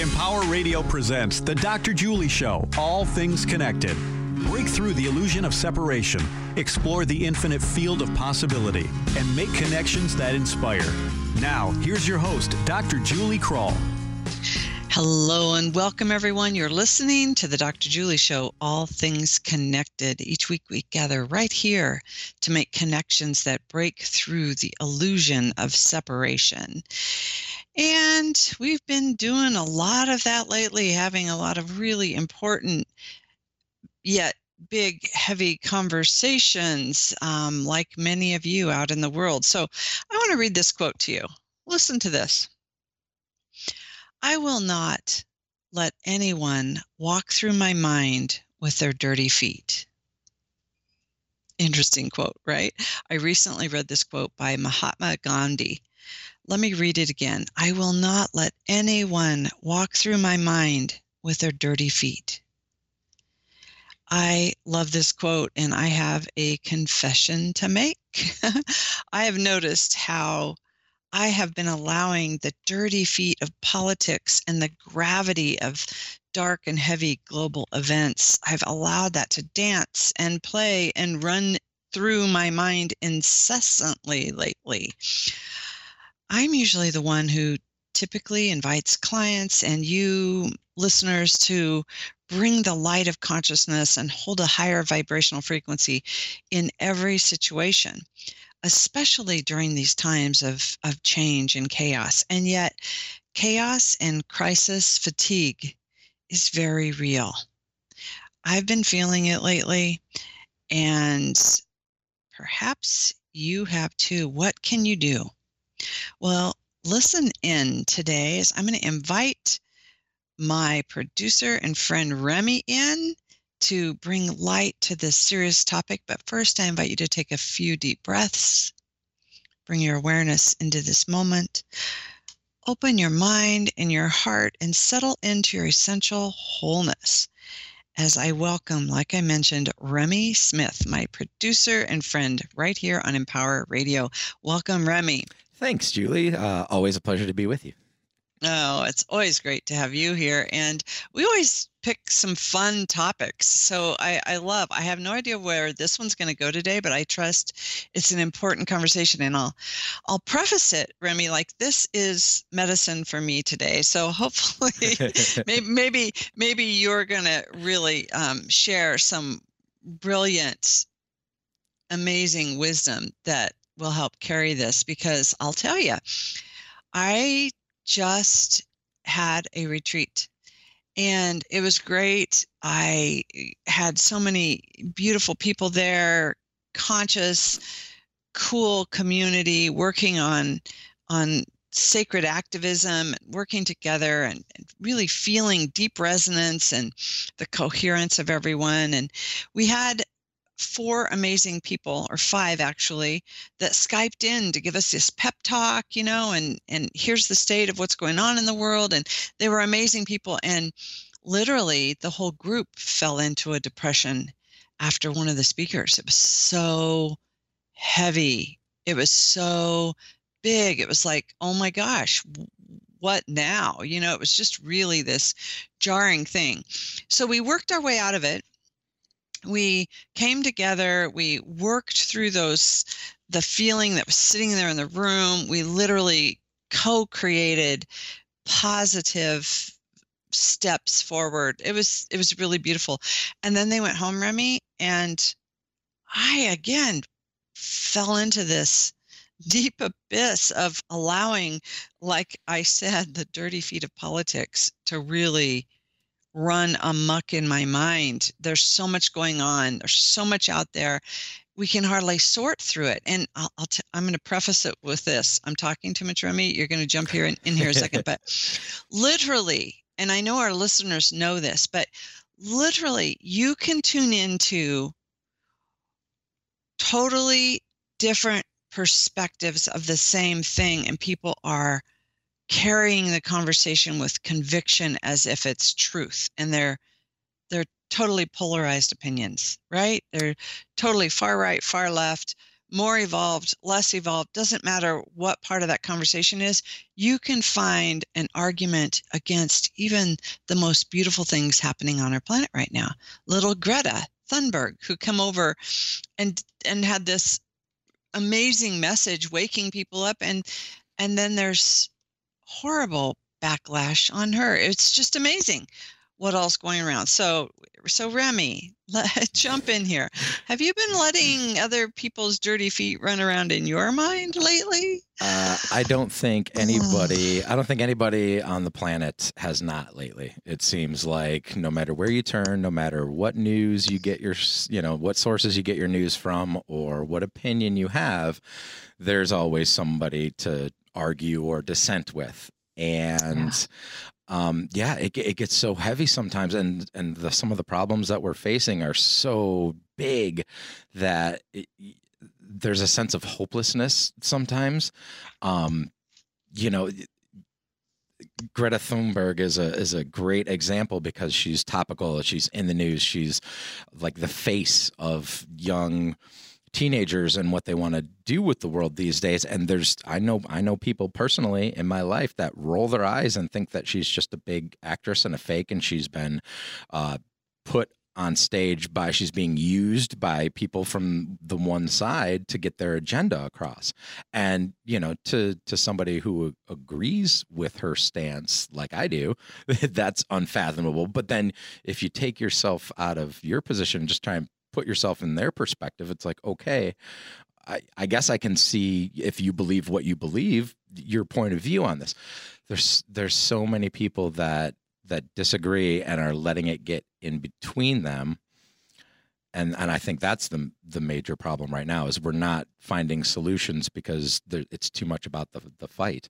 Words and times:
Empower 0.00 0.40
Radio 0.44 0.82
presents 0.82 1.40
The 1.40 1.54
Dr. 1.54 1.92
Julie 1.92 2.26
Show, 2.26 2.66
All 2.78 3.04
Things 3.04 3.44
Connected. 3.44 3.94
Break 4.46 4.66
through 4.66 4.94
the 4.94 5.04
illusion 5.04 5.44
of 5.44 5.52
separation, 5.52 6.22
explore 6.56 7.04
the 7.04 7.26
infinite 7.26 7.60
field 7.60 8.00
of 8.00 8.14
possibility, 8.14 8.88
and 9.18 9.36
make 9.36 9.52
connections 9.52 10.16
that 10.16 10.34
inspire. 10.34 10.90
Now, 11.38 11.72
here's 11.82 12.08
your 12.08 12.16
host, 12.16 12.56
Dr. 12.64 12.98
Julie 13.00 13.38
Krull. 13.38 13.76
Hello 14.92 15.54
and 15.54 15.72
welcome, 15.72 16.10
everyone. 16.10 16.56
You're 16.56 16.68
listening 16.68 17.36
to 17.36 17.46
the 17.46 17.56
Dr. 17.56 17.88
Julie 17.88 18.16
Show, 18.16 18.52
All 18.60 18.86
Things 18.86 19.38
Connected. 19.38 20.20
Each 20.20 20.48
week 20.48 20.64
we 20.68 20.82
gather 20.90 21.26
right 21.26 21.52
here 21.52 22.02
to 22.40 22.50
make 22.50 22.72
connections 22.72 23.44
that 23.44 23.68
break 23.68 24.00
through 24.00 24.56
the 24.56 24.74
illusion 24.80 25.52
of 25.58 25.76
separation. 25.76 26.82
And 27.76 28.52
we've 28.58 28.84
been 28.86 29.14
doing 29.14 29.54
a 29.54 29.62
lot 29.62 30.08
of 30.08 30.24
that 30.24 30.48
lately, 30.48 30.90
having 30.90 31.30
a 31.30 31.38
lot 31.38 31.56
of 31.56 31.78
really 31.78 32.16
important 32.16 32.88
yet 34.02 34.34
big, 34.70 35.08
heavy 35.12 35.56
conversations, 35.58 37.14
um, 37.22 37.64
like 37.64 37.96
many 37.96 38.34
of 38.34 38.44
you 38.44 38.72
out 38.72 38.90
in 38.90 39.00
the 39.00 39.08
world. 39.08 39.44
So 39.44 39.68
I 40.10 40.16
want 40.16 40.32
to 40.32 40.36
read 40.36 40.56
this 40.56 40.72
quote 40.72 40.98
to 40.98 41.12
you. 41.12 41.26
Listen 41.64 42.00
to 42.00 42.10
this. 42.10 42.48
I 44.22 44.36
will 44.36 44.60
not 44.60 45.24
let 45.72 45.94
anyone 46.04 46.82
walk 46.98 47.32
through 47.32 47.54
my 47.54 47.72
mind 47.72 48.40
with 48.60 48.78
their 48.78 48.92
dirty 48.92 49.28
feet. 49.28 49.86
Interesting 51.58 52.10
quote, 52.10 52.40
right? 52.44 52.74
I 53.10 53.14
recently 53.14 53.68
read 53.68 53.88
this 53.88 54.04
quote 54.04 54.36
by 54.36 54.56
Mahatma 54.56 55.16
Gandhi. 55.18 55.82
Let 56.46 56.60
me 56.60 56.74
read 56.74 56.98
it 56.98 57.10
again. 57.10 57.46
I 57.56 57.72
will 57.72 57.92
not 57.92 58.34
let 58.34 58.54
anyone 58.66 59.48
walk 59.60 59.94
through 59.94 60.18
my 60.18 60.36
mind 60.36 61.00
with 61.22 61.38
their 61.38 61.52
dirty 61.52 61.88
feet. 61.88 62.40
I 64.10 64.54
love 64.64 64.90
this 64.90 65.12
quote, 65.12 65.52
and 65.54 65.72
I 65.72 65.86
have 65.86 66.28
a 66.36 66.56
confession 66.58 67.52
to 67.54 67.68
make. 67.68 67.98
I 69.12 69.24
have 69.24 69.38
noticed 69.38 69.94
how 69.94 70.56
I 71.12 71.28
have 71.28 71.54
been 71.54 71.66
allowing 71.66 72.38
the 72.38 72.52
dirty 72.66 73.04
feet 73.04 73.38
of 73.42 73.60
politics 73.60 74.40
and 74.46 74.62
the 74.62 74.70
gravity 74.78 75.60
of 75.60 75.84
dark 76.32 76.62
and 76.66 76.78
heavy 76.78 77.20
global 77.24 77.68
events. 77.72 78.38
I've 78.46 78.62
allowed 78.66 79.14
that 79.14 79.30
to 79.30 79.42
dance 79.42 80.12
and 80.16 80.42
play 80.42 80.92
and 80.94 81.22
run 81.22 81.58
through 81.92 82.28
my 82.28 82.50
mind 82.50 82.94
incessantly 83.02 84.30
lately. 84.30 84.92
I'm 86.30 86.54
usually 86.54 86.90
the 86.90 87.02
one 87.02 87.28
who 87.28 87.56
typically 87.92 88.50
invites 88.50 88.96
clients 88.96 89.64
and 89.64 89.84
you 89.84 90.52
listeners 90.76 91.32
to 91.32 91.84
bring 92.28 92.62
the 92.62 92.74
light 92.74 93.08
of 93.08 93.18
consciousness 93.18 93.96
and 93.96 94.10
hold 94.10 94.38
a 94.38 94.46
higher 94.46 94.84
vibrational 94.84 95.42
frequency 95.42 96.04
in 96.52 96.70
every 96.78 97.18
situation 97.18 98.00
especially 98.62 99.42
during 99.42 99.74
these 99.74 99.94
times 99.94 100.42
of, 100.42 100.78
of 100.84 101.02
change 101.02 101.56
and 101.56 101.68
chaos. 101.68 102.24
And 102.30 102.46
yet, 102.46 102.74
chaos 103.34 103.96
and 104.00 104.26
crisis 104.28 104.98
fatigue 104.98 105.76
is 106.28 106.48
very 106.50 106.92
real. 106.92 107.34
I've 108.44 108.66
been 108.66 108.84
feeling 108.84 109.26
it 109.26 109.42
lately, 109.42 110.00
and 110.70 111.38
perhaps 112.36 113.12
you 113.32 113.64
have 113.66 113.96
too. 113.96 114.28
What 114.28 114.62
can 114.62 114.84
you 114.84 114.96
do? 114.96 115.30
Well, 116.20 116.56
listen 116.84 117.30
in 117.42 117.84
today 117.86 118.38
as 118.38 118.52
I'm 118.56 118.66
going 118.66 118.78
to 118.78 118.86
invite 118.86 119.60
my 120.38 120.82
producer 120.88 121.56
and 121.56 121.76
friend 121.76 122.22
Remy 122.24 122.62
in 122.66 123.14
to 123.60 123.94
bring 123.94 124.36
light 124.38 124.76
to 124.82 124.96
this 124.96 125.16
serious 125.16 125.64
topic. 125.64 126.02
But 126.06 126.22
first, 126.26 126.60
I 126.60 126.64
invite 126.64 126.90
you 126.90 126.96
to 126.96 127.08
take 127.08 127.32
a 127.32 127.38
few 127.38 127.76
deep 127.76 128.02
breaths, 128.02 128.72
bring 129.66 129.80
your 129.80 129.96
awareness 129.96 130.54
into 130.54 130.82
this 130.82 131.06
moment, 131.06 131.62
open 132.66 132.98
your 132.98 133.10
mind 133.10 133.70
and 133.76 133.90
your 133.90 134.08
heart, 134.08 134.56
and 134.60 134.74
settle 134.74 135.18
into 135.22 135.56
your 135.56 135.66
essential 135.66 136.30
wholeness. 136.30 137.28
As 137.96 138.16
I 138.16 138.32
welcome, 138.32 138.88
like 138.88 139.14
I 139.14 139.20
mentioned, 139.20 139.70
Remy 139.80 140.34
Smith, 140.34 140.86
my 140.86 141.06
producer 141.12 141.82
and 141.82 142.04
friend, 142.04 142.40
right 142.54 142.78
here 142.78 143.02
on 143.04 143.14
Empower 143.14 143.66
Radio. 143.68 144.10
Welcome, 144.42 144.88
Remy. 144.88 145.24
Thanks, 145.54 145.90
Julie. 145.90 146.34
Uh, 146.34 146.64
always 146.70 146.96
a 146.96 147.00
pleasure 147.00 147.26
to 147.26 147.34
be 147.34 147.46
with 147.46 147.64
you. 147.64 147.74
Oh, 148.42 148.84
it's 148.84 149.04
always 149.10 149.38
great 149.38 149.66
to 149.66 149.74
have 149.74 149.94
you 149.94 150.14
here. 150.14 150.48
And 150.50 150.82
we 151.12 151.24
always 151.24 151.68
pick 151.82 152.10
some 152.10 152.34
fun 152.34 152.86
topics. 152.86 153.46
So 153.46 153.96
I, 153.98 154.20
I 154.26 154.36
love, 154.38 154.68
I 154.70 154.80
have 154.80 154.98
no 154.98 155.12
idea 155.12 155.38
where 155.38 155.72
this 155.72 155.98
one's 155.98 156.14
going 156.14 156.28
to 156.28 156.34
go 156.34 156.50
today, 156.50 156.80
but 156.80 156.92
I 156.92 157.04
trust 157.04 157.58
it's 157.94 158.12
an 158.12 158.18
important 158.18 158.66
conversation. 158.66 159.20
And 159.20 159.36
I'll, 159.36 159.54
I'll 160.06 160.20
preface 160.20 160.72
it, 160.72 160.94
Remy, 161.00 161.28
like 161.28 161.56
this 161.58 161.86
is 161.92 162.44
medicine 162.50 163.04
for 163.04 163.20
me 163.20 163.42
today. 163.42 163.82
So 163.82 164.08
hopefully, 164.10 164.96
maybe, 165.46 165.66
maybe, 165.66 166.12
maybe 166.34 166.64
you're 166.64 167.04
going 167.04 167.24
to 167.24 167.44
really 167.58 168.10
um, 168.12 168.48
share 168.48 168.96
some 168.96 169.42
brilliant, 169.84 170.86
amazing 171.90 172.56
wisdom 172.56 173.10
that 173.24 173.52
will 173.76 173.90
help 173.90 174.18
carry 174.18 174.54
this 174.54 174.82
because 174.82 175.34
I'll 175.40 175.52
tell 175.52 175.78
you, 175.78 175.96
I 176.94 177.50
just 177.90 178.62
had 179.04 179.48
a 179.54 179.66
retreat 179.66 180.28
and 180.96 181.42
it 181.50 181.60
was 181.60 181.78
great. 181.78 182.46
I 182.62 183.24
had 183.66 183.98
so 183.98 184.20
many 184.20 184.62
beautiful 184.94 185.34
people 185.34 185.70
there, 185.70 186.36
conscious, 186.74 187.58
cool 188.34 188.86
community 188.86 189.70
working 189.70 190.18
on 190.18 190.60
on 191.08 191.42
sacred 191.72 192.24
activism, 192.24 193.14
working 193.28 193.64
together 193.64 194.24
and, 194.24 194.44
and, 194.56 194.66
really 194.80 195.06
feeling 195.06 195.68
deep 195.68 195.98
resonance 195.98 196.72
and 196.72 196.92
the 197.38 197.46
coherence 197.46 198.18
of 198.18 198.28
everyone. 198.30 198.92
And 198.94 199.10
we 199.54 199.66
had 199.66 200.02
four 200.60 201.06
amazing 201.06 201.60
people 201.60 202.06
or 202.10 202.16
five 202.16 202.60
actually 202.60 203.22
that 203.58 203.72
skyped 203.72 204.24
in 204.24 204.52
to 204.52 204.60
give 204.60 204.76
us 204.76 204.90
this 204.90 205.10
pep 205.10 205.34
talk 205.42 205.84
you 205.92 206.04
know 206.04 206.32
and 206.32 206.60
and 206.68 206.88
here's 206.94 207.28
the 207.28 207.34
state 207.34 207.68
of 207.68 207.78
what's 207.78 207.94
going 207.94 208.18
on 208.18 208.38
in 208.38 208.46
the 208.46 208.54
world. 208.54 208.92
And 208.92 209.06
they 209.38 209.48
were 209.48 209.60
amazing 209.60 210.04
people. 210.04 210.38
And 210.42 210.72
literally 211.24 211.96
the 212.00 212.10
whole 212.10 212.32
group 212.32 212.68
fell 212.76 213.18
into 213.18 213.52
a 213.52 213.60
depression 213.60 214.32
after 214.78 215.10
one 215.10 215.28
of 215.28 215.36
the 215.36 215.44
speakers. 215.44 215.98
It 215.98 216.06
was 216.06 216.14
so 216.14 217.16
heavy. 217.74 218.58
It 218.86 218.94
was 218.94 219.10
so 219.10 219.94
big. 220.42 220.80
It 220.80 220.88
was 220.88 221.04
like 221.04 221.34
oh 221.40 221.54
my 221.54 221.70
gosh 221.70 222.22
what 223.00 223.24
now? 223.26 223.80
You 223.80 224.00
know 224.00 224.12
it 224.12 224.20
was 224.20 224.36
just 224.36 224.58
really 224.58 225.02
this 225.02 225.34
jarring 225.78 226.24
thing. 226.24 226.62
So 227.08 227.26
we 227.26 227.40
worked 227.40 227.72
our 227.72 227.80
way 227.80 227.98
out 227.98 228.14
of 228.14 228.24
it 228.24 228.44
we 229.46 229.88
came 230.14 230.42
together 230.42 231.10
we 231.10 231.40
worked 231.40 232.02
through 232.04 232.30
those 232.30 232.84
the 233.30 233.40
feeling 233.40 233.94
that 233.94 234.06
was 234.06 234.16
sitting 234.16 234.50
there 234.50 234.68
in 234.68 234.76
the 234.76 234.86
room. 234.86 235.46
We 235.48 235.62
literally 235.62 236.40
co-created 236.70 237.86
positive 238.44 239.70
steps 240.32 241.00
forward. 241.00 241.60
It 241.64 241.72
was 241.72 242.06
it 242.10 242.16
was 242.16 242.38
really 242.38 242.58
beautiful. 242.58 243.00
And 243.42 243.56
then 243.56 243.68
they 243.68 243.80
went 243.80 243.96
home 243.96 244.20
remy 244.20 244.60
and 244.78 245.34
i 246.14 246.48
again 246.52 247.02
fell 247.54 248.16
into 248.16 248.44
this 248.44 248.92
deep 249.48 249.80
abyss 249.80 250.50
of 250.52 250.80
allowing 250.90 251.60
like 252.00 252.38
i 252.48 252.62
said 252.62 253.14
the 253.14 253.24
dirty 253.26 253.60
feet 253.60 253.84
of 253.84 253.94
politics 253.96 254.70
to 254.86 255.00
really 255.00 255.66
run 256.34 256.76
amuck 256.80 257.32
in 257.32 257.46
my 257.46 257.64
mind. 257.64 258.30
There's 258.40 258.62
so 258.62 258.86
much 258.86 259.12
going 259.12 259.40
on. 259.40 259.78
There's 259.78 259.96
so 259.96 260.24
much 260.24 260.48
out 260.48 260.72
there. 260.72 261.00
We 261.56 261.66
can 261.66 261.84
hardly 261.84 262.18
sort 262.18 262.60
through 262.60 262.86
it. 262.86 263.02
And 263.06 263.26
I'll, 263.34 263.52
I'll 263.58 263.66
t- 263.66 263.82
I'm 263.92 264.04
going 264.04 264.14
to 264.14 264.20
preface 264.20 264.64
it 264.64 264.74
with 264.82 265.04
this. 265.04 265.40
I'm 265.44 265.56
talking 265.56 265.92
too 265.92 266.04
much, 266.04 266.22
Remy. 266.22 266.54
You're 266.54 266.68
going 266.68 266.80
to 266.80 266.86
jump 266.86 267.10
here 267.10 267.26
in, 267.26 267.36
in 267.44 267.56
here 267.56 267.70
a 267.70 267.74
second, 267.74 268.04
but 268.04 268.20
literally, 268.90 269.74
and 269.98 270.10
I 270.10 270.20
know 270.20 270.38
our 270.38 270.52
listeners 270.52 271.12
know 271.12 271.40
this, 271.40 271.66
but 271.66 271.86
literally, 272.38 273.16
you 273.20 273.54
can 273.54 273.82
tune 273.82 274.12
into 274.12 274.92
totally 276.78 277.60
different 277.98 278.46
perspectives 278.70 279.68
of 279.68 279.86
the 279.86 279.96
same 279.96 280.42
thing, 280.42 280.88
and 280.88 280.98
people 280.98 281.36
are 281.44 281.82
carrying 282.50 283.10
the 283.10 283.20
conversation 283.20 283.98
with 283.98 284.22
conviction 284.22 284.98
as 285.02 285.24
if 285.24 285.46
it's 285.46 285.72
truth 285.72 286.28
and 286.36 286.52
they're 286.52 286.76
they're 287.48 287.64
totally 287.88 288.26
polarized 288.26 288.92
opinions 288.92 289.58
right 289.70 290.04
they're 290.12 290.34
totally 290.76 291.08
far 291.08 291.38
right 291.38 291.62
far 291.62 291.90
left 291.90 292.34
more 292.72 292.98
evolved, 292.98 293.54
less 293.62 293.94
evolved, 293.94 294.32
doesn't 294.32 294.64
matter 294.64 295.02
what 295.14 295.42
part 295.42 295.62
of 295.62 295.68
that 295.68 295.82
conversation 295.82 296.40
is, 296.40 296.62
you 296.94 297.18
can 297.18 297.42
find 297.42 298.04
an 298.14 298.28
argument 298.34 299.02
against 299.12 299.70
even 299.76 300.16
the 300.46 300.54
most 300.54 300.90
beautiful 300.90 301.24
things 301.24 301.58
happening 301.58 302.00
on 302.00 302.12
our 302.12 302.20
planet 302.20 302.50
right 302.54 302.72
now. 302.72 302.90
Little 303.26 303.54
Greta 303.54 304.06
Thunberg, 304.30 304.76
who 304.86 304.96
come 304.96 305.20
over 305.20 305.56
and 306.18 306.42
and 306.64 306.84
had 306.84 307.06
this 307.06 307.40
amazing 308.14 308.80
message 308.80 309.30
waking 309.30 309.70
people 309.70 310.02
up 310.02 310.16
and 310.20 310.46
and 310.98 311.16
then 311.16 311.34
there's 311.36 311.90
horrible 312.50 313.16
backlash 313.40 314.12
on 314.12 314.32
her. 314.32 314.56
It's 314.56 314.90
just 314.90 315.16
amazing 315.16 315.66
what 316.18 316.34
else 316.34 316.56
going 316.56 316.82
around. 316.82 317.06
So 317.06 317.50
so 317.86 318.10
Remy, 318.10 318.74
let, 318.92 319.32
jump 319.32 319.68
in 319.68 319.84
here. 319.84 320.08
Have 320.46 320.60
you 320.60 320.74
been 320.74 320.98
letting 320.98 321.58
other 321.58 321.88
people's 321.88 322.38
dirty 322.38 322.68
feet 322.68 323.00
run 323.00 323.20
around 323.20 323.52
in 323.52 323.66
your 323.66 323.90
mind 323.92 324.36
lately? 324.36 325.02
Uh, 325.20 325.56
I 325.72 325.82
don't 325.84 326.10
think 326.10 326.50
anybody. 326.54 327.44
I 327.44 327.54
don't 327.54 327.66
think 327.66 327.80
anybody 327.80 328.42
on 328.42 328.64
the 328.64 328.70
planet 328.70 329.32
has 329.36 329.62
not 329.62 329.96
lately. 329.96 330.34
It 330.44 330.62
seems 330.62 331.06
like 331.06 331.56
no 331.56 331.70
matter 331.70 331.94
where 331.94 332.10
you 332.10 332.22
turn, 332.22 332.60
no 332.60 332.70
matter 332.70 333.06
what 333.06 333.36
news 333.36 333.90
you 333.90 333.98
get 333.98 334.20
your, 334.20 334.34
you 334.68 334.82
know, 334.82 334.94
what 334.94 335.16
sources 335.16 335.56
you 335.56 335.62
get 335.62 335.76
your 335.76 335.88
news 335.88 336.16
from, 336.16 336.60
or 336.68 337.04
what 337.04 337.22
opinion 337.22 337.76
you 337.76 337.88
have, 337.88 338.40
there's 338.98 339.32
always 339.32 339.70
somebody 339.70 340.30
to 340.32 340.70
argue 340.94 341.42
or 341.42 341.62
dissent 341.62 342.14
with 342.14 342.50
and 342.76 343.68
um, 344.30 344.68
yeah, 344.72 344.94
it, 344.94 345.18
it 345.18 345.36
gets 345.36 345.54
so 345.54 345.74
heavy 345.74 346.06
sometimes, 346.06 346.54
and 346.54 346.88
and 346.94 347.16
the, 347.16 347.32
some 347.32 347.50
of 347.50 347.58
the 347.58 347.64
problems 347.64 348.08
that 348.08 348.22
we're 348.22 348.32
facing 348.32 348.82
are 348.82 348.94
so 348.94 349.74
big 349.96 350.44
that 350.94 351.42
it, 351.52 351.68
there's 352.40 352.80
a 352.80 352.86
sense 352.86 353.12
of 353.12 353.24
hopelessness 353.24 354.12
sometimes. 354.22 354.92
Um, 355.42 355.90
you 356.54 356.70
know, 356.70 356.90
Greta 358.54 358.76
Thunberg 358.76 359.40
is 359.40 359.58
a 359.58 359.74
is 359.74 359.94
a 359.94 360.04
great 360.04 360.46
example 360.46 361.00
because 361.00 361.34
she's 361.34 361.64
topical. 361.64 362.22
She's 362.22 362.46
in 362.48 362.68
the 362.68 362.74
news. 362.74 363.02
She's 363.02 363.40
like 363.92 364.14
the 364.14 364.28
face 364.28 364.92
of 364.96 365.44
young 365.56 366.14
teenagers 366.72 367.36
and 367.36 367.52
what 367.52 367.64
they 367.64 367.74
want 367.74 367.94
to 367.94 368.02
do 368.24 368.40
with 368.40 368.60
the 368.60 368.68
world 368.68 368.96
these 368.96 369.20
days 369.20 369.44
and 369.44 369.66
there's 369.66 369.96
i 370.04 370.18
know 370.18 370.40
i 370.48 370.60
know 370.60 370.76
people 370.76 371.08
personally 371.08 371.76
in 371.76 371.86
my 371.86 372.00
life 372.00 372.34
that 372.36 372.52
roll 372.54 372.86
their 372.86 373.04
eyes 373.04 373.36
and 373.36 373.50
think 373.50 373.70
that 373.70 373.88
she's 373.88 374.08
just 374.08 374.32
a 374.32 374.36
big 374.36 374.76
actress 374.82 375.24
and 375.24 375.34
a 375.34 375.38
fake 375.38 375.70
and 375.70 375.82
she's 375.82 376.06
been 376.06 376.40
uh, 376.90 377.18
put 377.64 377.90
on 378.16 378.36
stage 378.36 378.92
by 378.92 379.10
she's 379.10 379.30
being 379.30 379.56
used 379.56 380.18
by 380.18 380.48
people 380.50 380.84
from 380.84 381.38
the 381.40 381.56
one 381.56 381.88
side 381.88 382.48
to 382.48 382.58
get 382.58 382.76
their 382.78 382.94
agenda 382.94 383.44
across. 383.44 383.92
And 384.32 384.74
you 384.84 385.00
know 385.00 385.14
to 385.26 385.56
to 385.66 385.76
somebody 385.76 386.18
who 386.18 386.54
agrees 386.68 387.44
with 387.50 387.78
her 387.78 387.94
stance 387.94 388.68
like 388.72 388.92
i 388.92 389.08
do 389.08 389.34
that's 389.80 390.24
unfathomable. 390.30 391.06
But 391.06 391.28
then 391.28 391.52
if 391.84 392.02
you 392.02 392.08
take 392.08 392.40
yourself 392.40 392.92
out 392.98 393.18
of 393.18 393.42
your 393.44 393.60
position 393.60 394.02
and 394.02 394.08
just 394.08 394.22
try 394.22 394.34
and 394.34 394.48
put 394.72 394.86
yourself 394.86 395.22
in 395.22 395.34
their 395.34 395.50
perspective, 395.50 396.10
it's 396.10 396.24
like, 396.24 396.38
okay, 396.44 396.94
I, 397.66 397.82
I 397.96 398.06
guess 398.06 398.30
I 398.30 398.38
can 398.38 398.56
see 398.56 399.10
if 399.16 399.40
you 399.40 399.52
believe 399.52 399.88
what 399.88 400.04
you 400.04 400.16
believe, 400.16 400.74
your 400.94 401.24
point 401.24 401.52
of 401.52 401.60
view 401.60 401.84
on 401.84 401.98
this. 401.98 402.14
There's 402.68 403.04
there's 403.08 403.34
so 403.34 403.66
many 403.66 403.90
people 403.90 404.30
that 404.32 404.74
that 405.06 405.24
disagree 405.34 406.02
and 406.02 406.20
are 406.20 406.34
letting 406.34 406.66
it 406.66 406.84
get 406.84 407.04
in 407.20 407.38
between 407.38 408.02
them. 408.02 408.38
And 409.52 409.76
and 409.76 409.90
I 409.90 409.98
think 409.98 410.20
that's 410.20 410.48
the 410.48 410.70
the 410.86 411.00
major 411.00 411.36
problem 411.36 411.72
right 411.72 411.86
now 411.86 412.06
is 412.06 412.20
we're 412.20 412.32
not 412.32 412.66
finding 412.78 413.24
solutions 413.24 413.88
because 413.88 414.40
there, 414.46 414.64
it's 414.70 414.90
too 414.90 415.06
much 415.06 415.26
about 415.26 415.52
the 415.52 415.60
the 415.78 415.88
fight. 415.88 416.28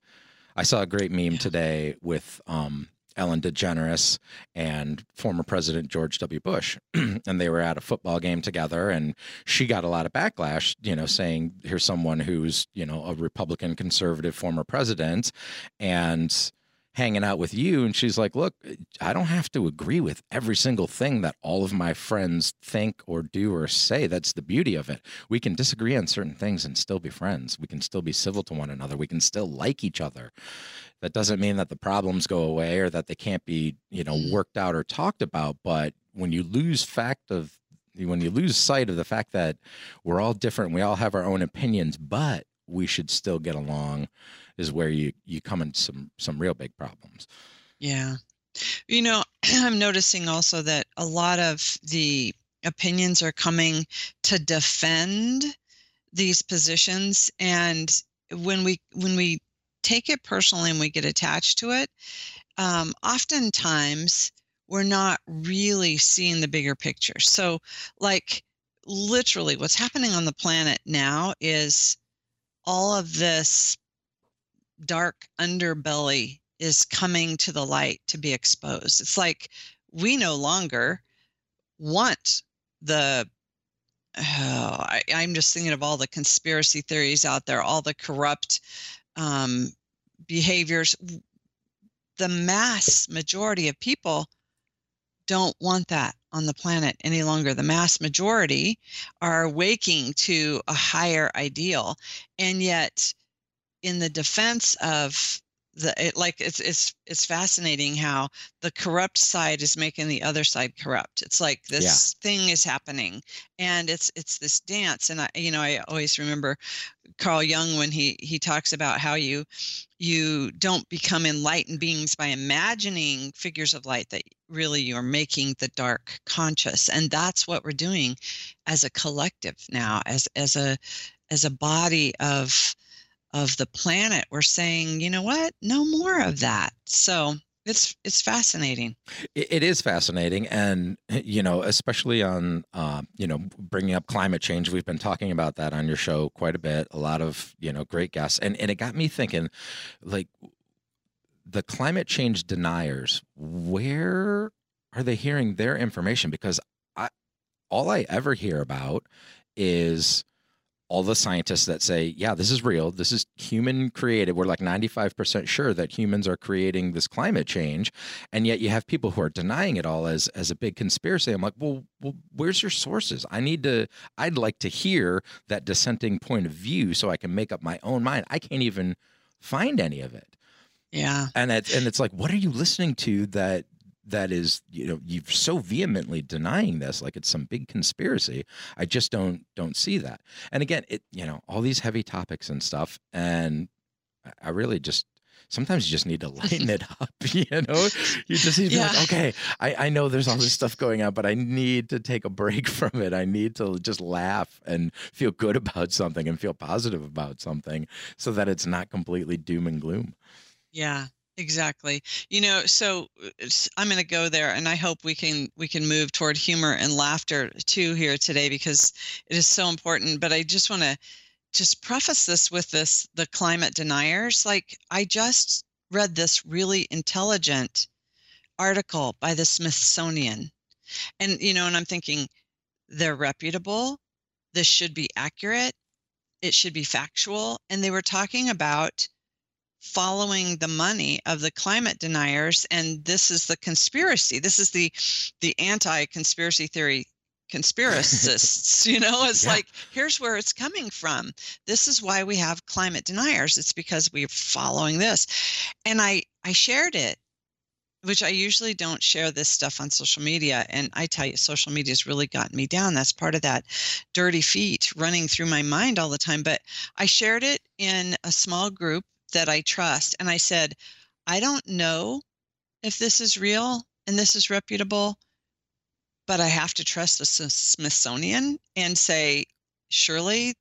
I 0.57 0.63
saw 0.63 0.83
a 0.83 0.87
great 0.87 1.13
meme 1.13 1.39
today 1.39 1.95
with 2.03 2.41
um, 2.47 2.89
Ellen 3.17 3.41
DeGeneres 3.41 4.19
and 4.55 5.05
former 5.15 5.43
President 5.43 5.89
George 5.89 6.19
W. 6.19 6.41
Bush. 6.41 6.79
and 6.95 7.41
they 7.41 7.49
were 7.49 7.61
at 7.61 7.79
a 7.79 7.81
football 7.81 8.21
game 8.21 8.43
together, 8.43 8.91
and 8.91 9.15
she 9.45 9.67
got 9.67 9.85
a 9.85 9.89
lot 9.89 10.07
of 10.07 10.13
backlash, 10.13 10.77
you 10.83 10.97
know, 10.97 11.07
saying, 11.07 11.53
here's 11.63 11.85
someone 11.85 12.21
who's, 12.21 12.67
you 12.75 12.87
know, 12.87 13.05
a 13.05 13.15
Republican 13.15 13.77
conservative 13.77 14.35
former 14.35 14.65
president. 14.65 15.33
And 15.79 16.53
hanging 16.95 17.23
out 17.23 17.39
with 17.39 17.55
you 17.55 17.85
and 17.85 17.95
she's 17.95 18.19
like 18.19 18.35
look 18.35 18.55
i 19.01 19.13
don't 19.13 19.27
have 19.27 19.51
to 19.51 19.67
agree 19.69 20.01
with 20.01 20.23
every 20.31 20.57
single 20.57 20.89
thing 20.89 21.21
that 21.21 21.37
all 21.41 21.65
of 21.65 21.73
my 21.73 21.95
friends 21.95 22.53
think 22.63 23.01
or 23.07 23.23
do 23.23 23.55
or 23.55 23.69
say 23.69 24.07
that's 24.07 24.33
the 24.33 24.43
beauty 24.43 24.75
of 24.75 24.91
it 24.91 25.01
we 25.29 25.39
can 25.39 25.55
disagree 25.55 25.97
on 25.97 26.07
certain 26.07 26.35
things 26.35 26.65
and 26.65 26.77
still 26.77 26.99
be 26.99 27.09
friends 27.09 27.59
we 27.61 27.67
can 27.67 27.81
still 27.81 28.03
be 28.03 28.13
civil 28.13 28.43
to 28.43 28.55
one 28.55 28.71
another 28.71 28.97
we 28.97 29.07
can 29.07 29.21
still 29.21 29.49
like 29.49 29.85
each 29.85 30.01
other 30.01 30.33
that 31.01 31.13
doesn't 31.13 31.41
mean 31.41 31.57
that 31.57 31.69
the 31.69 31.77
problems 31.77 32.27
go 32.27 32.43
away 32.43 32.79
or 32.79 32.91
that 32.91 33.07
they 33.07 33.15
can't 33.15 33.45
be 33.45 33.77
you 33.91 34.05
know 34.05 34.15
mm-hmm. 34.15 34.33
worked 34.33 34.57
out 34.57 34.75
or 34.75 34.85
talked 34.85 35.23
about 35.23 35.57
but 35.65 35.95
when 36.13 36.33
you 36.33 36.43
lose 36.43 36.83
fact 36.83 37.31
of 37.31 37.59
when 37.97 38.21
you 38.21 38.31
lose 38.31 38.57
sight 38.57 38.89
of 38.89 38.97
the 38.97 39.05
fact 39.05 39.33
that 39.33 39.57
we're 40.05 40.21
all 40.21 40.35
different 40.35 40.73
we 40.73 40.83
all 40.83 40.97
have 40.97 41.15
our 41.15 41.25
own 41.25 41.43
opinions 41.43 41.97
but 41.97 42.45
we 42.67 42.87
should 42.87 43.11
still 43.11 43.39
get 43.39 43.55
along 43.55 44.09
is 44.57 44.73
where 44.73 44.89
you 44.89 45.13
you 45.25 45.41
come 45.41 45.63
into 45.63 45.81
some 45.81 46.11
some 46.19 46.39
real 46.39 46.55
big 46.55 46.77
problems 46.77 47.27
yeah 47.79 48.17
you 48.89 49.03
know 49.03 49.23
i'm 49.55 49.79
noticing 49.79 50.29
also 50.29 50.63
that 50.63 50.87
a 50.97 51.05
lot 51.05 51.39
of 51.39 51.77
the 51.83 52.35
opinions 52.65 53.23
are 53.23 53.33
coming 53.33 53.87
to 54.23 54.39
defend 54.39 55.45
these 56.13 56.43
positions 56.43 57.31
and 57.39 58.03
when 58.33 58.65
we 58.65 58.81
when 58.95 59.17
we 59.17 59.41
take 59.83 60.09
it 60.09 60.23
personally 60.23 60.71
and 60.71 60.81
we 60.81 60.91
get 60.91 61.05
attached 61.05 61.59
to 61.59 61.71
it, 61.71 61.91
um, 62.59 62.93
oftentimes 63.03 64.33
we're 64.69 64.83
not 64.83 65.21
really 65.27 65.97
seeing 65.97 66.41
the 66.41 66.49
bigger 66.49 66.75
picture. 66.75 67.19
So, 67.19 67.61
like, 67.99 68.45
literally, 68.87 69.57
what's 69.57 69.75
happening 69.75 70.13
on 70.13 70.25
the 70.25 70.33
planet 70.33 70.79
now 70.87 71.35
is 71.41 71.97
all 72.65 72.95
of 72.95 73.17
this 73.17 73.77
dark 74.85 75.27
underbelly 75.39 76.41
is 76.59 76.85
coming 76.85 77.37
to 77.39 77.53
the 77.53 77.65
light 77.65 78.01
to 78.07 78.19
be 78.19 78.33
exposed. 78.33 79.01
It's 79.01 79.19
like 79.19 79.51
we 79.93 80.17
no 80.17 80.37
longer 80.37 81.03
want 81.79 82.43
the 82.83 83.29
oh, 84.19 84.23
I, 84.23 85.03
am 85.09 85.35
just 85.35 85.53
thinking 85.53 85.73
of 85.73 85.83
all 85.83 85.97
the 85.97 86.09
conspiracy 86.09 86.83
theories 86.83 87.25
out 87.25 87.47
there, 87.47 87.63
all 87.63 87.83
the 87.83 87.95
corrupt 87.95 88.61
um, 89.17 89.73
behaviors, 90.27 90.95
the 92.19 92.29
mass 92.29 93.09
majority 93.09 93.69
of 93.69 93.79
people 93.81 94.27
don't 95.27 95.57
want 95.61 95.89
that 95.89 96.15
on 96.33 96.47
the 96.47 96.55
planet 96.55 96.97
any 97.05 97.23
longer. 97.23 97.55
The 97.55 97.63
mass 97.63 98.01
majority 98.01 98.79
are 99.23 99.49
waking 99.49 100.15
to 100.15 100.61
a 100.69 100.75
higher 100.75 101.31
ideal. 101.35 101.97
And 102.39 102.63
yet, 102.63 103.15
in 103.83 103.99
the 103.99 104.09
defense 104.09 104.77
of 104.83 105.41
the 105.81 105.95
it, 105.99 106.17
like 106.17 106.41
it's 106.41 106.61
it's 106.61 106.95
it's 107.07 107.25
fascinating 107.25 107.95
how 107.97 108.29
the 108.63 108.71
corrupt 108.73 109.19
side 109.19 109.63
is 109.63 109.77
making 109.77 110.09
the 110.09 110.23
other 110.23 110.45
side 110.45 110.73
corrupt 110.79 111.23
it's 111.23 111.41
like 111.41 111.63
this 111.65 112.15
yeah. 112.25 112.29
thing 112.29 112.49
is 112.49 112.63
happening 112.65 113.23
and 113.59 113.91
it's 113.91 114.11
it's 114.15 114.39
this 114.39 114.61
dance 114.61 115.11
and 115.11 115.21
i 115.21 115.29
you 115.35 115.51
know 115.51 115.61
i 115.61 115.79
always 115.89 116.19
remember 116.19 116.57
carl 117.19 117.43
jung 117.43 117.77
when 117.77 117.91
he 117.91 118.17
he 118.21 118.39
talks 118.39 118.73
about 118.73 119.01
how 119.01 119.15
you 119.15 119.45
you 119.99 120.51
don't 120.53 120.89
become 120.89 121.27
enlightened 121.27 121.81
beings 121.81 122.15
by 122.15 122.27
imagining 122.27 123.33
figures 123.33 123.75
of 123.75 123.87
light 123.87 124.09
that 124.11 124.23
really 124.49 124.81
you're 124.81 125.03
making 125.03 125.55
the 125.59 125.69
dark 125.69 126.19
conscious 126.27 126.89
and 126.89 127.11
that's 127.11 127.47
what 127.49 127.65
we're 127.65 127.71
doing 127.71 128.15
as 128.67 128.85
a 128.85 128.91
collective 128.91 129.57
now 129.71 130.01
as 130.07 130.29
as 130.37 130.57
a 130.57 130.77
as 131.31 131.45
a 131.45 131.51
body 131.51 132.13
of 132.21 132.75
of 133.33 133.57
the 133.57 133.67
planet 133.67 134.25
we're 134.31 134.43
saying 134.43 135.01
you 135.01 135.11
know 135.11 135.23
what? 135.23 135.53
No 135.63 135.85
more 135.85 136.21
of 136.21 136.41
that. 136.41 136.73
So 136.85 137.35
it's 137.67 137.95
it's 138.05 138.23
fascinating. 138.23 138.97
It 139.35 139.63
is 139.63 139.81
fascinating 139.81 140.47
and 140.49 140.97
you 141.11 141.43
know 141.43 141.63
especially 141.63 142.23
on 142.23 142.65
uh, 142.73 143.03
you 143.17 143.27
know 143.27 143.39
bringing 143.59 143.95
up 143.95 144.07
climate 144.07 144.43
change 144.43 144.71
we've 144.71 144.85
been 144.85 144.99
talking 144.99 145.31
about 145.31 145.57
that 145.57 145.73
on 145.73 145.87
your 145.87 145.97
show 145.97 146.31
quite 146.31 146.55
a 146.55 146.59
bit 146.59 146.89
a 146.91 146.99
lot 146.99 147.21
of 147.21 147.55
you 147.59 147.73
know 147.73 147.85
great 147.85 148.13
guests 148.13 148.39
and 148.39 148.57
and 148.57 148.71
it 148.71 148.77
got 148.77 148.95
me 148.95 149.09
thinking 149.09 149.49
like 150.03 150.29
the 151.47 151.63
climate 151.63 152.07
change 152.07 152.45
deniers 152.45 153.23
where 153.37 154.53
are 154.93 155.03
they 155.03 155.15
hearing 155.15 155.55
their 155.55 155.77
information? 155.77 156.31
Because 156.31 156.61
i 156.97 157.09
all 157.69 157.91
i 157.91 158.05
ever 158.09 158.35
hear 158.35 158.61
about 158.61 159.05
is 159.57 160.25
all 160.91 161.05
the 161.05 161.15
scientists 161.15 161.67
that 161.67 161.81
say, 161.81 162.15
yeah, 162.17 162.35
this 162.35 162.51
is 162.51 162.65
real. 162.65 162.91
This 162.91 163.13
is 163.13 163.25
human 163.37 163.91
created. 163.91 164.33
We're 164.33 164.45
like 164.45 164.59
95% 164.59 165.47
sure 165.47 165.73
that 165.73 165.97
humans 165.97 166.27
are 166.27 166.37
creating 166.37 166.93
this 166.93 167.07
climate 167.07 167.47
change. 167.47 167.93
And 168.33 168.45
yet 168.45 168.59
you 168.59 168.71
have 168.71 168.89
people 168.89 169.13
who 169.13 169.23
are 169.23 169.31
denying 169.31 169.77
it 169.77 169.87
all 169.87 170.09
as, 170.09 170.27
as 170.29 170.51
a 170.51 170.57
big 170.57 170.75
conspiracy. 170.75 171.31
I'm 171.31 171.43
like, 171.43 171.55
well, 171.57 171.85
well, 172.01 172.15
where's 172.35 172.61
your 172.61 172.71
sources? 172.71 173.25
I 173.31 173.39
need 173.39 173.63
to, 173.63 173.87
I'd 174.19 174.37
like 174.37 174.59
to 174.59 174.69
hear 174.69 175.23
that 175.47 175.65
dissenting 175.65 176.19
point 176.19 176.47
of 176.47 176.53
view 176.53 176.93
so 176.93 177.09
I 177.09 177.17
can 177.17 177.33
make 177.33 177.53
up 177.53 177.63
my 177.63 177.79
own 177.85 178.03
mind. 178.03 178.25
I 178.29 178.41
can't 178.41 178.63
even 178.63 178.97
find 179.39 179.81
any 179.81 180.01
of 180.01 180.13
it. 180.13 180.37
Yeah. 180.91 181.29
And 181.37 181.53
it's, 181.53 181.73
and 181.73 181.87
it's 181.87 182.01
like, 182.01 182.11
what 182.11 182.33
are 182.33 182.37
you 182.37 182.51
listening 182.51 182.97
to 182.97 183.27
that 183.27 183.65
that 184.11 184.33
is 184.33 184.63
you 184.71 184.87
know 184.87 185.01
you're 185.05 185.23
so 185.25 185.59
vehemently 185.59 186.23
denying 186.23 186.79
this 186.79 187.03
like 187.03 187.17
it's 187.17 187.29
some 187.29 187.45
big 187.45 187.69
conspiracy 187.69 188.45
i 188.77 188.85
just 188.85 189.11
don't 189.11 189.45
don't 189.57 189.77
see 189.77 189.99
that. 189.99 190.21
And 190.53 190.63
again 190.63 190.85
it 190.89 191.03
you 191.13 191.27
know 191.27 191.41
all 191.49 191.61
these 191.61 191.81
heavy 191.81 192.03
topics 192.03 192.49
and 192.49 192.63
stuff 192.63 192.99
and 193.13 193.69
i 194.43 194.51
really 194.51 194.79
just 194.79 195.07
sometimes 195.49 195.89
you 195.89 195.91
just 195.91 196.07
need 196.07 196.21
to 196.21 196.29
lighten 196.41 196.71
it 196.71 196.83
up 197.01 197.11
you 197.33 197.45
know? 197.51 197.89
You 198.27 198.37
just 198.37 198.59
need 198.59 198.71
to 198.71 198.77
yeah. 198.77 198.91
be 198.91 198.97
like 198.97 199.05
okay 199.05 199.35
I, 199.59 199.87
I 199.87 199.89
know 199.89 200.09
there's 200.09 200.29
all 200.29 200.37
this 200.37 200.53
stuff 200.53 200.77
going 200.77 201.03
on 201.03 201.15
but 201.15 201.27
i 201.27 201.35
need 201.35 201.89
to 201.91 202.01
take 202.01 202.25
a 202.25 202.31
break 202.31 202.69
from 202.81 203.03
it. 203.03 203.13
I 203.13 203.25
need 203.25 203.57
to 203.57 203.79
just 203.79 204.01
laugh 204.01 204.61
and 204.67 204.93
feel 204.95 205.31
good 205.31 205.57
about 205.57 205.93
something 205.93 206.29
and 206.29 206.39
feel 206.39 206.55
positive 206.55 207.05
about 207.05 207.41
something 207.41 207.87
so 208.17 208.33
that 208.33 208.49
it's 208.49 208.67
not 208.67 208.91
completely 208.91 209.37
doom 209.37 209.67
and 209.67 209.81
gloom. 209.81 210.15
Yeah 210.73 211.07
Exactly. 211.41 212.03
You 212.29 212.41
know, 212.43 212.67
so 212.67 213.09
uh, 213.25 213.49
I'm 213.77 213.89
going 213.89 213.99
to 213.99 214.05
go 214.07 214.29
there 214.29 214.51
and 214.55 214.69
I 214.69 214.75
hope 214.77 215.03
we 215.03 215.15
can 215.15 215.49
we 215.57 215.67
can 215.69 215.89
move 215.89 216.13
toward 216.13 216.37
humor 216.37 216.73
and 216.75 216.93
laughter 216.93 217.51
too 217.67 217.95
here 217.95 218.19
today 218.19 218.49
because 218.49 218.93
it 219.27 219.37
is 219.37 219.49
so 219.49 219.69
important, 219.69 220.21
but 220.21 220.33
I 220.33 220.43
just 220.43 220.71
want 220.71 220.83
to 220.83 220.97
just 221.53 221.83
preface 221.83 222.27
this 222.27 222.51
with 222.51 222.71
this 222.71 223.09
the 223.15 223.27
climate 223.29 223.75
deniers 223.75 224.47
like 224.47 224.77
I 224.91 225.05
just 225.07 225.65
read 225.91 226.15
this 226.15 226.45
really 226.47 226.87
intelligent 226.91 227.89
article 228.59 229.17
by 229.21 229.35
the 229.35 229.45
Smithsonian. 229.47 230.51
And 231.21 231.41
you 231.41 231.55
know, 231.55 231.67
and 231.67 231.77
I'm 231.77 231.87
thinking 231.87 232.29
they're 232.89 233.17
reputable, 233.17 233.99
this 234.55 234.69
should 234.69 234.95
be 234.95 235.09
accurate, 235.17 235.75
it 236.43 236.55
should 236.55 236.75
be 236.75 236.85
factual, 236.85 237.61
and 237.71 237.85
they 237.85 237.91
were 237.93 238.03
talking 238.03 238.51
about 238.51 239.09
following 239.81 240.57
the 240.57 240.69
money 240.69 241.21
of 241.27 241.41
the 241.41 241.51
climate 241.51 241.99
deniers 241.99 242.67
and 242.71 243.05
this 243.05 243.31
is 243.31 243.47
the 243.47 243.57
conspiracy. 243.57 244.39
This 244.39 244.59
is 244.59 244.71
the 244.71 244.93
the 245.41 245.59
anti-conspiracy 245.59 246.67
theory 246.67 247.07
conspiracists 247.51 248.87
you 248.87 249.01
know? 249.01 249.25
It's 249.29 249.45
yeah. 249.45 249.53
like 249.53 249.67
here's 249.91 250.21
where 250.21 250.37
it's 250.37 250.53
coming 250.53 250.91
from. 250.91 251.33
This 251.67 251.89
is 251.89 252.03
why 252.03 252.25
we 252.25 252.37
have 252.37 252.67
climate 252.67 253.05
deniers. 253.05 253.57
It's 253.57 253.73
because 253.73 254.13
we're 254.13 254.29
following 254.29 254.99
this. 254.99 255.27
And 255.87 256.01
i 256.01 256.23
i 256.45 256.53
shared 256.53 256.95
it 256.95 257.19
which 258.03 258.23
i 258.23 258.29
usually 258.29 258.73
don't 258.73 259.03
share 259.03 259.31
this 259.31 259.49
stuff 259.49 259.81
on 259.81 259.91
social 259.91 260.23
media. 260.23 260.67
And 260.69 260.91
i 260.93 261.07
tell 261.07 261.27
you 261.27 261.37
social 261.39 261.73
media 261.73 261.93
has 261.93 262.07
really 262.07 262.27
gotten 262.27 262.57
me 262.57 262.67
down. 262.67 262.93
That's 262.93 263.13
part 263.13 263.35
of 263.35 263.43
that 263.43 263.65
dirty 264.13 264.43
feet 264.43 264.93
running 264.95 265.27
through 265.27 265.47
my 265.47 265.63
mind 265.63 265.99
all 265.99 266.11
the 266.11 266.19
time. 266.19 266.43
But 266.43 266.61
i 266.99 267.07
shared 267.07 267.45
it 267.45 267.61
in 267.79 268.15
a 268.25 268.31
small 268.33 268.69
group 268.71 269.05
that 269.31 269.49
I 269.49 269.61
trust. 269.63 270.17
And 270.21 270.29
I 270.29 270.37
said, 270.37 270.75
I 271.27 271.41
don't 271.41 271.67
know 271.67 272.23
if 272.83 272.99
this 272.99 273.21
is 273.21 273.39
real 273.39 273.83
and 274.07 274.19
this 274.19 274.35
is 274.35 274.51
reputable, 274.51 275.19
but 276.27 276.41
I 276.41 276.49
have 276.49 276.75
to 276.75 276.85
trust 276.85 277.19
the 277.19 277.27
Smithsonian 277.27 278.59
and 278.77 278.97
say, 278.97 279.45
surely 279.89 280.55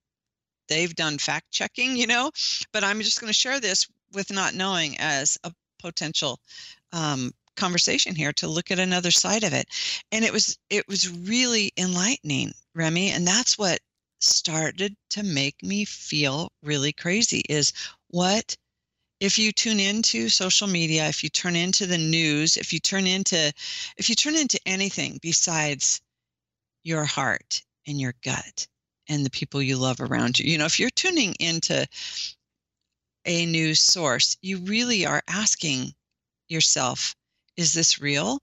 they've 0.67 0.95
done 0.95 1.17
fact 1.17 1.51
checking, 1.51 1.95
you 1.95 2.07
know? 2.07 2.31
But 2.71 2.83
I'm 2.83 3.01
just 3.01 3.19
going 3.19 3.29
to 3.29 3.33
share 3.33 3.59
this 3.59 3.87
with 4.13 4.31
not 4.31 4.53
knowing 4.53 4.97
as 4.99 5.37
a 5.43 5.53
potential 5.79 6.39
um, 6.91 7.31
conversation 7.59 8.15
here 8.15 8.33
to 8.33 8.47
look 8.47 8.71
at 8.71 8.79
another 8.79 9.11
side 9.11 9.43
of 9.43 9.53
it 9.53 9.67
and 10.13 10.23
it 10.23 10.31
was 10.31 10.57
it 10.69 10.87
was 10.87 11.09
really 11.09 11.71
enlightening 11.77 12.53
remy 12.73 13.09
and 13.09 13.27
that's 13.27 13.57
what 13.57 13.79
started 14.21 14.95
to 15.09 15.23
make 15.23 15.61
me 15.61 15.83
feel 15.83 16.51
really 16.63 16.93
crazy 16.93 17.43
is 17.49 17.73
what 18.09 18.57
if 19.19 19.37
you 19.37 19.51
tune 19.51 19.79
into 19.79 20.29
social 20.29 20.67
media 20.67 21.07
if 21.07 21.23
you 21.23 21.29
turn 21.29 21.55
into 21.55 21.85
the 21.85 21.97
news 21.97 22.57
if 22.57 22.71
you 22.73 22.79
turn 22.79 23.05
into 23.05 23.51
if 23.97 24.09
you 24.09 24.15
turn 24.15 24.35
into 24.35 24.59
anything 24.65 25.19
besides 25.21 26.01
your 26.83 27.05
heart 27.05 27.61
and 27.87 27.99
your 27.99 28.13
gut 28.23 28.67
and 29.07 29.25
the 29.25 29.29
people 29.29 29.61
you 29.61 29.77
love 29.77 29.99
around 29.99 30.39
you? 30.39 30.49
You 30.49 30.57
know 30.57 30.65
if 30.65 30.79
you're 30.79 30.89
tuning 30.89 31.35
into 31.39 31.85
a 33.25 33.45
news 33.45 33.79
source 33.79 34.37
you 34.41 34.59
really 34.59 35.05
are 35.05 35.21
asking 35.27 35.93
yourself 36.47 37.15
is 37.59 37.73
this 37.73 37.99
real? 37.99 38.39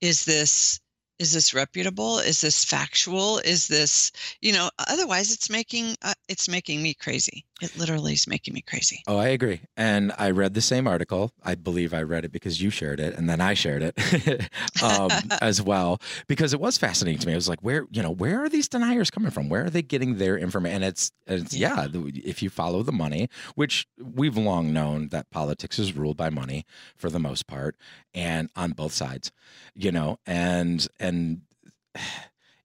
Is 0.00 0.24
this 0.24 0.80
is 1.18 1.32
this 1.32 1.54
reputable? 1.54 2.18
Is 2.18 2.40
this 2.40 2.64
factual? 2.64 3.38
Is 3.38 3.68
this 3.68 4.12
you 4.40 4.52
know 4.52 4.70
otherwise 4.88 5.32
it's 5.32 5.48
making 5.48 5.96
uh, 6.02 6.14
it's 6.28 6.48
making 6.48 6.82
me 6.82 6.94
crazy. 6.94 7.44
It 7.62 7.76
literally 7.78 8.14
is 8.14 8.26
making 8.26 8.54
me 8.54 8.62
crazy. 8.62 9.02
Oh 9.06 9.18
i 9.18 9.28
agree. 9.28 9.60
And 9.76 10.12
i 10.18 10.30
read 10.30 10.54
the 10.54 10.60
same 10.60 10.86
article. 10.86 11.32
I 11.42 11.54
believe 11.54 11.94
i 11.94 12.02
read 12.02 12.24
it 12.24 12.32
because 12.32 12.60
you 12.60 12.70
shared 12.70 13.00
it 13.00 13.16
and 13.16 13.28
then 13.28 13.40
i 13.40 13.54
shared 13.54 13.82
it 13.82 14.50
um, 14.82 15.10
as 15.40 15.62
well 15.62 16.00
because 16.26 16.52
it 16.52 16.60
was 16.60 16.76
fascinating 16.78 17.20
to 17.20 17.26
me. 17.26 17.32
I 17.32 17.36
was 17.36 17.48
like 17.48 17.60
where 17.62 17.86
you 17.90 18.02
know 18.02 18.10
where 18.10 18.42
are 18.42 18.48
these 18.48 18.68
deniers 18.68 19.10
coming 19.10 19.30
from? 19.30 19.48
Where 19.48 19.64
are 19.64 19.70
they 19.70 19.82
getting 19.82 20.16
their 20.16 20.36
information 20.36 20.76
and 20.76 20.84
it's 20.84 21.12
it's 21.26 21.54
yeah. 21.54 21.86
yeah 21.92 22.02
if 22.24 22.42
you 22.42 22.50
follow 22.50 22.82
the 22.82 22.92
money 22.92 23.28
which 23.54 23.86
we've 23.98 24.36
long 24.36 24.72
known 24.72 25.08
that 25.08 25.30
politics 25.30 25.78
is 25.78 25.96
ruled 25.96 26.16
by 26.16 26.30
money 26.30 26.64
for 26.96 27.08
the 27.08 27.18
most 27.18 27.46
part 27.46 27.76
and 28.14 28.50
on 28.56 28.72
both 28.72 28.92
sides 28.92 29.32
you 29.74 29.92
know 29.92 30.18
and 30.26 30.86
and 31.04 31.42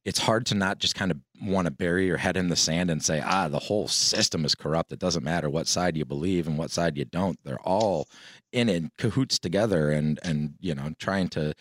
it's 0.06 0.20
hard 0.20 0.46
to 0.48 0.56
not 0.56 0.80
just 0.80 0.96
kind 0.96 1.12
of 1.12 1.18
want 1.42 1.66
to 1.66 1.72
bury 1.72 2.08
your 2.08 2.18
head 2.18 2.36
in 2.38 2.48
the 2.48 2.56
sand 2.56 2.90
and 2.90 3.04
say 3.04 3.22
ah 3.24 3.48
the 3.48 3.60
whole 3.60 3.88
system 3.88 4.46
is 4.46 4.56
corrupt. 4.56 4.92
It 4.92 5.00
doesn't 5.00 5.24
matter 5.24 5.50
what 5.50 5.68
side 5.68 5.98
you 5.98 6.06
believe 6.06 6.48
and 6.48 6.58
what 6.58 6.72
side 6.72 6.98
you 6.98 7.06
don't. 7.06 7.38
They're 7.44 7.62
all 7.62 8.08
in 8.52 8.70
it 8.70 8.84
cahoots 8.98 9.38
together 9.40 9.92
and 9.92 10.20
and 10.24 10.56
you 10.60 10.74
know 10.74 10.94
trying 11.00 11.28
to 11.30 11.54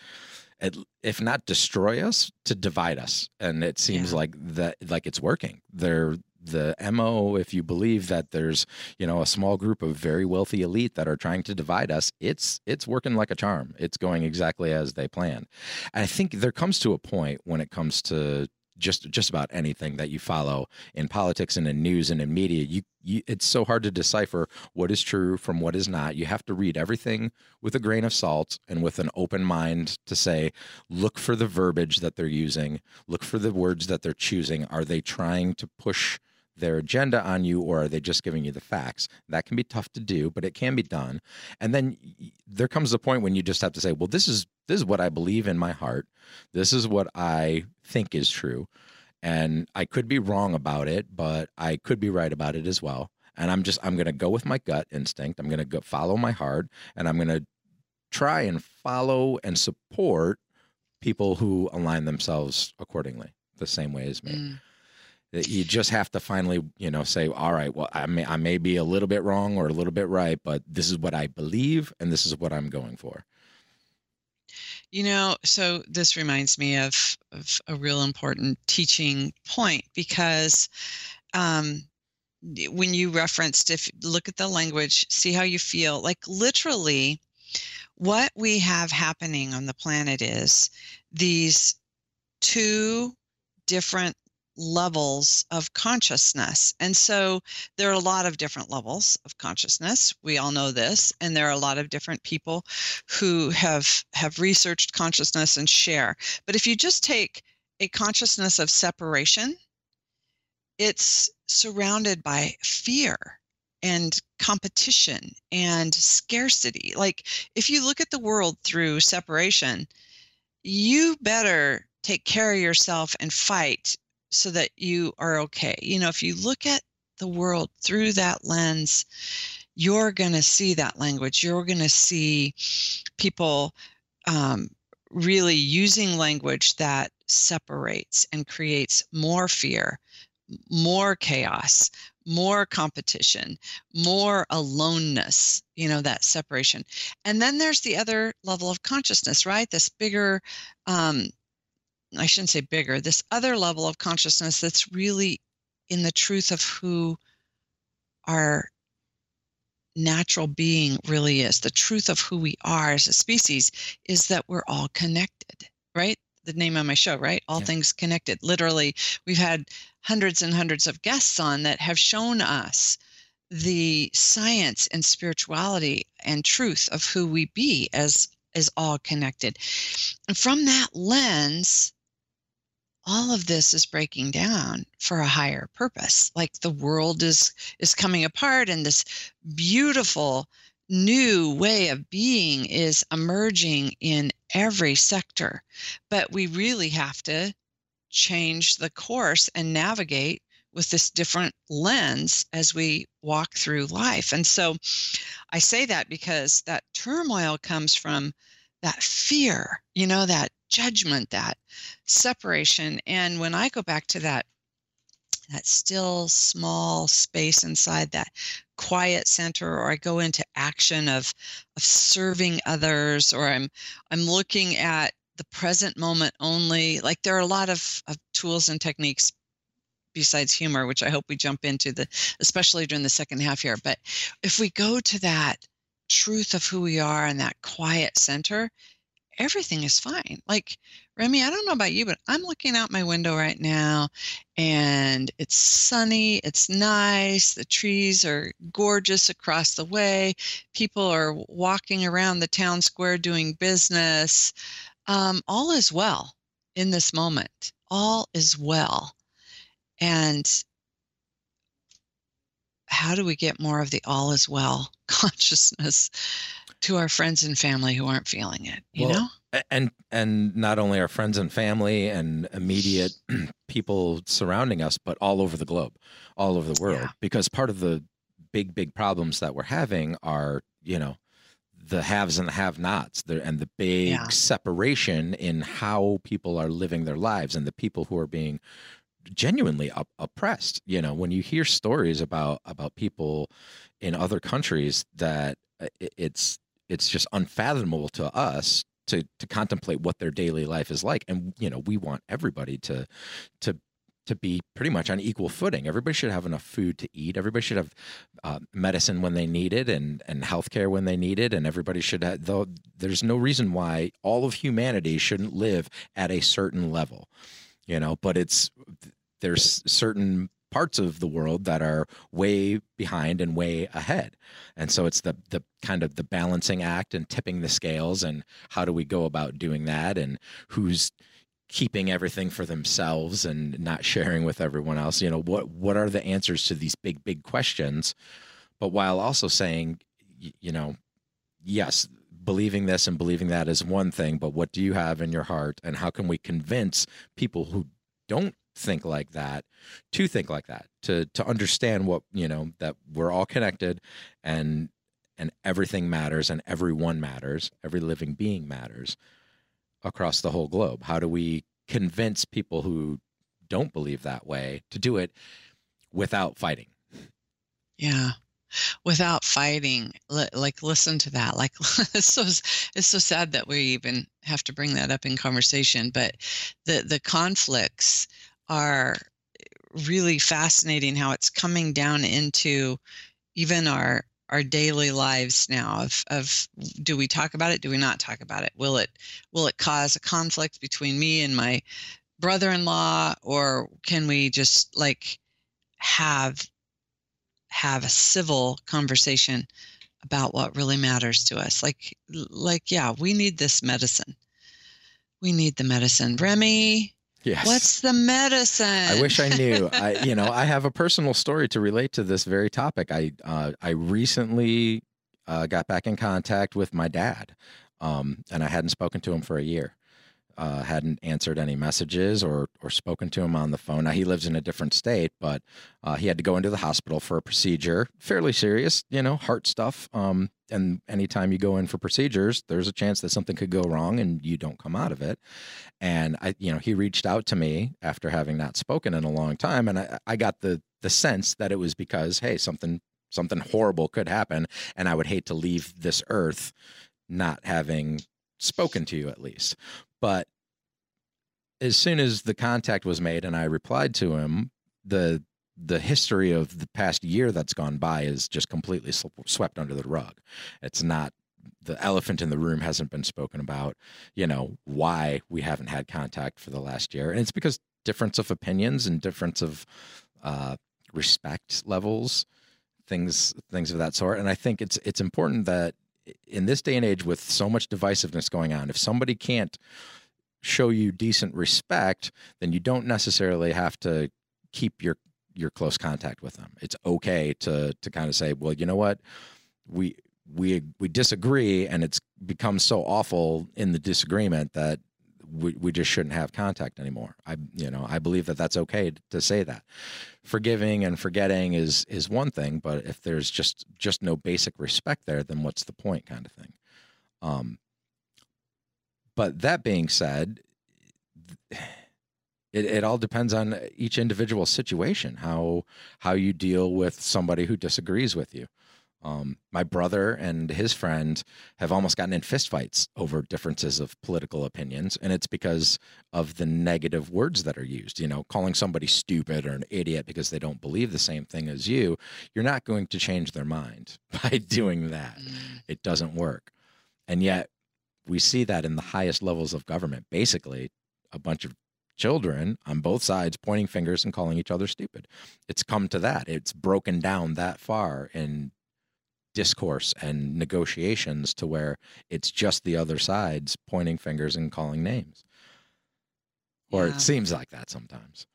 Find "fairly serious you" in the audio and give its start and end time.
428.17-429.23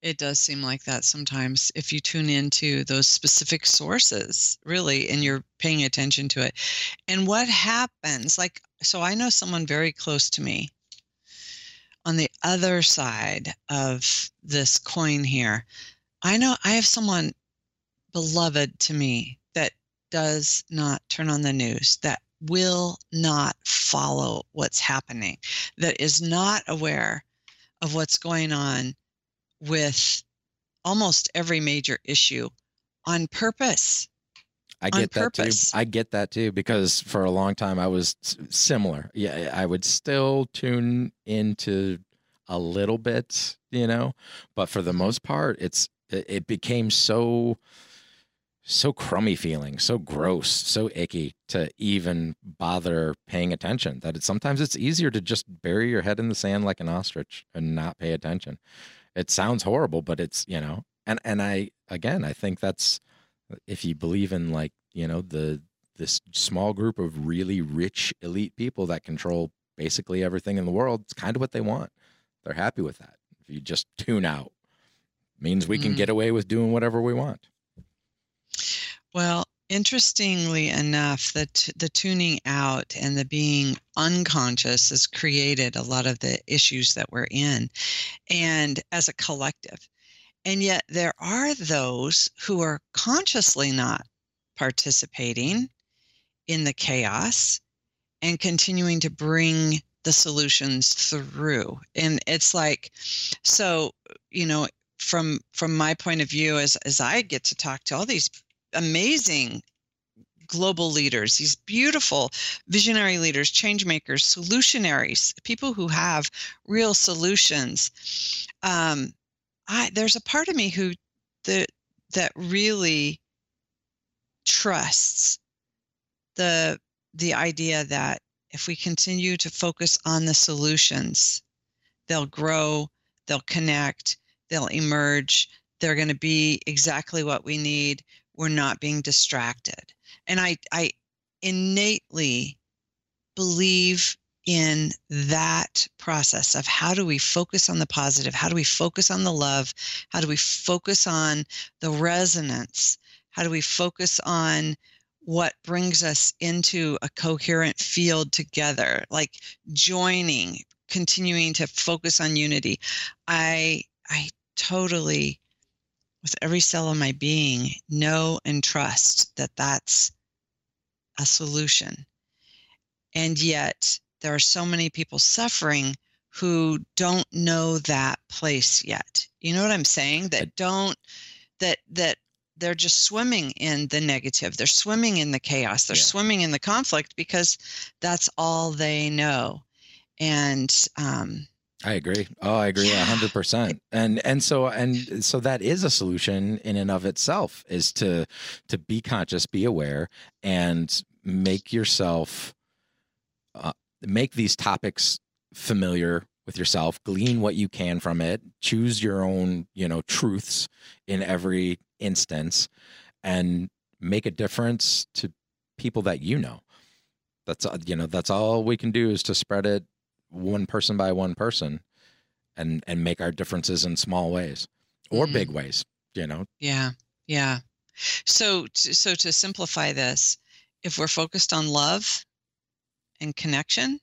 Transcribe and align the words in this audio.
It 0.00 0.18
does 0.18 0.38
seem 0.38 0.62
like 0.62 0.84
that 0.84 1.04
sometimes 1.04 1.72
if 1.74 1.92
you 1.92 1.98
tune 1.98 2.30
into 2.30 2.84
those 2.84 3.08
specific 3.08 3.66
sources, 3.66 4.58
really, 4.64 5.08
and 5.08 5.24
you're 5.24 5.42
paying 5.58 5.82
attention 5.82 6.28
to 6.30 6.42
it. 6.42 6.54
And 7.08 7.26
what 7.26 7.48
happens, 7.48 8.38
like, 8.38 8.60
so 8.80 9.02
I 9.02 9.14
know 9.14 9.28
someone 9.28 9.66
very 9.66 9.90
close 9.90 10.30
to 10.30 10.40
me 10.40 10.70
on 12.04 12.16
the 12.16 12.30
other 12.44 12.80
side 12.80 13.52
of 13.68 14.30
this 14.42 14.78
coin 14.78 15.24
here. 15.24 15.66
I 16.22 16.36
know 16.36 16.56
I 16.64 16.70
have 16.70 16.86
someone 16.86 17.32
beloved 18.12 18.78
to 18.80 18.94
me 18.94 19.38
does 20.10 20.64
not 20.70 21.02
turn 21.08 21.28
on 21.28 21.42
the 21.42 21.52
news, 21.52 21.98
that 22.02 22.20
will 22.42 22.98
not 23.12 23.56
follow 23.64 24.42
what's 24.52 24.80
happening, 24.80 25.36
that 25.78 26.00
is 26.00 26.20
not 26.20 26.62
aware 26.68 27.24
of 27.82 27.94
what's 27.94 28.18
going 28.18 28.52
on 28.52 28.94
with 29.60 30.22
almost 30.84 31.28
every 31.34 31.60
major 31.60 31.98
issue 32.04 32.48
on 33.06 33.26
purpose. 33.28 34.08
I 34.80 34.90
get 34.90 35.10
that 35.12 35.34
too. 35.34 35.50
I 35.74 35.84
get 35.84 36.12
that 36.12 36.30
too 36.30 36.52
because 36.52 37.00
for 37.00 37.24
a 37.24 37.30
long 37.30 37.54
time 37.54 37.78
I 37.78 37.88
was 37.88 38.14
similar. 38.48 39.10
Yeah, 39.12 39.50
I 39.52 39.66
would 39.66 39.84
still 39.84 40.46
tune 40.52 41.12
into 41.26 41.98
a 42.48 42.58
little 42.58 42.98
bit, 42.98 43.56
you 43.70 43.86
know, 43.86 44.12
but 44.54 44.68
for 44.68 44.80
the 44.80 44.92
most 44.92 45.22
part, 45.22 45.56
it's 45.60 45.88
it 46.10 46.46
became 46.46 46.90
so 46.90 47.58
so 48.70 48.92
crummy 48.92 49.34
feeling, 49.34 49.78
so 49.78 49.98
gross, 49.98 50.50
so 50.50 50.90
icky 50.94 51.34
to 51.48 51.70
even 51.78 52.36
bother 52.42 53.14
paying 53.26 53.52
attention. 53.52 54.00
That 54.00 54.22
sometimes 54.22 54.60
it's 54.60 54.76
easier 54.76 55.10
to 55.10 55.20
just 55.20 55.46
bury 55.62 55.90
your 55.90 56.02
head 56.02 56.20
in 56.20 56.28
the 56.28 56.34
sand 56.34 56.64
like 56.64 56.80
an 56.80 56.88
ostrich 56.88 57.46
and 57.54 57.74
not 57.74 57.98
pay 57.98 58.12
attention 58.12 58.58
it 59.18 59.30
sounds 59.30 59.64
horrible, 59.64 60.00
but 60.00 60.20
it's 60.20 60.44
you 60.48 60.60
know, 60.60 60.84
and 61.04 61.18
and 61.24 61.42
I 61.42 61.70
again 61.88 62.24
I 62.24 62.32
think 62.32 62.60
that's 62.60 63.00
if 63.66 63.84
you 63.84 63.94
believe 63.96 64.32
in 64.32 64.52
like 64.52 64.72
you 64.92 65.08
know 65.08 65.22
the 65.22 65.60
this 65.96 66.20
small 66.32 66.72
group 66.72 66.98
of 66.98 67.26
really 67.26 67.60
rich 67.60 68.14
elite 68.22 68.54
people 68.54 68.86
that 68.86 69.02
control 69.02 69.50
basically 69.76 70.22
everything 70.22 70.56
in 70.56 70.64
the 70.64 70.70
world, 70.70 71.00
it's 71.02 71.12
kind 71.12 71.36
of 71.36 71.40
what 71.40 71.50
they 71.50 71.60
want. 71.60 71.90
They're 72.44 72.54
happy 72.54 72.82
with 72.82 72.98
that. 72.98 73.16
If 73.40 73.52
you 73.52 73.60
just 73.60 73.88
tune 73.98 74.24
out, 74.24 74.52
means 75.40 75.66
we 75.66 75.78
can 75.78 75.94
mm. 75.94 75.96
get 75.96 76.08
away 76.08 76.30
with 76.30 76.46
doing 76.46 76.70
whatever 76.72 77.02
we 77.02 77.12
want. 77.12 77.48
Well, 79.14 79.44
interestingly 79.68 80.68
enough, 80.68 81.32
the 81.32 81.46
t- 81.46 81.72
the 81.76 81.88
tuning 81.88 82.40
out 82.46 82.94
and 82.96 83.16
the 83.16 83.24
being 83.24 83.78
unconscious 83.96 84.90
has 84.90 85.06
created 85.06 85.76
a 85.76 85.82
lot 85.82 86.06
of 86.06 86.18
the 86.20 86.40
issues 86.46 86.94
that 86.94 87.10
we're 87.10 87.26
in, 87.30 87.70
and 88.30 88.80
as 88.92 89.08
a 89.08 89.14
collective. 89.14 89.88
And 90.44 90.62
yet, 90.62 90.84
there 90.88 91.14
are 91.18 91.54
those 91.54 92.30
who 92.42 92.60
are 92.60 92.80
consciously 92.92 93.72
not 93.72 94.06
participating 94.56 95.70
in 96.46 96.64
the 96.64 96.74
chaos 96.74 97.60
and 98.22 98.40
continuing 98.40 99.00
to 99.00 99.10
bring 99.10 99.82
the 100.04 100.12
solutions 100.12 100.92
through. 100.94 101.80
And 101.94 102.20
it's 102.26 102.54
like, 102.54 102.92
so 103.44 103.92
you 104.30 104.46
know, 104.46 104.68
from 104.98 105.40
from 105.52 105.76
my 105.76 105.94
point 105.94 106.20
of 106.20 106.30
view, 106.30 106.58
as 106.58 106.76
as 106.84 107.00
I 107.00 107.22
get 107.22 107.44
to 107.44 107.54
talk 107.54 107.84
to 107.84 107.96
all 107.96 108.06
these 108.06 108.30
amazing 108.74 109.62
global 110.46 110.90
leaders, 110.90 111.36
these 111.36 111.54
beautiful 111.54 112.30
visionary 112.68 113.18
leaders, 113.18 113.50
change 113.50 113.84
makers, 113.84 114.24
solutionaries, 114.24 115.34
people 115.44 115.74
who 115.74 115.88
have 115.88 116.30
real 116.66 116.94
solutions. 116.94 117.90
Um, 118.62 119.12
I, 119.68 119.90
there's 119.92 120.16
a 120.16 120.22
part 120.22 120.48
of 120.48 120.56
me 120.56 120.70
who 120.70 120.92
the, 121.44 121.66
that 122.14 122.32
really 122.34 123.20
trusts 124.46 125.38
the 126.36 126.78
the 127.14 127.34
idea 127.34 127.84
that 127.84 128.22
if 128.50 128.66
we 128.66 128.76
continue 128.76 129.36
to 129.36 129.50
focus 129.50 129.98
on 130.04 130.24
the 130.24 130.34
solutions, 130.34 131.42
they'll 132.06 132.26
grow, 132.26 132.88
they'll 133.26 133.40
connect, 133.40 134.16
they'll 134.48 134.66
emerge, 134.68 135.48
they're 135.80 135.94
going 135.94 136.08
to 136.08 136.14
be 136.14 136.60
exactly 136.66 137.22
what 137.22 137.44
we 137.44 137.58
need. 137.58 138.02
We're 138.38 138.48
not 138.48 138.78
being 138.78 139.02
distracted. 139.02 139.92
And 140.28 140.38
I, 140.38 140.56
I 140.72 140.92
innately 141.42 142.56
believe 143.34 144.16
in 144.46 144.92
that 145.10 145.86
process 145.98 146.54
of 146.54 146.64
how 146.64 146.94
do 146.94 147.04
we 147.04 147.18
focus 147.18 147.68
on 147.68 147.80
the 147.80 147.86
positive? 147.86 148.34
How 148.34 148.48
do 148.48 148.54
we 148.54 148.64
focus 148.64 149.10
on 149.10 149.24
the 149.24 149.32
love? 149.32 149.74
How 150.10 150.20
do 150.20 150.28
we 150.28 150.36
focus 150.36 151.06
on 151.06 151.44
the 151.80 151.90
resonance? 151.90 152.96
How 153.30 153.42
do 153.42 153.50
we 153.50 153.60
focus 153.60 154.20
on 154.24 154.76
what 155.20 155.54
brings 155.64 156.04
us 156.04 156.32
into 156.40 156.96
a 157.02 157.10
coherent 157.10 157.78
field 157.78 158.30
together, 158.32 159.04
like 159.10 159.34
joining, 159.72 160.62
continuing 160.88 161.52
to 161.54 161.66
focus 161.66 162.20
on 162.20 162.36
unity? 162.36 162.78
I 163.26 163.82
I 164.08 164.30
totally 164.56 165.40
with 166.22 166.34
every 166.42 166.60
cell 166.60 166.90
of 166.90 166.98
my 166.98 167.12
being 167.12 167.70
know 167.88 168.40
and 168.44 168.62
trust 168.62 169.34
that 169.36 169.54
that's 169.56 170.12
a 171.18 171.26
solution. 171.26 172.06
And 173.14 173.40
yet 173.40 173.98
there 174.20 174.34
are 174.34 174.40
so 174.40 174.66
many 174.66 174.90
people 174.90 175.18
suffering 175.18 175.94
who 176.30 176.78
don't 176.96 177.26
know 177.32 177.78
that 177.78 178.18
place 178.28 178.84
yet. 178.84 179.26
You 179.40 179.54
know 179.54 179.62
what 179.62 179.72
I'm 179.72 179.84
saying? 179.84 180.28
That 180.28 180.54
don't 180.56 180.96
that 181.60 181.78
that 181.90 182.18
they're 182.56 182.74
just 182.74 183.04
swimming 183.04 183.52
in 183.52 183.86
the 183.88 184.00
negative. 184.00 184.56
They're 184.56 184.66
swimming 184.66 185.18
in 185.18 185.30
the 185.30 185.40
chaos. 185.40 185.86
They're 185.86 185.96
yeah. 185.96 186.02
swimming 186.02 186.40
in 186.40 186.50
the 186.50 186.58
conflict 186.58 187.14
because 187.16 187.56
that's 188.00 188.28
all 188.36 188.72
they 188.72 189.10
know. 189.10 189.62
And 190.20 190.74
um 190.96 191.46
I 191.84 191.92
agree. 191.92 192.26
Oh, 192.42 192.56
I 192.56 192.66
agree 192.66 192.90
a 192.90 193.04
hundred 193.04 193.32
percent. 193.32 193.80
And 193.92 194.24
and 194.26 194.42
so 194.42 194.66
and 194.66 195.24
so 195.24 195.38
that 195.40 195.62
is 195.62 195.84
a 195.84 195.90
solution 195.90 196.58
in 196.58 196.76
and 196.76 196.90
of 196.90 197.04
itself 197.04 197.64
is 197.68 197.92
to 197.94 198.26
to 198.68 198.78
be 198.78 199.00
conscious, 199.00 199.46
be 199.46 199.64
aware, 199.64 200.08
and 200.42 201.02
make 201.24 201.72
yourself 201.72 202.52
uh, 203.54 203.72
make 204.02 204.32
these 204.32 204.56
topics 204.56 205.20
familiar 205.54 206.24
with 206.46 206.58
yourself 206.58 207.02
glean 207.04 207.40
what 207.40 207.54
you 207.54 207.68
can 207.68 208.00
from 208.00 208.20
it 208.20 208.40
choose 208.60 209.02
your 209.02 209.22
own 209.22 209.66
you 209.74 209.88
know 209.88 210.00
truths 210.02 210.68
in 211.06 211.22
every 211.22 211.78
instance 211.98 212.68
and 213.22 213.68
make 214.00 214.24
a 214.24 214.30
difference 214.30 215.06
to 215.14 215.32
people 215.76 216.02
that 216.02 216.20
you 216.22 216.38
know 216.38 216.60
that's 217.46 217.66
you 217.86 217.96
know 217.96 218.06
that's 218.06 218.30
all 218.30 218.62
we 218.62 218.76
can 218.76 218.90
do 218.90 219.10
is 219.10 219.22
to 219.22 219.34
spread 219.34 219.66
it 219.66 219.84
one 220.30 220.66
person 220.66 220.96
by 220.96 221.12
one 221.12 221.34
person 221.34 221.80
and 222.56 222.82
and 222.86 223.02
make 223.02 223.20
our 223.20 223.32
differences 223.32 223.84
in 223.84 223.96
small 223.96 224.30
ways 224.30 224.66
or 225.10 225.26
mm. 225.26 225.32
big 225.32 225.50
ways 225.50 225.84
you 226.14 226.26
know 226.26 226.44
yeah 226.60 226.90
yeah 227.26 227.58
so 228.26 228.66
so 228.74 229.14
to 229.14 229.32
simplify 229.32 229.92
this 229.92 230.38
if 230.82 230.98
we're 230.98 231.08
focused 231.08 231.52
on 231.52 231.68
love 231.68 232.24
and 233.20 233.34
connection. 233.34 233.98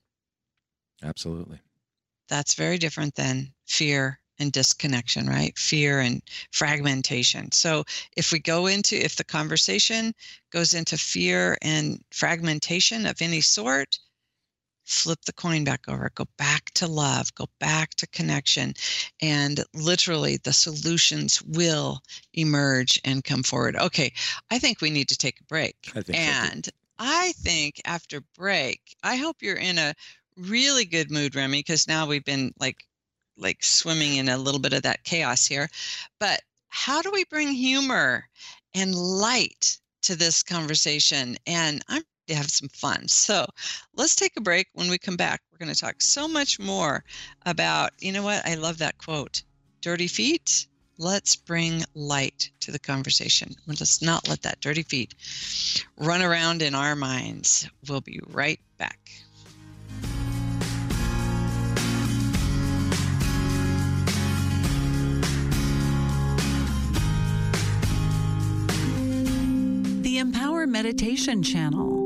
Absolutely. 1.02 1.58
That's 2.28 2.54
very 2.54 2.78
different 2.78 3.14
than 3.14 3.52
fear 3.66 4.20
and 4.38 4.52
disconnection, 4.52 5.26
right? 5.26 5.56
Fear 5.56 6.00
and 6.00 6.22
fragmentation. 6.52 7.50
So 7.52 7.84
if 8.16 8.32
we 8.32 8.38
go 8.38 8.66
into, 8.66 9.02
if 9.02 9.16
the 9.16 9.24
conversation 9.24 10.12
goes 10.52 10.74
into 10.74 10.98
fear 10.98 11.56
and 11.62 12.02
fragmentation 12.12 13.06
of 13.06 13.22
any 13.22 13.40
sort, 13.40 13.98
flip 14.86 15.20
the 15.26 15.32
coin 15.32 15.64
back 15.64 15.88
over, 15.88 16.10
go 16.14 16.26
back 16.38 16.70
to 16.74 16.86
love, 16.86 17.34
go 17.34 17.46
back 17.58 17.94
to 17.96 18.06
connection. 18.06 18.72
And 19.20 19.62
literally, 19.74 20.38
the 20.38 20.52
solutions 20.52 21.42
will 21.42 22.00
emerge 22.32 23.00
and 23.04 23.24
come 23.24 23.42
forward. 23.42 23.76
Okay, 23.76 24.12
I 24.50 24.58
think 24.58 24.80
we 24.80 24.90
need 24.90 25.08
to 25.08 25.18
take 25.18 25.40
a 25.40 25.44
break. 25.44 25.76
I 25.94 26.02
think 26.02 26.18
and 26.18 26.64
so 26.64 26.72
I 26.98 27.32
think 27.32 27.80
after 27.84 28.22
break, 28.36 28.80
I 29.02 29.16
hope 29.16 29.42
you're 29.42 29.56
in 29.56 29.78
a 29.78 29.94
really 30.36 30.84
good 30.84 31.10
mood, 31.10 31.34
Remy, 31.34 31.58
because 31.58 31.88
now 31.88 32.06
we've 32.06 32.24
been 32.24 32.52
like 32.58 32.84
like 33.38 33.62
swimming 33.62 34.16
in 34.16 34.28
a 34.30 34.38
little 34.38 34.60
bit 34.60 34.72
of 34.72 34.82
that 34.82 35.04
chaos 35.04 35.46
here. 35.46 35.68
But 36.18 36.40
how 36.68 37.02
do 37.02 37.10
we 37.10 37.24
bring 37.24 37.52
humor 37.52 38.28
and 38.74 38.94
light 38.94 39.78
to 40.02 40.16
this 40.16 40.42
conversation? 40.42 41.36
And 41.46 41.84
I'm 41.88 42.02
to 42.28 42.34
have 42.34 42.50
some 42.50 42.68
fun. 42.68 43.08
So 43.08 43.46
let's 43.94 44.16
take 44.16 44.36
a 44.36 44.40
break. 44.40 44.68
When 44.74 44.90
we 44.90 44.98
come 44.98 45.16
back, 45.16 45.42
we're 45.50 45.64
going 45.64 45.74
to 45.74 45.80
talk 45.80 46.00
so 46.00 46.28
much 46.28 46.58
more 46.58 47.04
about, 47.44 47.90
you 48.00 48.12
know 48.12 48.22
what? 48.22 48.46
I 48.46 48.54
love 48.54 48.78
that 48.78 48.98
quote 48.98 49.42
dirty 49.80 50.08
feet 50.08 50.66
let's 50.98 51.36
bring 51.36 51.82
light 51.94 52.50
to 52.60 52.70
the 52.70 52.78
conversation. 52.78 53.54
Let's 53.66 54.02
not 54.02 54.28
let 54.28 54.42
that 54.42 54.60
dirty 54.60 54.82
feet 54.82 55.14
run 55.96 56.22
around 56.22 56.62
in 56.62 56.74
our 56.74 56.96
minds. 56.96 57.68
We'll 57.88 58.00
be 58.00 58.20
right 58.28 58.60
back. 58.78 58.98
The 70.02 70.18
Empower 70.18 70.66
Meditation 70.66 71.42
Channel. 71.42 72.05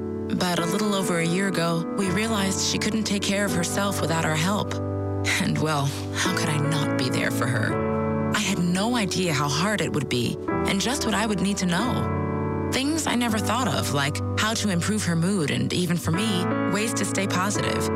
but 0.35 0.59
a 0.59 0.65
little 0.65 0.95
over 0.95 1.19
a 1.19 1.25
year 1.25 1.47
ago, 1.47 1.85
we 1.97 2.09
realized 2.09 2.65
she 2.65 2.77
couldn't 2.77 3.03
take 3.03 3.21
care 3.21 3.45
of 3.45 3.51
herself 3.51 4.01
without 4.01 4.25
our 4.25 4.35
help. 4.35 4.73
And 5.41 5.57
well, 5.59 5.89
how 6.15 6.35
could 6.35 6.49
I 6.49 6.57
not 6.57 6.97
be 6.97 7.09
there 7.09 7.31
for 7.31 7.47
her? 7.47 8.31
I 8.33 8.39
had 8.39 8.59
no 8.59 8.95
idea 8.95 9.33
how 9.33 9.49
hard 9.49 9.81
it 9.81 9.91
would 9.91 10.09
be 10.09 10.37
and 10.47 10.79
just 10.79 11.05
what 11.05 11.13
I 11.13 11.25
would 11.25 11.41
need 11.41 11.57
to 11.57 11.65
know. 11.65 12.69
Things 12.71 13.07
I 13.07 13.15
never 13.15 13.37
thought 13.37 13.67
of, 13.67 13.93
like 13.93 14.17
how 14.39 14.53
to 14.53 14.69
improve 14.69 15.03
her 15.03 15.15
mood 15.15 15.51
and 15.51 15.71
even 15.73 15.97
for 15.97 16.11
me, 16.11 16.45
ways 16.71 16.93
to 16.95 17.05
stay 17.05 17.27
positive. 17.27 17.89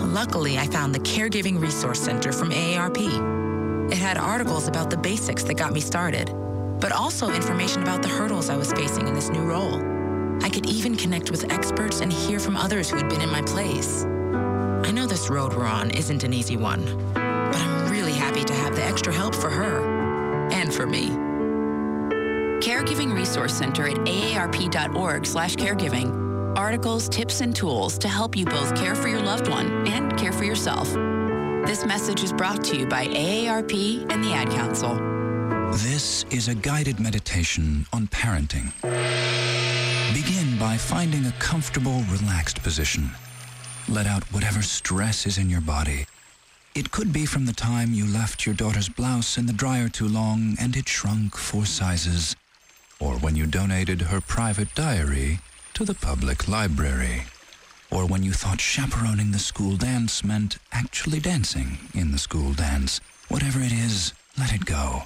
Luckily, 0.00 0.58
I 0.58 0.66
found 0.66 0.94
the 0.94 1.00
Caregiving 1.00 1.60
Resource 1.60 2.00
Center 2.00 2.32
from 2.32 2.50
AARP. 2.50 3.90
It 3.90 3.98
had 3.98 4.16
articles 4.16 4.68
about 4.68 4.90
the 4.90 4.96
basics 4.96 5.42
that 5.44 5.56
got 5.56 5.72
me 5.72 5.80
started, 5.80 6.32
but 6.80 6.92
also 6.92 7.30
information 7.30 7.82
about 7.82 8.02
the 8.02 8.08
hurdles 8.08 8.48
I 8.48 8.56
was 8.56 8.72
facing 8.72 9.08
in 9.08 9.14
this 9.14 9.28
new 9.28 9.42
role. 9.42 9.97
I 10.42 10.50
could 10.50 10.66
even 10.66 10.96
connect 10.96 11.30
with 11.30 11.50
experts 11.52 12.00
and 12.00 12.12
hear 12.12 12.38
from 12.38 12.56
others 12.56 12.90
who 12.90 12.96
had 12.96 13.08
been 13.08 13.20
in 13.20 13.30
my 13.30 13.42
place. 13.42 14.04
I 14.04 14.90
know 14.92 15.06
this 15.06 15.28
road 15.28 15.54
we're 15.54 15.66
on 15.66 15.90
isn't 15.90 16.24
an 16.24 16.32
easy 16.32 16.56
one, 16.56 16.84
but 17.14 17.56
I'm 17.56 17.90
really 17.90 18.12
happy 18.12 18.44
to 18.44 18.54
have 18.54 18.74
the 18.76 18.84
extra 18.84 19.12
help 19.12 19.34
for 19.34 19.50
her 19.50 20.50
and 20.52 20.72
for 20.72 20.86
me. 20.86 21.08
Caregiving 22.60 23.14
Resource 23.14 23.54
Center 23.54 23.86
at 23.86 23.96
aarp.org 23.96 25.26
slash 25.26 25.54
caregiving. 25.56 26.56
Articles, 26.56 27.08
tips, 27.08 27.40
and 27.40 27.54
tools 27.54 27.98
to 27.98 28.08
help 28.08 28.36
you 28.36 28.44
both 28.44 28.74
care 28.74 28.94
for 28.94 29.08
your 29.08 29.20
loved 29.20 29.48
one 29.48 29.86
and 29.86 30.16
care 30.18 30.32
for 30.32 30.44
yourself. 30.44 30.92
This 31.66 31.84
message 31.84 32.22
is 32.22 32.32
brought 32.32 32.64
to 32.64 32.76
you 32.76 32.86
by 32.86 33.06
AARP 33.06 34.10
and 34.10 34.24
the 34.24 34.32
Ad 34.32 34.50
Council. 34.50 34.94
This 35.72 36.24
is 36.30 36.48
a 36.48 36.54
guided 36.54 36.98
meditation 36.98 37.86
on 37.92 38.06
parenting. 38.08 38.72
Begin 40.12 40.58
by 40.58 40.76
finding 40.76 41.26
a 41.26 41.32
comfortable, 41.32 42.02
relaxed 42.10 42.62
position 42.62 43.10
let 43.88 44.06
out 44.06 44.30
whatever 44.32 44.60
stress 44.60 45.26
is 45.26 45.38
in 45.38 45.48
your 45.48 45.60
body. 45.60 46.06
It 46.74 46.90
could 46.90 47.12
be 47.12 47.24
from 47.24 47.46
the 47.46 47.52
time 47.52 47.92
you 47.92 48.06
left 48.06 48.44
your 48.44 48.54
daughter's 48.54 48.88
blouse 48.88 49.38
in 49.38 49.46
the 49.46 49.52
dryer 49.52 49.88
too 49.88 50.06
long 50.06 50.56
and 50.60 50.76
it 50.76 50.88
shrunk 50.88 51.36
four 51.36 51.64
sizes, 51.64 52.36
or 53.00 53.14
when 53.14 53.34
you 53.34 53.46
donated 53.46 54.02
her 54.02 54.20
private 54.20 54.74
diary 54.74 55.40
to 55.74 55.84
the 55.84 55.94
public 55.94 56.46
library, 56.48 57.24
or 57.90 58.06
when 58.06 58.22
you 58.22 58.32
thought 58.32 58.60
chaperoning 58.60 59.32
the 59.32 59.38
school 59.38 59.76
dance 59.76 60.22
meant 60.22 60.58
actually 60.72 61.20
dancing 61.20 61.78
in 61.94 62.12
the 62.12 62.18
school 62.18 62.52
dance. 62.52 63.00
Whatever 63.28 63.60
it 63.60 63.72
is, 63.72 64.12
let 64.38 64.52
it 64.52 64.66
go. 64.66 65.04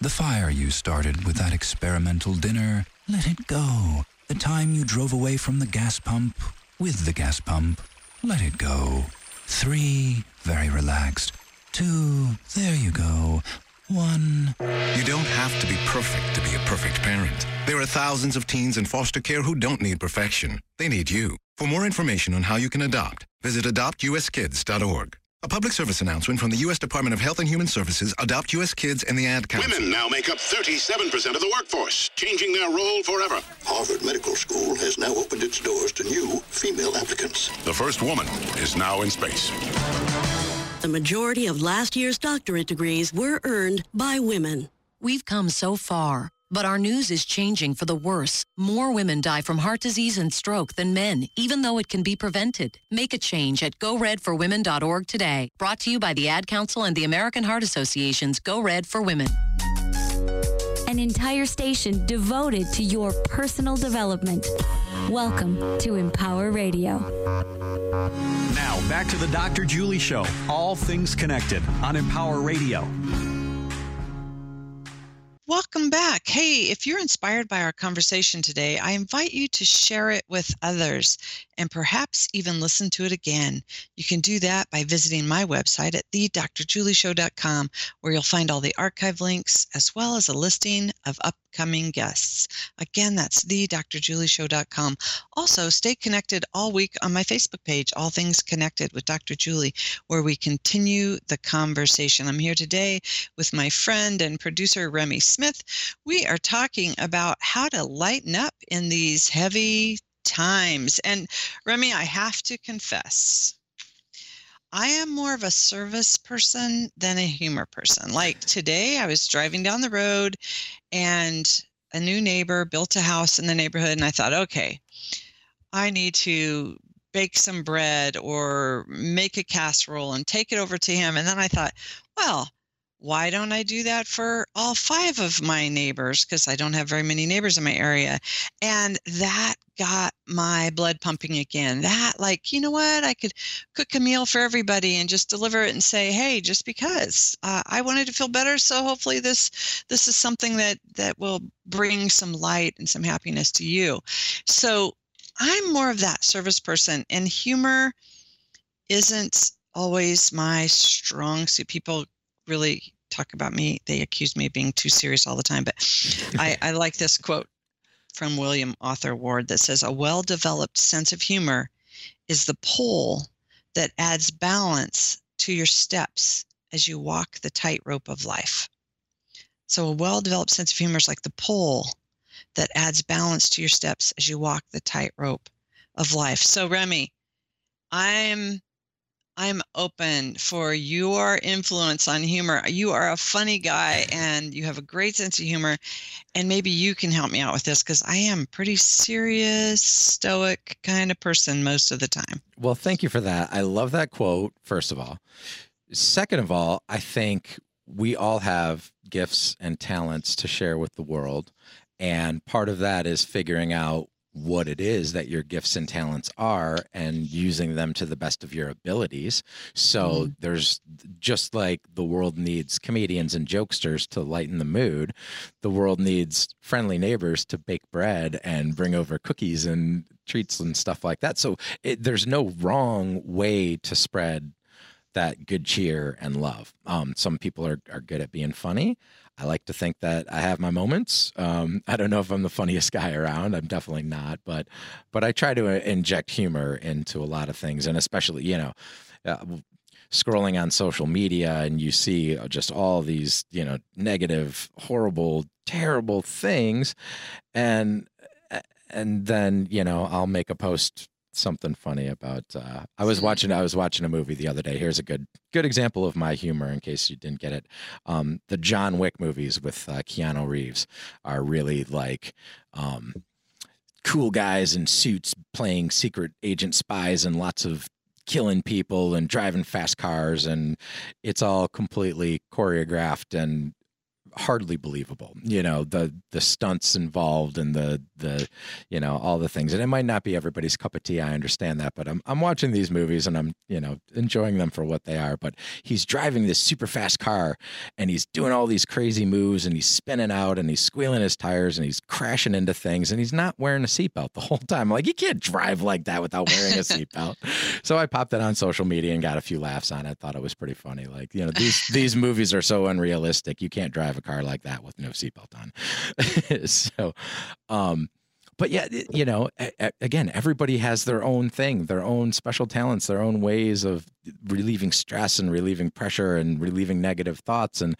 The 0.00 0.10
fire 0.10 0.50
you 0.50 0.70
started 0.70 1.24
with 1.24 1.36
that 1.36 1.52
experimental 1.52 2.34
dinner, 2.34 2.86
let 3.08 3.26
it 3.26 3.46
go. 3.46 4.04
The 4.28 4.34
time 4.34 4.72
you 4.74 4.84
drove 4.84 5.12
away 5.12 5.36
from 5.36 5.58
the 5.60 5.66
gas 5.66 6.00
pump 6.00 6.36
with 6.78 7.04
the 7.06 7.12
gas 7.12 7.38
pump, 7.40 7.80
let 8.22 8.42
it 8.42 8.58
go. 8.58 9.04
Three, 9.46 10.24
very 10.42 10.68
relaxed. 10.68 11.32
two, 11.72 12.28
there 12.54 12.74
you 12.74 12.90
go, 12.90 13.42
one. 13.88 14.54
You 14.96 15.04
don't 15.04 15.30
have 15.40 15.54
to 15.60 15.66
be 15.66 15.76
perfect 15.86 16.34
to 16.34 16.40
be 16.40 16.54
a 16.54 16.58
perfect 16.60 17.02
parent. 17.02 17.46
There 17.66 17.80
are 17.80 17.86
thousands 17.86 18.34
of 18.36 18.46
teens 18.46 18.78
in 18.78 18.84
foster 18.86 19.20
care 19.20 19.42
who 19.42 19.54
don't 19.54 19.80
need 19.82 20.00
perfection. 20.00 20.60
They 20.78 20.88
need 20.88 21.10
you. 21.10 21.36
For 21.58 21.66
more 21.68 21.86
information 21.86 22.34
on 22.34 22.42
how 22.44 22.56
you 22.56 22.70
can 22.70 22.82
adopt, 22.82 23.26
visit 23.42 23.64
adoptuskids.org. 23.64 25.16
A 25.42 25.48
public 25.48 25.72
service 25.72 26.00
announcement 26.00 26.40
from 26.40 26.50
the 26.50 26.56
U.S. 26.56 26.76
Department 26.76 27.14
of 27.14 27.20
Health 27.20 27.38
and 27.38 27.46
Human 27.46 27.68
Services, 27.68 28.12
Adopt 28.18 28.52
U.S. 28.54 28.74
Kids, 28.74 29.04
and 29.04 29.16
the 29.16 29.26
Ad 29.26 29.48
Council. 29.48 29.70
Women 29.70 29.90
now 29.90 30.08
make 30.08 30.28
up 30.28 30.38
37% 30.38 31.34
of 31.34 31.40
the 31.40 31.52
workforce, 31.54 32.08
changing 32.16 32.52
their 32.52 32.68
role 32.68 33.02
forever. 33.04 33.40
Harvard 33.64 34.04
Medical 34.04 34.34
School 34.34 34.74
has 34.74 34.98
now 34.98 35.14
opened 35.14 35.44
its 35.44 35.60
doors 35.60 35.92
to 35.92 36.02
new 36.02 36.40
female 36.48 36.96
applicants. 36.96 37.56
The 37.64 37.72
first 37.72 38.02
woman 38.02 38.26
is 38.58 38.76
now 38.76 39.02
in 39.02 39.10
space. 39.10 39.50
The 40.80 40.88
majority 40.88 41.46
of 41.46 41.62
last 41.62 41.94
year's 41.94 42.18
doctorate 42.18 42.66
degrees 42.66 43.12
were 43.12 43.38
earned 43.44 43.84
by 43.94 44.18
women. 44.18 44.70
We've 45.00 45.24
come 45.24 45.48
so 45.50 45.76
far. 45.76 46.30
But 46.50 46.64
our 46.64 46.78
news 46.78 47.10
is 47.10 47.24
changing 47.24 47.74
for 47.74 47.86
the 47.86 47.96
worse. 47.96 48.44
More 48.56 48.92
women 48.92 49.20
die 49.20 49.40
from 49.40 49.58
heart 49.58 49.80
disease 49.80 50.16
and 50.16 50.32
stroke 50.32 50.74
than 50.74 50.94
men, 50.94 51.26
even 51.36 51.62
though 51.62 51.78
it 51.78 51.88
can 51.88 52.02
be 52.02 52.14
prevented. 52.14 52.78
Make 52.90 53.12
a 53.12 53.18
change 53.18 53.62
at 53.62 53.78
goredforwomen.org 53.78 55.06
today. 55.06 55.48
Brought 55.58 55.80
to 55.80 55.90
you 55.90 55.98
by 55.98 56.14
the 56.14 56.28
Ad 56.28 56.46
Council 56.46 56.84
and 56.84 56.94
the 56.94 57.04
American 57.04 57.42
Heart 57.42 57.64
Association's 57.64 58.38
Go 58.38 58.60
Red 58.60 58.86
for 58.86 59.02
Women. 59.02 59.26
An 60.86 61.00
entire 61.00 61.46
station 61.46 62.06
devoted 62.06 62.72
to 62.74 62.82
your 62.82 63.12
personal 63.24 63.76
development. 63.76 64.46
Welcome 65.10 65.78
to 65.80 65.96
Empower 65.96 66.52
Radio. 66.52 66.98
Now, 68.54 68.88
back 68.88 69.08
to 69.08 69.16
the 69.16 69.28
Dr. 69.32 69.64
Julie 69.64 69.98
Show. 69.98 70.24
All 70.48 70.76
things 70.76 71.16
connected 71.16 71.62
on 71.82 71.96
Empower 71.96 72.40
Radio. 72.40 72.86
Welcome 75.48 75.90
back. 75.90 76.26
Hey, 76.26 76.70
if 76.70 76.88
you're 76.88 76.98
inspired 76.98 77.46
by 77.46 77.62
our 77.62 77.72
conversation 77.72 78.42
today, 78.42 78.78
I 78.78 78.90
invite 78.90 79.32
you 79.32 79.46
to 79.46 79.64
share 79.64 80.10
it 80.10 80.24
with 80.28 80.52
others 80.60 81.18
and 81.58 81.70
perhaps 81.70 82.28
even 82.32 82.60
listen 82.60 82.90
to 82.90 83.04
it 83.04 83.12
again. 83.12 83.62
You 83.96 84.04
can 84.04 84.20
do 84.20 84.38
that 84.40 84.70
by 84.70 84.84
visiting 84.84 85.26
my 85.26 85.44
website 85.44 85.94
at 85.94 86.10
thedrjulieshow.com, 86.12 87.70
where 88.00 88.12
you'll 88.12 88.22
find 88.22 88.50
all 88.50 88.60
the 88.60 88.74
archive 88.76 89.20
links 89.20 89.66
as 89.74 89.94
well 89.94 90.16
as 90.16 90.28
a 90.28 90.34
listing 90.34 90.90
of 91.06 91.18
upcoming 91.22 91.90
guests. 91.90 92.48
Again, 92.78 93.14
that's 93.14 93.44
thedrjulieshow.com. 93.44 94.96
Also, 95.34 95.70
stay 95.70 95.94
connected 95.94 96.44
all 96.52 96.72
week 96.72 96.94
on 97.02 97.12
my 97.12 97.22
Facebook 97.22 97.64
page, 97.64 97.92
All 97.96 98.10
Things 98.10 98.40
Connected 98.40 98.92
with 98.92 99.04
Dr. 99.04 99.34
Julie, 99.34 99.74
where 100.08 100.22
we 100.22 100.36
continue 100.36 101.18
the 101.28 101.38
conversation. 101.38 102.28
I'm 102.28 102.38
here 102.38 102.54
today 102.54 103.00
with 103.36 103.52
my 103.52 103.70
friend 103.70 104.20
and 104.20 104.38
producer, 104.40 104.90
Remy 104.90 105.20
Smith. 105.20 105.62
We 106.04 106.26
are 106.26 106.38
talking 106.38 106.94
about 106.98 107.36
how 107.40 107.68
to 107.68 107.84
lighten 107.84 108.34
up 108.34 108.54
in 108.68 108.88
these 108.88 109.28
heavy 109.28 109.98
times. 110.26 110.98
And 111.00 111.28
Remy, 111.64 111.92
I 111.92 112.02
have 112.02 112.42
to 112.42 112.58
confess, 112.58 113.54
I 114.72 114.88
am 114.88 115.14
more 115.14 115.32
of 115.32 115.42
a 115.42 115.50
service 115.50 116.16
person 116.16 116.90
than 116.98 117.16
a 117.16 117.26
humor 117.26 117.66
person. 117.66 118.12
Like 118.12 118.40
today, 118.40 118.98
I 118.98 119.06
was 119.06 119.26
driving 119.26 119.62
down 119.62 119.80
the 119.80 119.88
road 119.88 120.36
and 120.92 121.50
a 121.94 122.00
new 122.00 122.20
neighbor 122.20 122.64
built 122.64 122.96
a 122.96 123.00
house 123.00 123.38
in 123.38 123.46
the 123.46 123.54
neighborhood, 123.54 123.92
and 123.92 124.04
I 124.04 124.10
thought, 124.10 124.34
okay, 124.34 124.80
I 125.72 125.90
need 125.90 126.14
to 126.16 126.76
bake 127.12 127.38
some 127.38 127.62
bread 127.62 128.16
or 128.16 128.84
make 128.88 129.38
a 129.38 129.44
casserole 129.44 130.12
and 130.12 130.26
take 130.26 130.52
it 130.52 130.58
over 130.58 130.76
to 130.76 130.92
him. 130.92 131.16
And 131.16 131.26
then 131.26 131.38
I 131.38 131.48
thought, 131.48 131.72
well, 132.16 132.50
why 132.98 133.30
don't 133.30 133.52
I 133.52 133.62
do 133.62 133.82
that 133.84 134.06
for 134.06 134.46
all 134.54 134.74
five 134.74 135.18
of 135.18 135.42
my 135.42 135.68
neighbors? 135.68 136.24
Because 136.24 136.48
I 136.48 136.56
don't 136.56 136.72
have 136.72 136.88
very 136.88 137.02
many 137.02 137.26
neighbors 137.26 137.58
in 137.58 137.64
my 137.64 137.74
area. 137.74 138.18
And 138.62 138.98
that 139.18 139.54
got 139.78 140.12
my 140.26 140.70
blood 140.74 141.00
pumping 141.00 141.38
again. 141.38 141.82
That, 141.82 142.14
like, 142.18 142.52
you 142.52 142.60
know 142.60 142.70
what? 142.70 143.04
I 143.04 143.14
could 143.14 143.32
cook 143.74 143.94
a 143.94 144.00
meal 144.00 144.24
for 144.24 144.40
everybody 144.40 144.96
and 144.96 145.08
just 145.08 145.28
deliver 145.28 145.62
it 145.62 145.72
and 145.72 145.82
say, 145.82 146.10
hey, 146.10 146.40
just 146.40 146.64
because 146.64 147.36
uh, 147.42 147.62
I 147.66 147.82
wanted 147.82 148.06
to 148.06 148.14
feel 148.14 148.28
better. 148.28 148.56
So 148.58 148.82
hopefully 148.82 149.20
this 149.20 149.84
this 149.88 150.08
is 150.08 150.16
something 150.16 150.56
that 150.56 150.78
that 150.96 151.18
will 151.18 151.40
bring 151.66 152.08
some 152.08 152.32
light 152.32 152.74
and 152.78 152.88
some 152.88 153.02
happiness 153.02 153.52
to 153.52 153.64
you. 153.64 154.00
So 154.46 154.92
I'm 155.38 155.72
more 155.72 155.90
of 155.90 156.00
that 156.00 156.24
service 156.24 156.60
person, 156.60 157.04
and 157.10 157.28
humor 157.28 157.92
isn't 158.88 159.50
always 159.74 160.32
my 160.32 160.66
strong 160.66 161.46
suit. 161.46 161.68
People 161.68 162.06
really 162.46 162.92
talk 163.10 163.32
about 163.32 163.52
me. 163.52 163.78
They 163.86 164.02
accuse 164.02 164.36
me 164.36 164.46
of 164.46 164.52
being 164.52 164.72
too 164.72 164.88
serious 164.88 165.26
all 165.26 165.36
the 165.36 165.42
time. 165.42 165.64
But 165.64 165.74
I, 166.38 166.56
I 166.62 166.70
like 166.72 166.96
this 166.96 167.18
quote 167.18 167.48
from 168.14 168.36
William 168.36 168.74
Arthur 168.80 169.14
Ward 169.14 169.48
that 169.48 169.60
says, 169.60 169.82
A 169.82 169.92
well 169.92 170.22
developed 170.22 170.78
sense 170.78 171.12
of 171.12 171.22
humor 171.22 171.70
is 172.28 172.44
the 172.44 172.56
pole 172.62 173.26
that 173.74 173.92
adds 173.98 174.30
balance 174.30 175.20
to 175.38 175.52
your 175.52 175.66
steps 175.66 176.44
as 176.72 176.88
you 176.88 176.98
walk 176.98 177.38
the 177.40 177.50
tightrope 177.50 178.08
of 178.08 178.24
life. 178.24 178.68
So, 179.66 179.88
a 179.88 179.92
well 179.92 180.20
developed 180.20 180.50
sense 180.50 180.72
of 180.72 180.78
humor 180.78 180.98
is 180.98 181.08
like 181.08 181.22
the 181.22 181.30
pole 181.30 181.88
that 182.54 182.70
adds 182.74 183.02
balance 183.02 183.48
to 183.50 183.62
your 183.62 183.68
steps 183.68 184.12
as 184.16 184.28
you 184.28 184.38
walk 184.38 184.64
the 184.70 184.80
tightrope 184.80 185.48
of 185.94 186.14
life. 186.14 186.38
So, 186.38 186.66
Remy, 186.66 187.12
I'm 187.92 188.62
I'm 189.36 189.60
open 189.74 190.34
for 190.36 190.72
your 190.72 191.38
influence 191.42 192.08
on 192.08 192.22
humor. 192.22 192.62
You 192.66 192.92
are 192.92 193.12
a 193.12 193.16
funny 193.16 193.58
guy 193.58 194.06
and 194.10 194.54
you 194.54 194.64
have 194.64 194.78
a 194.78 194.82
great 194.82 195.16
sense 195.16 195.38
of 195.38 195.44
humor. 195.44 195.76
And 196.34 196.48
maybe 196.48 196.70
you 196.70 196.94
can 196.94 197.10
help 197.10 197.30
me 197.30 197.40
out 197.40 197.52
with 197.52 197.64
this 197.64 197.82
because 197.82 198.02
I 198.06 198.16
am 198.16 198.46
pretty 198.46 198.76
serious, 198.76 199.82
stoic 199.82 200.78
kind 200.82 201.10
of 201.10 201.20
person 201.20 201.62
most 201.62 201.92
of 201.92 202.00
the 202.00 202.08
time. 202.08 202.40
Well, 202.58 202.74
thank 202.74 203.02
you 203.02 203.08
for 203.08 203.20
that. 203.20 203.50
I 203.52 203.60
love 203.60 203.90
that 203.92 204.10
quote, 204.10 204.54
first 204.62 204.90
of 204.90 204.98
all. 204.98 205.18
Second 205.92 206.40
of 206.40 206.50
all, 206.50 206.82
I 206.88 206.98
think 206.98 207.58
we 207.86 208.16
all 208.16 208.40
have 208.40 208.90
gifts 209.08 209.56
and 209.60 209.78
talents 209.78 210.34
to 210.36 210.48
share 210.48 210.78
with 210.78 210.94
the 210.94 211.02
world. 211.02 211.52
And 212.00 212.44
part 212.44 212.68
of 212.68 212.78
that 212.78 213.06
is 213.06 213.24
figuring 213.24 213.72
out 213.72 214.08
what 214.36 214.68
it 214.68 214.80
is 214.80 215.14
that 215.14 215.28
your 215.28 215.42
gifts 215.42 215.76
and 215.76 215.88
talents 215.88 216.30
are 216.36 216.78
and 216.92 217.26
using 217.26 217.74
them 217.74 217.94
to 217.94 218.04
the 218.04 218.16
best 218.16 218.44
of 218.44 218.54
your 218.54 218.68
abilities. 218.68 219.42
So 219.74 220.08
mm-hmm. 220.08 220.32
there's 220.40 220.80
just 221.18 221.54
like 221.54 221.80
the 221.94 222.04
world 222.04 222.36
needs 222.36 222.78
comedians 222.78 223.34
and 223.34 223.48
jokesters 223.48 224.06
to 224.08 224.20
lighten 224.20 224.58
the 224.58 224.64
mood, 224.64 225.14
the 225.62 225.70
world 225.70 226.00
needs 226.00 226.48
friendly 226.60 226.98
neighbors 226.98 227.44
to 227.46 227.58
bake 227.58 227.90
bread 227.90 228.38
and 228.44 228.76
bring 228.76 228.94
over 228.94 229.18
cookies 229.18 229.64
and 229.64 230.04
treats 230.26 230.60
and 230.60 230.76
stuff 230.76 231.02
like 231.02 231.20
that. 231.20 231.38
So 231.38 231.56
it, 231.82 232.02
there's 232.02 232.26
no 232.26 232.50
wrong 232.60 233.22
way 233.24 233.76
to 233.76 233.94
spread 233.94 234.52
that 235.14 235.46
good 235.46 235.64
cheer 235.64 236.18
and 236.20 236.36
love. 236.36 236.74
Um, 236.84 237.14
some 237.16 237.38
people 237.38 237.66
are, 237.66 237.80
are 237.90 238.02
good 238.02 238.20
at 238.20 238.30
being 238.30 238.52
funny. 238.52 238.98
I 239.38 239.44
like 239.44 239.64
to 239.66 239.72
think 239.72 239.96
that 240.00 240.32
I 240.32 240.40
have 240.40 240.58
my 240.58 240.70
moments. 240.70 241.32
Um, 241.36 241.82
I 241.86 241.96
don't 241.96 242.10
know 242.10 242.20
if 242.20 242.30
I'm 242.30 242.42
the 242.42 242.48
funniest 242.48 242.92
guy 242.92 243.12
around. 243.12 243.54
I'm 243.54 243.66
definitely 243.66 244.02
not, 244.02 244.40
but 244.44 244.68
but 245.12 245.24
I 245.24 245.32
try 245.32 245.54
to 245.54 245.68
uh, 245.68 245.80
inject 245.80 246.30
humor 246.30 246.76
into 246.76 247.22
a 247.22 247.24
lot 247.26 247.48
of 247.48 247.56
things, 247.56 247.86
and 247.86 247.96
especially 247.96 248.44
you 248.44 248.58
know. 248.58 248.72
Uh, 249.24 249.44
scrolling 250.12 250.60
on 250.60 250.70
social 250.70 251.06
media 251.06 251.62
and 251.62 251.80
you 251.80 251.90
see 251.90 252.38
just 252.48 252.70
all 252.70 253.02
these 253.02 253.44
you 253.50 253.64
know 253.64 253.76
negative 253.96 254.70
horrible 254.78 255.44
terrible 255.66 256.22
things 256.22 256.94
and 257.52 258.06
and 258.88 259.26
then 259.26 259.66
you 259.68 259.82
know 259.82 260.06
i'll 260.08 260.28
make 260.28 260.48
a 260.48 260.54
post 260.54 261.08
something 261.36 261.74
funny 261.74 262.06
about 262.06 262.44
uh, 262.54 262.84
I 262.98 263.04
was 263.04 263.20
watching 263.20 263.52
I 263.52 263.62
was 263.62 263.76
watching 263.76 264.04
a 264.04 264.08
movie 264.08 264.34
the 264.34 264.48
other 264.48 264.62
day. 264.62 264.78
Here's 264.78 264.98
a 264.98 265.02
good 265.02 265.26
good 265.52 265.64
example 265.64 266.04
of 266.04 266.16
my 266.16 266.34
humor 266.34 266.70
in 266.70 266.80
case 266.80 267.10
you 267.10 267.16
didn't 267.16 267.40
get 267.40 267.52
it. 267.52 267.66
Um, 268.04 268.40
the 268.48 268.56
John 268.56 268.98
Wick 268.98 269.20
movies 269.20 269.60
with 269.60 269.88
uh, 269.88 270.02
Keanu 270.02 270.46
Reeves 270.46 270.86
are 271.24 271.42
really 271.42 271.84
like 271.84 272.34
um, 272.74 273.14
cool 274.04 274.30
guys 274.30 274.76
in 274.76 274.86
suits 274.86 275.34
playing 275.52 275.90
secret 275.90 276.32
agent 276.42 276.74
spies 276.74 277.24
and 277.24 277.36
lots 277.36 277.64
of 277.64 277.88
killing 278.26 278.62
people 278.62 279.14
and 279.14 279.28
driving 279.28 279.62
fast 279.62 279.96
cars 279.96 280.46
and 280.46 280.76
it's 281.22 281.42
all 281.42 281.68
completely 281.68 282.40
choreographed 282.52 283.38
and 283.40 283.72
hardly 284.38 284.76
believable. 284.76 285.34
You 285.42 285.62
know, 285.62 285.84
the 285.84 286.14
the 286.32 286.40
stunts 286.40 286.94
involved 286.94 287.58
and 287.58 287.74
the 287.74 288.02
the 288.16 288.48
you 288.90 289.00
know 289.00 289.16
all 289.16 289.38
the 289.38 289.48
things. 289.48 289.72
And 289.72 289.82
it 289.82 289.86
might 289.86 290.04
not 290.04 290.22
be 290.22 290.36
everybody's 290.36 290.76
cup 290.76 290.94
of 290.94 291.02
tea. 291.02 291.20
I 291.20 291.32
understand 291.32 291.80
that, 291.80 291.94
but 291.94 292.06
I'm 292.08 292.22
I'm 292.26 292.40
watching 292.40 292.72
these 292.72 292.90
movies 292.90 293.26
and 293.26 293.36
I'm 293.36 293.52
you 293.68 293.80
know 293.80 293.98
enjoying 294.14 294.58
them 294.58 294.70
for 294.70 294.84
what 294.84 295.04
they 295.04 295.18
are. 295.18 295.36
But 295.36 295.54
he's 295.82 296.04
driving 296.04 296.46
this 296.46 296.58
super 296.58 296.86
fast 296.86 297.18
car 297.18 297.56
and 297.96 298.10
he's 298.10 298.26
doing 298.26 298.52
all 298.52 298.66
these 298.66 298.84
crazy 298.84 299.24
moves 299.24 299.66
and 299.66 299.74
he's 299.74 299.86
spinning 299.86 300.30
out 300.30 300.58
and 300.58 300.68
he's 300.68 300.80
squealing 300.80 301.22
his 301.22 301.36
tires 301.36 301.78
and 301.78 301.84
he's 301.84 302.00
crashing 302.00 302.54
into 302.54 302.74
things 302.74 303.10
and 303.10 303.18
he's 303.18 303.32
not 303.32 303.54
wearing 303.58 303.84
a 303.84 303.86
seatbelt 303.86 304.32
the 304.34 304.40
whole 304.40 304.58
time. 304.58 304.90
Like 304.90 305.06
you 305.06 305.14
can't 305.14 305.40
drive 305.40 305.80
like 305.82 306.04
that 306.04 306.20
without 306.20 306.48
wearing 306.50 306.74
a 306.74 306.82
seatbelt. 306.82 307.36
so 307.82 307.96
I 307.96 308.06
popped 308.06 308.32
it 308.34 308.40
on 308.40 308.54
social 308.54 308.84
media 308.84 309.14
and 309.14 309.22
got 309.22 309.38
a 309.38 309.42
few 309.42 309.58
laughs 309.58 309.90
on 309.90 310.04
it. 310.06 310.18
Thought 310.18 310.36
it 310.36 310.42
was 310.42 310.54
pretty 310.54 310.74
funny. 310.74 311.06
Like 311.06 311.34
you 311.34 311.44
know 311.44 311.50
these 311.52 311.86
these 311.88 312.14
movies 312.14 312.52
are 312.52 312.62
so 312.62 312.86
unrealistic. 312.86 313.62
You 313.62 313.70
can't 313.70 313.92
drive 313.92 314.18
a 314.18 314.25
car 314.26 314.42
like 314.42 314.62
that 314.62 314.82
with 314.82 314.98
no 314.98 315.10
seatbelt 315.10 315.54
on. 315.54 316.66
so, 316.66 317.12
um, 317.68 318.08
but 318.58 318.70
yeah, 318.70 318.88
you 319.12 319.24
know, 319.26 319.50
again, 320.00 320.30
everybody 320.32 320.78
has 320.78 321.04
their 321.04 321.22
own 321.22 321.50
thing, 321.50 321.86
their 321.86 322.02
own 322.02 322.32
special 322.32 322.66
talents, 322.66 323.06
their 323.06 323.20
own 323.20 323.42
ways 323.42 323.84
of 323.84 324.06
relieving 324.46 324.92
stress 324.92 325.38
and 325.38 325.52
relieving 325.52 325.90
pressure 325.90 326.36
and 326.36 326.58
relieving 326.58 327.00
negative 327.02 327.40
thoughts. 327.40 327.82
And, 327.82 327.96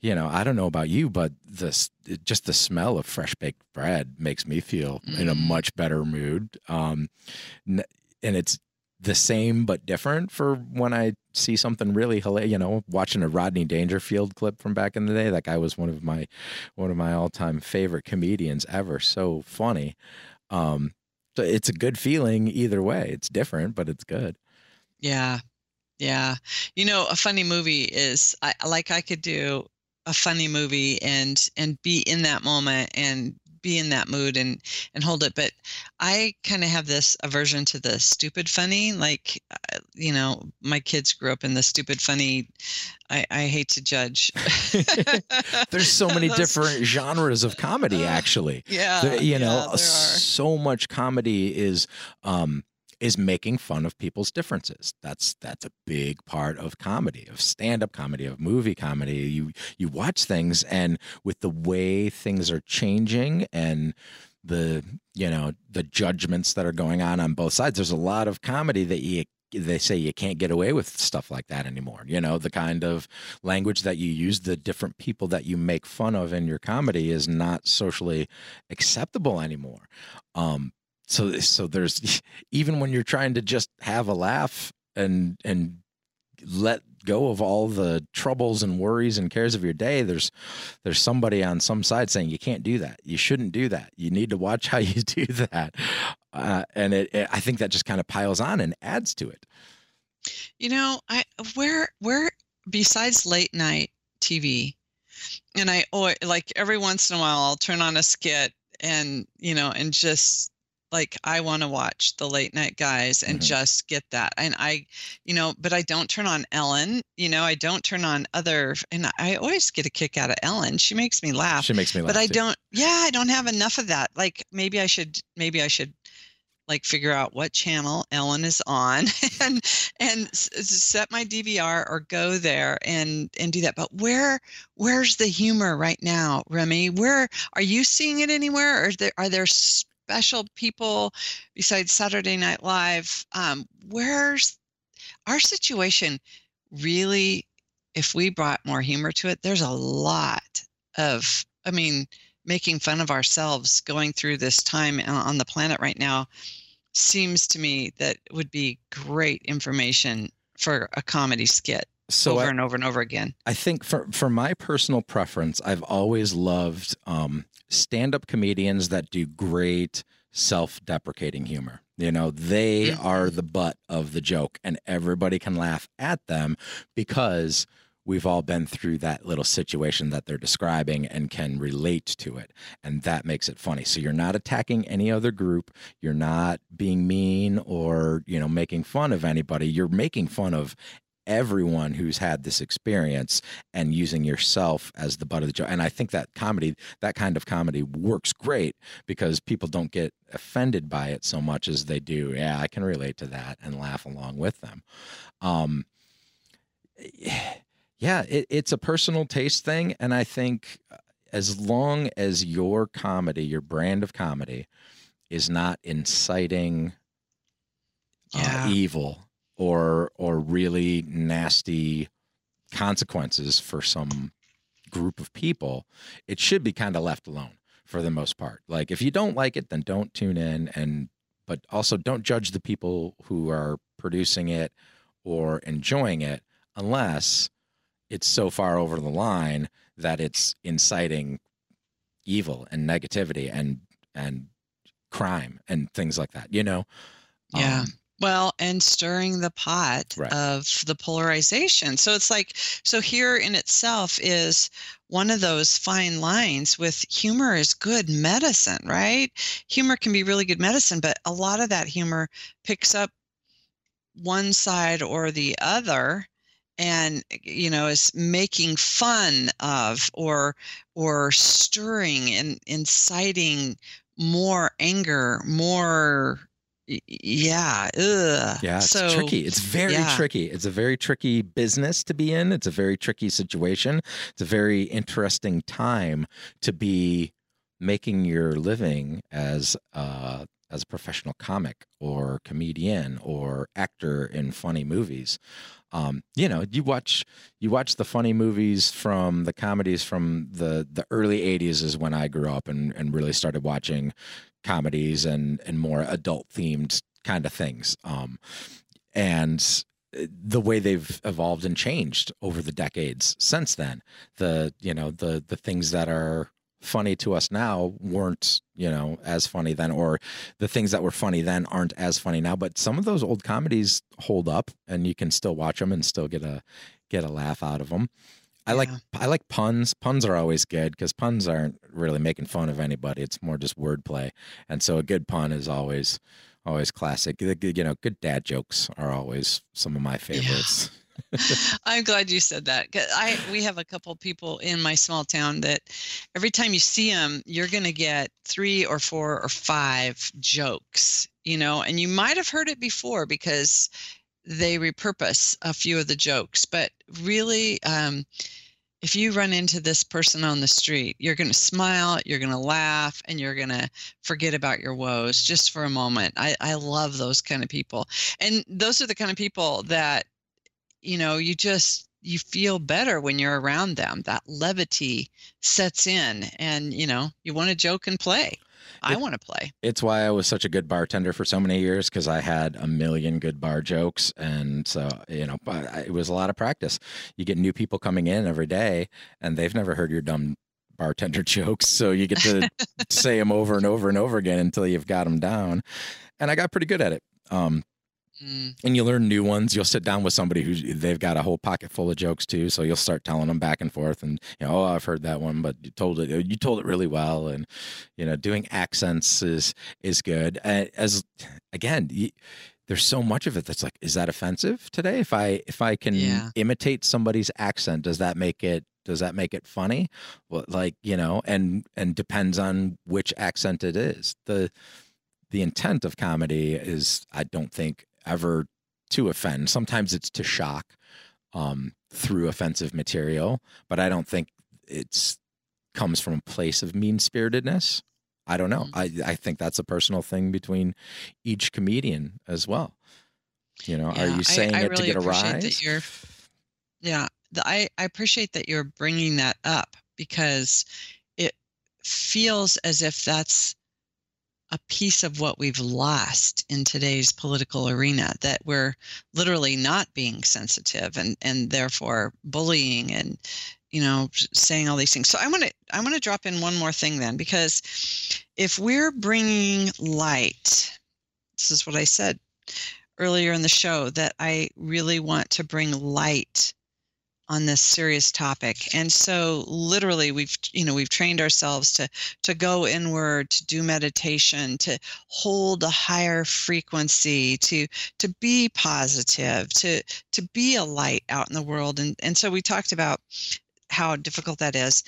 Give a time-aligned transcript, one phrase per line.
[0.00, 1.90] you know, I don't know about you, but this
[2.24, 5.18] just the smell of fresh baked bread makes me feel mm.
[5.18, 5.48] in a mm.
[5.48, 6.56] much better mood.
[6.68, 7.08] Um,
[7.66, 7.82] and
[8.22, 8.60] it's
[9.00, 12.52] the same but different for when I see something really hilarious.
[12.52, 15.30] You know, watching a Rodney Dangerfield clip from back in the day.
[15.30, 16.26] That guy was one of my
[16.74, 19.00] one of my all time favorite comedians ever.
[19.00, 19.96] So funny.
[20.50, 20.92] Um,
[21.36, 23.10] so it's a good feeling either way.
[23.12, 24.36] It's different, but it's good.
[25.00, 25.40] Yeah,
[25.98, 26.36] yeah.
[26.74, 29.66] You know, a funny movie is I like I could do
[30.06, 33.34] a funny movie and and be in that moment and
[33.66, 34.60] be in that mood and
[34.94, 35.34] and hold it.
[35.34, 35.50] But
[35.98, 38.92] i kind of have this aversion to the stupid funny.
[38.92, 42.48] Like uh, you know my kids grew up in the stupid funny.
[43.10, 44.30] I i hate to judge.
[45.70, 48.62] There's so many different genres of comedy actually.
[48.68, 51.88] yeah there, you know yeah, so much comedy is
[52.22, 52.62] um
[53.00, 54.94] is making fun of people's differences.
[55.02, 59.16] That's that's a big part of comedy, of stand-up comedy, of movie comedy.
[59.16, 63.94] You you watch things and with the way things are changing and
[64.42, 64.84] the
[65.14, 68.40] you know the judgments that are going on on both sides there's a lot of
[68.42, 72.02] comedy that you they say you can't get away with stuff like that anymore.
[72.06, 73.06] You know, the kind of
[73.42, 77.10] language that you use, the different people that you make fun of in your comedy
[77.10, 78.28] is not socially
[78.70, 79.88] acceptable anymore.
[80.34, 80.72] Um,
[81.06, 85.78] so so there's even when you're trying to just have a laugh and and
[86.44, 90.30] let go of all the troubles and worries and cares of your day there's
[90.82, 93.00] there's somebody on some side saying you can't do that.
[93.04, 93.92] You shouldn't do that.
[93.96, 95.74] You need to watch how you do that.
[96.32, 99.30] Uh, and it, it, i think that just kind of piles on and adds to
[99.30, 99.46] it.
[100.58, 101.22] You know i
[101.54, 102.30] where where
[102.68, 103.90] besides late night
[104.20, 104.74] tv
[105.56, 109.26] and i oh like every once in a while i'll turn on a skit and
[109.38, 110.50] you know and just
[110.92, 113.46] like I want to watch the late night guys and mm-hmm.
[113.46, 114.32] just get that.
[114.36, 114.86] And I,
[115.24, 118.74] you know, but I don't turn on Ellen, you know, I don't turn on other
[118.92, 120.78] and I always get a kick out of Ellen.
[120.78, 121.64] She makes me laugh.
[121.64, 122.14] She makes me laugh.
[122.14, 122.34] But I too.
[122.34, 124.10] don't yeah, I don't have enough of that.
[124.16, 125.92] Like maybe I should maybe I should
[126.68, 129.04] like figure out what channel Ellen is on
[129.40, 129.64] and
[130.00, 133.76] and set my DVR or go there and and do that.
[133.76, 134.40] But where
[134.74, 136.90] where's the humor right now, Remy?
[136.90, 138.84] Where are you seeing it anywhere?
[138.84, 139.46] Or are there are there
[140.06, 141.12] special people
[141.56, 143.26] besides Saturday Night Live.
[143.32, 144.56] Um, where's
[145.26, 146.20] our situation
[146.70, 147.44] really?
[147.94, 150.62] If we brought more humor to it, there's a lot
[150.96, 152.06] of, I mean,
[152.44, 156.28] making fun of ourselves going through this time on the planet right now
[156.92, 162.50] seems to me that would be great information for a comedy skit so over I,
[162.50, 163.34] and over and over again.
[163.46, 169.26] I think for for my personal preference, I've always loved um, stand-up comedians that do
[169.26, 171.80] great self-deprecating humor.
[171.96, 173.06] You know, they mm-hmm.
[173.06, 176.56] are the butt of the joke and everybody can laugh at them
[176.94, 177.66] because
[178.04, 182.52] we've all been through that little situation that they're describing and can relate to it
[182.84, 183.82] and that makes it funny.
[183.82, 185.70] So you're not attacking any other group.
[186.00, 189.66] You're not being mean or you know making fun of anybody.
[189.66, 190.76] You're making fun of
[191.26, 193.42] everyone who's had this experience
[193.74, 195.68] and using yourself as the butt of the joke.
[195.70, 200.14] And I think that comedy, that kind of comedy works great because people don't get
[200.32, 202.32] offended by it so much as they do.
[202.34, 204.82] Yeah, I can relate to that and laugh along with them.
[205.40, 205.84] Um,
[207.98, 209.94] yeah, it, it's a personal taste thing.
[209.98, 210.96] And I think uh,
[211.32, 214.66] as long as your comedy, your brand of comedy,
[215.28, 216.92] is not inciting
[218.34, 218.64] uh, yeah.
[218.64, 219.25] uh, evil
[219.56, 222.08] or or really nasty
[222.72, 224.32] consequences for some
[224.90, 225.86] group of people,
[226.26, 228.62] it should be kind of left alone for the most part.
[228.68, 231.08] Like if you don't like it, then don't tune in and
[231.46, 234.72] but also don't judge the people who are producing it
[235.24, 236.42] or enjoying it
[236.74, 237.48] unless
[238.10, 241.40] it's so far over the line that it's inciting
[242.24, 243.80] evil and negativity and
[244.14, 244.46] and
[245.10, 246.84] crime and things like that, you know?
[247.54, 247.80] Yeah.
[247.80, 247.86] Um,
[248.20, 250.32] Well, and stirring the pot Right.
[250.32, 251.96] of the polarization.
[251.98, 254.70] So it's like, so here in itself is
[255.08, 259.30] one of those fine lines with humor is good medicine, right?
[259.68, 262.28] Humor can be really good medicine, but a lot of that humor
[262.64, 263.10] picks up
[264.22, 266.26] one side or the other
[266.78, 270.54] and you know is making fun of or
[270.94, 273.76] or stirring and inciting
[274.18, 276.40] more anger more
[276.86, 278.58] yeah ugh.
[278.62, 279.40] Yeah, it's so tricky.
[279.40, 280.14] It's very yeah.
[280.16, 280.46] tricky.
[280.50, 282.52] It's a very tricky business to be in.
[282.52, 284.00] It's a very tricky situation.
[284.30, 286.26] It's a very interesting time
[286.62, 287.32] to be
[287.80, 294.84] making your living as uh as a professional comic or comedian or actor in funny
[294.84, 295.38] movies.
[295.96, 297.24] Um, you know, you watch
[297.58, 302.12] you watch the funny movies from the comedies from the the early 80s is when
[302.12, 304.12] I grew up and and really started watching
[304.62, 307.96] comedies and and more adult themed kind of things.
[308.04, 308.38] Um
[309.14, 314.02] and the way they've evolved and changed over the decades since then
[314.36, 316.50] the you know the the things that are
[316.86, 320.18] funny to us now weren't you know as funny then or
[320.58, 323.42] the things that were funny then aren't as funny now but some of those old
[323.44, 326.62] comedies hold up and you can still watch them and still get a
[327.10, 328.08] get a laugh out of them
[328.66, 329.94] i like i like puns.
[329.94, 333.22] Puns are always good because puns aren't really making fun of anybody.
[333.22, 334.30] It's more just wordplay.
[334.68, 336.18] And so a good pun is always
[336.64, 337.40] always classic.
[337.40, 340.90] You know good dad jokes are always some of my favorites
[341.84, 342.90] I'm glad you said that.
[342.92, 345.80] 'cause I we have a couple people in my small town that
[346.34, 351.28] every time you see them, you're going to get three or four or five jokes,
[351.44, 353.90] you know, and you might have heard it before because
[354.44, 356.90] they repurpose a few of the jokes, but
[357.22, 358.24] really um
[359.02, 362.50] if you run into this person on the street, you're going to smile, you're going
[362.50, 363.88] to laugh, and you're going to
[364.22, 366.34] forget about your woes just for a moment.
[366.36, 368.08] I, I love those kind of people.
[368.40, 370.26] And those are the kind of people that
[371.06, 375.30] you know you just you feel better when you're around them that levity
[375.62, 378.58] sets in and you know you want to joke and play
[379.02, 381.60] i It- want to play it's why I was such a good bartender for so
[381.60, 385.84] many years because I had a million good bar jokes, and so you know, but
[386.06, 386.98] it was a lot of practice.
[387.36, 389.08] You get new people coming in every day,
[389.40, 390.56] and they've never heard your dumb
[390.96, 392.68] bartender jokes, so you get to
[393.10, 395.82] say them over and over and over again until you've got them down.
[396.40, 397.22] And I got pretty good at it.
[397.50, 397.84] Um,
[398.44, 398.74] Mm.
[398.84, 399.74] and you learn new ones.
[399.74, 402.68] You'll sit down with somebody who's they've got a whole pocket full of jokes too,
[402.68, 404.22] so you'll start telling them back and forth.
[404.22, 406.84] And you know, oh, I've heard that one, but you told it you told it
[406.84, 407.48] really well.
[407.48, 407.66] And
[408.16, 410.58] you know, doing accents is is good.
[410.64, 411.24] As
[411.72, 412.30] again, you,
[412.88, 415.18] there's so much of it that's like, is that offensive today?
[415.20, 416.50] If I if I can Yeah.
[416.54, 420.08] imitate somebody's accent, does that make it does that make it funny?
[420.50, 424.36] Well, like you know, and and depends on which accent it is.
[424.46, 424.70] The
[425.50, 428.66] the intent of comedy is i don't think ever
[429.10, 429.70] to offend.
[429.70, 430.96] Sometimes it's to shock
[431.54, 434.48] um, through offensive material but i don't think
[434.86, 435.38] it's
[435.94, 438.02] comes from a place of mean spiritedness
[438.46, 438.86] i don't know.
[438.94, 440.94] I, I think that's a personal thing between
[441.44, 442.94] each comedian as well.
[443.84, 446.00] You know are you saying I, I it really to get a rise that you're
[447.00, 450.84] yeah the, I, I appreciate that you're bringing that up because
[451.36, 451.52] it
[452.02, 453.74] feels as if that's
[454.70, 458.96] a piece of what we've lost in today's political arena that we're
[459.34, 463.38] literally not being sensitive and and therefore bullying and
[463.90, 465.28] you know saying all these things.
[465.28, 467.82] So i want to i want to drop in one more thing then because
[468.56, 470.98] if we're bringing light
[471.56, 472.38] this is what i said
[473.18, 476.74] earlier in the show that i really want to bring light
[477.48, 478.94] on this serious topic.
[478.94, 482.08] And so literally we've you know we've trained ourselves to
[482.42, 487.86] to go inward to do meditation to hold a higher frequency to
[488.18, 492.00] to be positive to to be a light out in the world.
[492.00, 493.20] And and so we talked about
[493.90, 495.04] how difficult that is.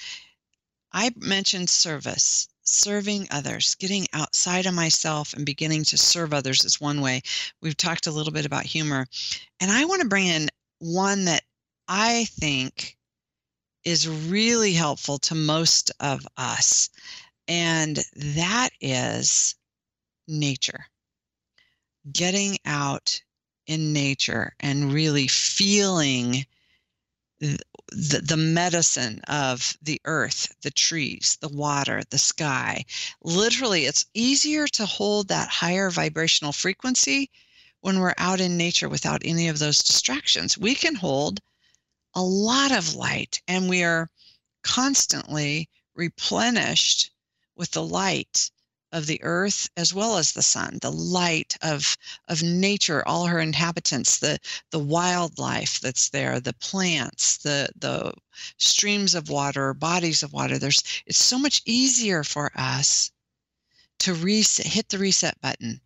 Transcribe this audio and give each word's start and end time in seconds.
I 0.92 1.10
mentioned 1.16 1.68
service 1.68 2.48
serving 2.62 3.26
others 3.30 3.74
getting 3.76 4.06
outside 4.12 4.66
of 4.66 4.74
myself 4.74 5.32
and 5.32 5.46
beginning 5.46 5.84
to 5.84 5.96
serve 5.96 6.32
others 6.32 6.64
is 6.64 6.80
one 6.80 7.00
way. 7.00 7.22
We've 7.62 7.76
talked 7.76 8.06
a 8.06 8.10
little 8.10 8.32
bit 8.32 8.46
about 8.46 8.64
humor. 8.64 9.06
And 9.60 9.70
i 9.70 9.84
want 9.84 10.02
to 10.02 10.08
bring 10.08 10.26
in 10.26 10.48
one 10.78 11.24
that 11.24 11.42
I 11.88 12.26
think 12.26 12.96
is 13.84 14.06
really 14.08 14.74
helpful 14.74 15.18
to 15.18 15.34
most 15.34 15.90
of 16.00 16.26
us. 16.36 16.90
And 17.48 17.98
that 18.14 18.70
is 18.80 19.54
nature. 20.26 20.84
Getting 22.12 22.58
out 22.66 23.22
in 23.66 23.92
nature 23.92 24.54
and 24.60 24.92
really 24.92 25.26
feeling 25.26 26.44
the, 27.40 27.58
the 27.90 28.36
medicine 28.36 29.20
of 29.28 29.76
the 29.80 30.00
earth, 30.04 30.54
the 30.62 30.70
trees, 30.70 31.38
the 31.40 31.48
water, 31.48 32.02
the 32.10 32.18
sky. 32.18 32.84
Literally, 33.22 33.86
it's 33.86 34.06
easier 34.12 34.66
to 34.68 34.84
hold 34.84 35.28
that 35.28 35.48
higher 35.48 35.88
vibrational 35.88 36.52
frequency 36.52 37.30
when 37.80 38.00
we're 38.00 38.14
out 38.18 38.40
in 38.40 38.56
nature 38.56 38.88
without 38.88 39.22
any 39.24 39.48
of 39.48 39.58
those 39.58 39.78
distractions. 39.78 40.58
We 40.58 40.74
can 40.74 40.94
hold 40.94 41.40
a 42.14 42.22
lot 42.22 42.72
of 42.72 42.94
light 42.94 43.40
and 43.48 43.68
we 43.68 43.82
are 43.82 44.08
constantly 44.62 45.68
replenished 45.94 47.10
with 47.56 47.70
the 47.72 47.82
light 47.82 48.50
of 48.92 49.06
the 49.06 49.22
earth 49.22 49.68
as 49.76 49.92
well 49.92 50.16
as 50.16 50.32
the 50.32 50.42
sun 50.42 50.78
the 50.80 50.90
light 50.90 51.56
of 51.62 51.96
of 52.28 52.42
nature 52.42 53.06
all 53.06 53.26
her 53.26 53.38
inhabitants 53.40 54.18
the 54.18 54.38
the 54.70 54.78
wildlife 54.78 55.80
that's 55.80 56.08
there 56.08 56.40
the 56.40 56.54
plants 56.54 57.36
the 57.38 57.68
the 57.76 58.12
streams 58.56 59.14
of 59.14 59.28
water 59.28 59.74
bodies 59.74 60.22
of 60.22 60.32
water. 60.32 60.58
There's 60.58 60.82
it's 61.06 61.24
so 61.24 61.38
much 61.38 61.62
easier 61.66 62.24
for 62.24 62.50
us 62.54 63.10
to 64.00 64.14
reset 64.14 64.66
hit 64.66 64.88
the 64.88 64.98
reset 64.98 65.40
button 65.40 65.80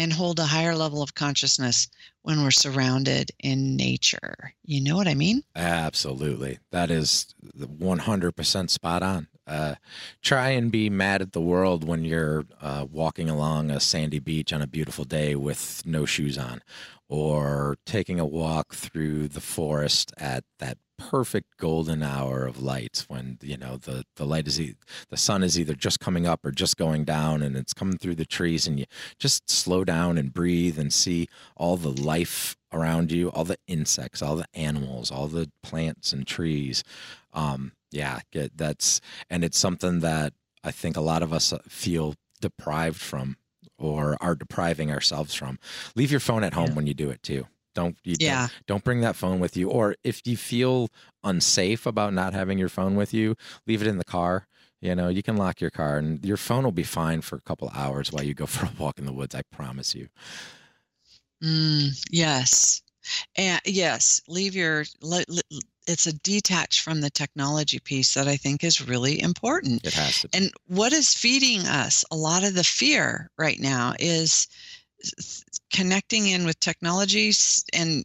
and 0.00 0.14
hold 0.14 0.38
a 0.38 0.46
higher 0.46 0.74
level 0.74 1.02
of 1.02 1.14
consciousness 1.14 1.86
when 2.22 2.42
we're 2.42 2.50
surrounded 2.50 3.30
in 3.38 3.76
nature. 3.76 4.54
You 4.64 4.82
know 4.82 4.96
what 4.96 5.06
i 5.06 5.12
mean? 5.12 5.42
Absolutely. 5.54 6.58
That 6.72 6.90
is 6.90 7.34
100% 7.54 8.70
spot 8.70 9.02
on. 9.02 9.28
Uh, 9.46 9.74
try 10.22 10.50
and 10.50 10.72
be 10.72 10.88
mad 10.88 11.20
at 11.20 11.32
the 11.32 11.40
world 11.40 11.84
when 11.84 12.04
you're 12.04 12.46
uh, 12.62 12.86
walking 12.90 13.28
along 13.28 13.70
a 13.70 13.78
sandy 13.78 14.20
beach 14.20 14.54
on 14.54 14.62
a 14.62 14.66
beautiful 14.66 15.04
day 15.04 15.34
with 15.34 15.82
no 15.84 16.06
shoes 16.06 16.38
on, 16.38 16.62
or 17.08 17.76
taking 17.84 18.18
a 18.18 18.24
walk 18.24 18.72
through 18.72 19.28
the 19.28 19.40
forest 19.40 20.14
at 20.16 20.44
that 20.60 20.78
perfect 21.00 21.56
golden 21.58 22.02
hour 22.02 22.46
of 22.46 22.62
light 22.62 23.04
when 23.08 23.38
you 23.42 23.56
know 23.56 23.76
the 23.76 24.04
the 24.16 24.26
light 24.26 24.46
is 24.46 24.60
e- 24.60 24.76
the 25.08 25.16
sun 25.16 25.42
is 25.42 25.58
either 25.58 25.74
just 25.74 25.98
coming 25.98 26.26
up 26.26 26.44
or 26.44 26.50
just 26.50 26.76
going 26.76 27.04
down 27.04 27.42
and 27.42 27.56
it's 27.56 27.72
coming 27.72 27.96
through 27.96 28.14
the 28.14 28.26
trees 28.26 28.66
and 28.66 28.78
you 28.78 28.84
just 29.18 29.50
slow 29.50 29.82
down 29.82 30.18
and 30.18 30.32
breathe 30.32 30.78
and 30.78 30.92
see 30.92 31.28
all 31.56 31.76
the 31.76 31.90
life 31.90 32.56
around 32.72 33.10
you 33.10 33.30
all 33.30 33.44
the 33.44 33.58
insects 33.66 34.22
all 34.22 34.36
the 34.36 34.46
animals 34.54 35.10
all 35.10 35.26
the 35.26 35.50
plants 35.62 36.12
and 36.12 36.26
trees 36.26 36.84
um, 37.32 37.72
yeah, 37.90 38.20
get, 38.32 38.56
that's 38.56 39.00
and 39.28 39.44
it's 39.44 39.58
something 39.58 40.00
that 40.00 40.32
I 40.62 40.70
think 40.70 40.96
a 40.96 41.00
lot 41.00 41.22
of 41.22 41.32
us 41.32 41.52
uh, 41.52 41.58
feel 41.68 42.14
deprived 42.40 43.00
from 43.00 43.36
or 43.78 44.16
are 44.20 44.34
depriving 44.34 44.90
ourselves 44.90 45.34
from. 45.34 45.58
Leave 45.96 46.10
your 46.10 46.20
phone 46.20 46.44
at 46.44 46.54
home 46.54 46.68
yeah. 46.68 46.74
when 46.74 46.86
you 46.86 46.94
do 46.94 47.10
it 47.10 47.22
too. 47.22 47.46
Don't 47.74 47.96
you 48.04 48.16
yeah. 48.18 48.48
Don't, 48.48 48.66
don't, 48.66 48.84
bring 48.84 49.00
that 49.00 49.16
phone 49.16 49.40
with 49.40 49.56
you. 49.56 49.70
Or 49.70 49.96
if 50.04 50.26
you 50.26 50.36
feel 50.36 50.88
unsafe 51.22 51.86
about 51.86 52.12
not 52.12 52.34
having 52.34 52.58
your 52.58 52.68
phone 52.68 52.96
with 52.96 53.14
you, 53.14 53.36
leave 53.66 53.82
it 53.82 53.88
in 53.88 53.98
the 53.98 54.04
car. 54.04 54.46
You 54.80 54.94
know, 54.94 55.08
you 55.08 55.22
can 55.22 55.36
lock 55.36 55.60
your 55.60 55.70
car 55.70 55.98
and 55.98 56.24
your 56.24 56.38
phone 56.38 56.64
will 56.64 56.72
be 56.72 56.82
fine 56.82 57.20
for 57.20 57.36
a 57.36 57.42
couple 57.42 57.70
hours 57.74 58.10
while 58.10 58.24
you 58.24 58.34
go 58.34 58.46
for 58.46 58.66
a 58.66 58.72
walk 58.78 58.98
in 58.98 59.04
the 59.06 59.12
woods. 59.12 59.34
I 59.34 59.42
promise 59.52 59.94
you. 59.94 60.08
Mm, 61.42 62.04
yes. 62.10 62.82
And 63.36 63.60
yes, 63.64 64.20
leave 64.28 64.54
your 64.54 64.84
it's 65.86 66.06
a 66.06 66.12
detach 66.12 66.82
from 66.82 67.00
the 67.00 67.10
technology 67.10 67.78
piece 67.78 68.14
that 68.14 68.28
I 68.28 68.36
think 68.36 68.62
is 68.62 68.86
really 68.86 69.20
important. 69.20 69.84
It 69.84 69.94
has 69.94 70.20
to. 70.20 70.28
Be. 70.28 70.38
And 70.38 70.52
what 70.66 70.92
is 70.92 71.14
feeding 71.14 71.66
us 71.66 72.04
a 72.10 72.16
lot 72.16 72.44
of 72.44 72.54
the 72.54 72.64
fear 72.64 73.30
right 73.38 73.58
now 73.58 73.94
is 73.98 74.46
connecting 75.72 76.28
in 76.28 76.44
with 76.44 76.60
technologies 76.60 77.64
and 77.72 78.04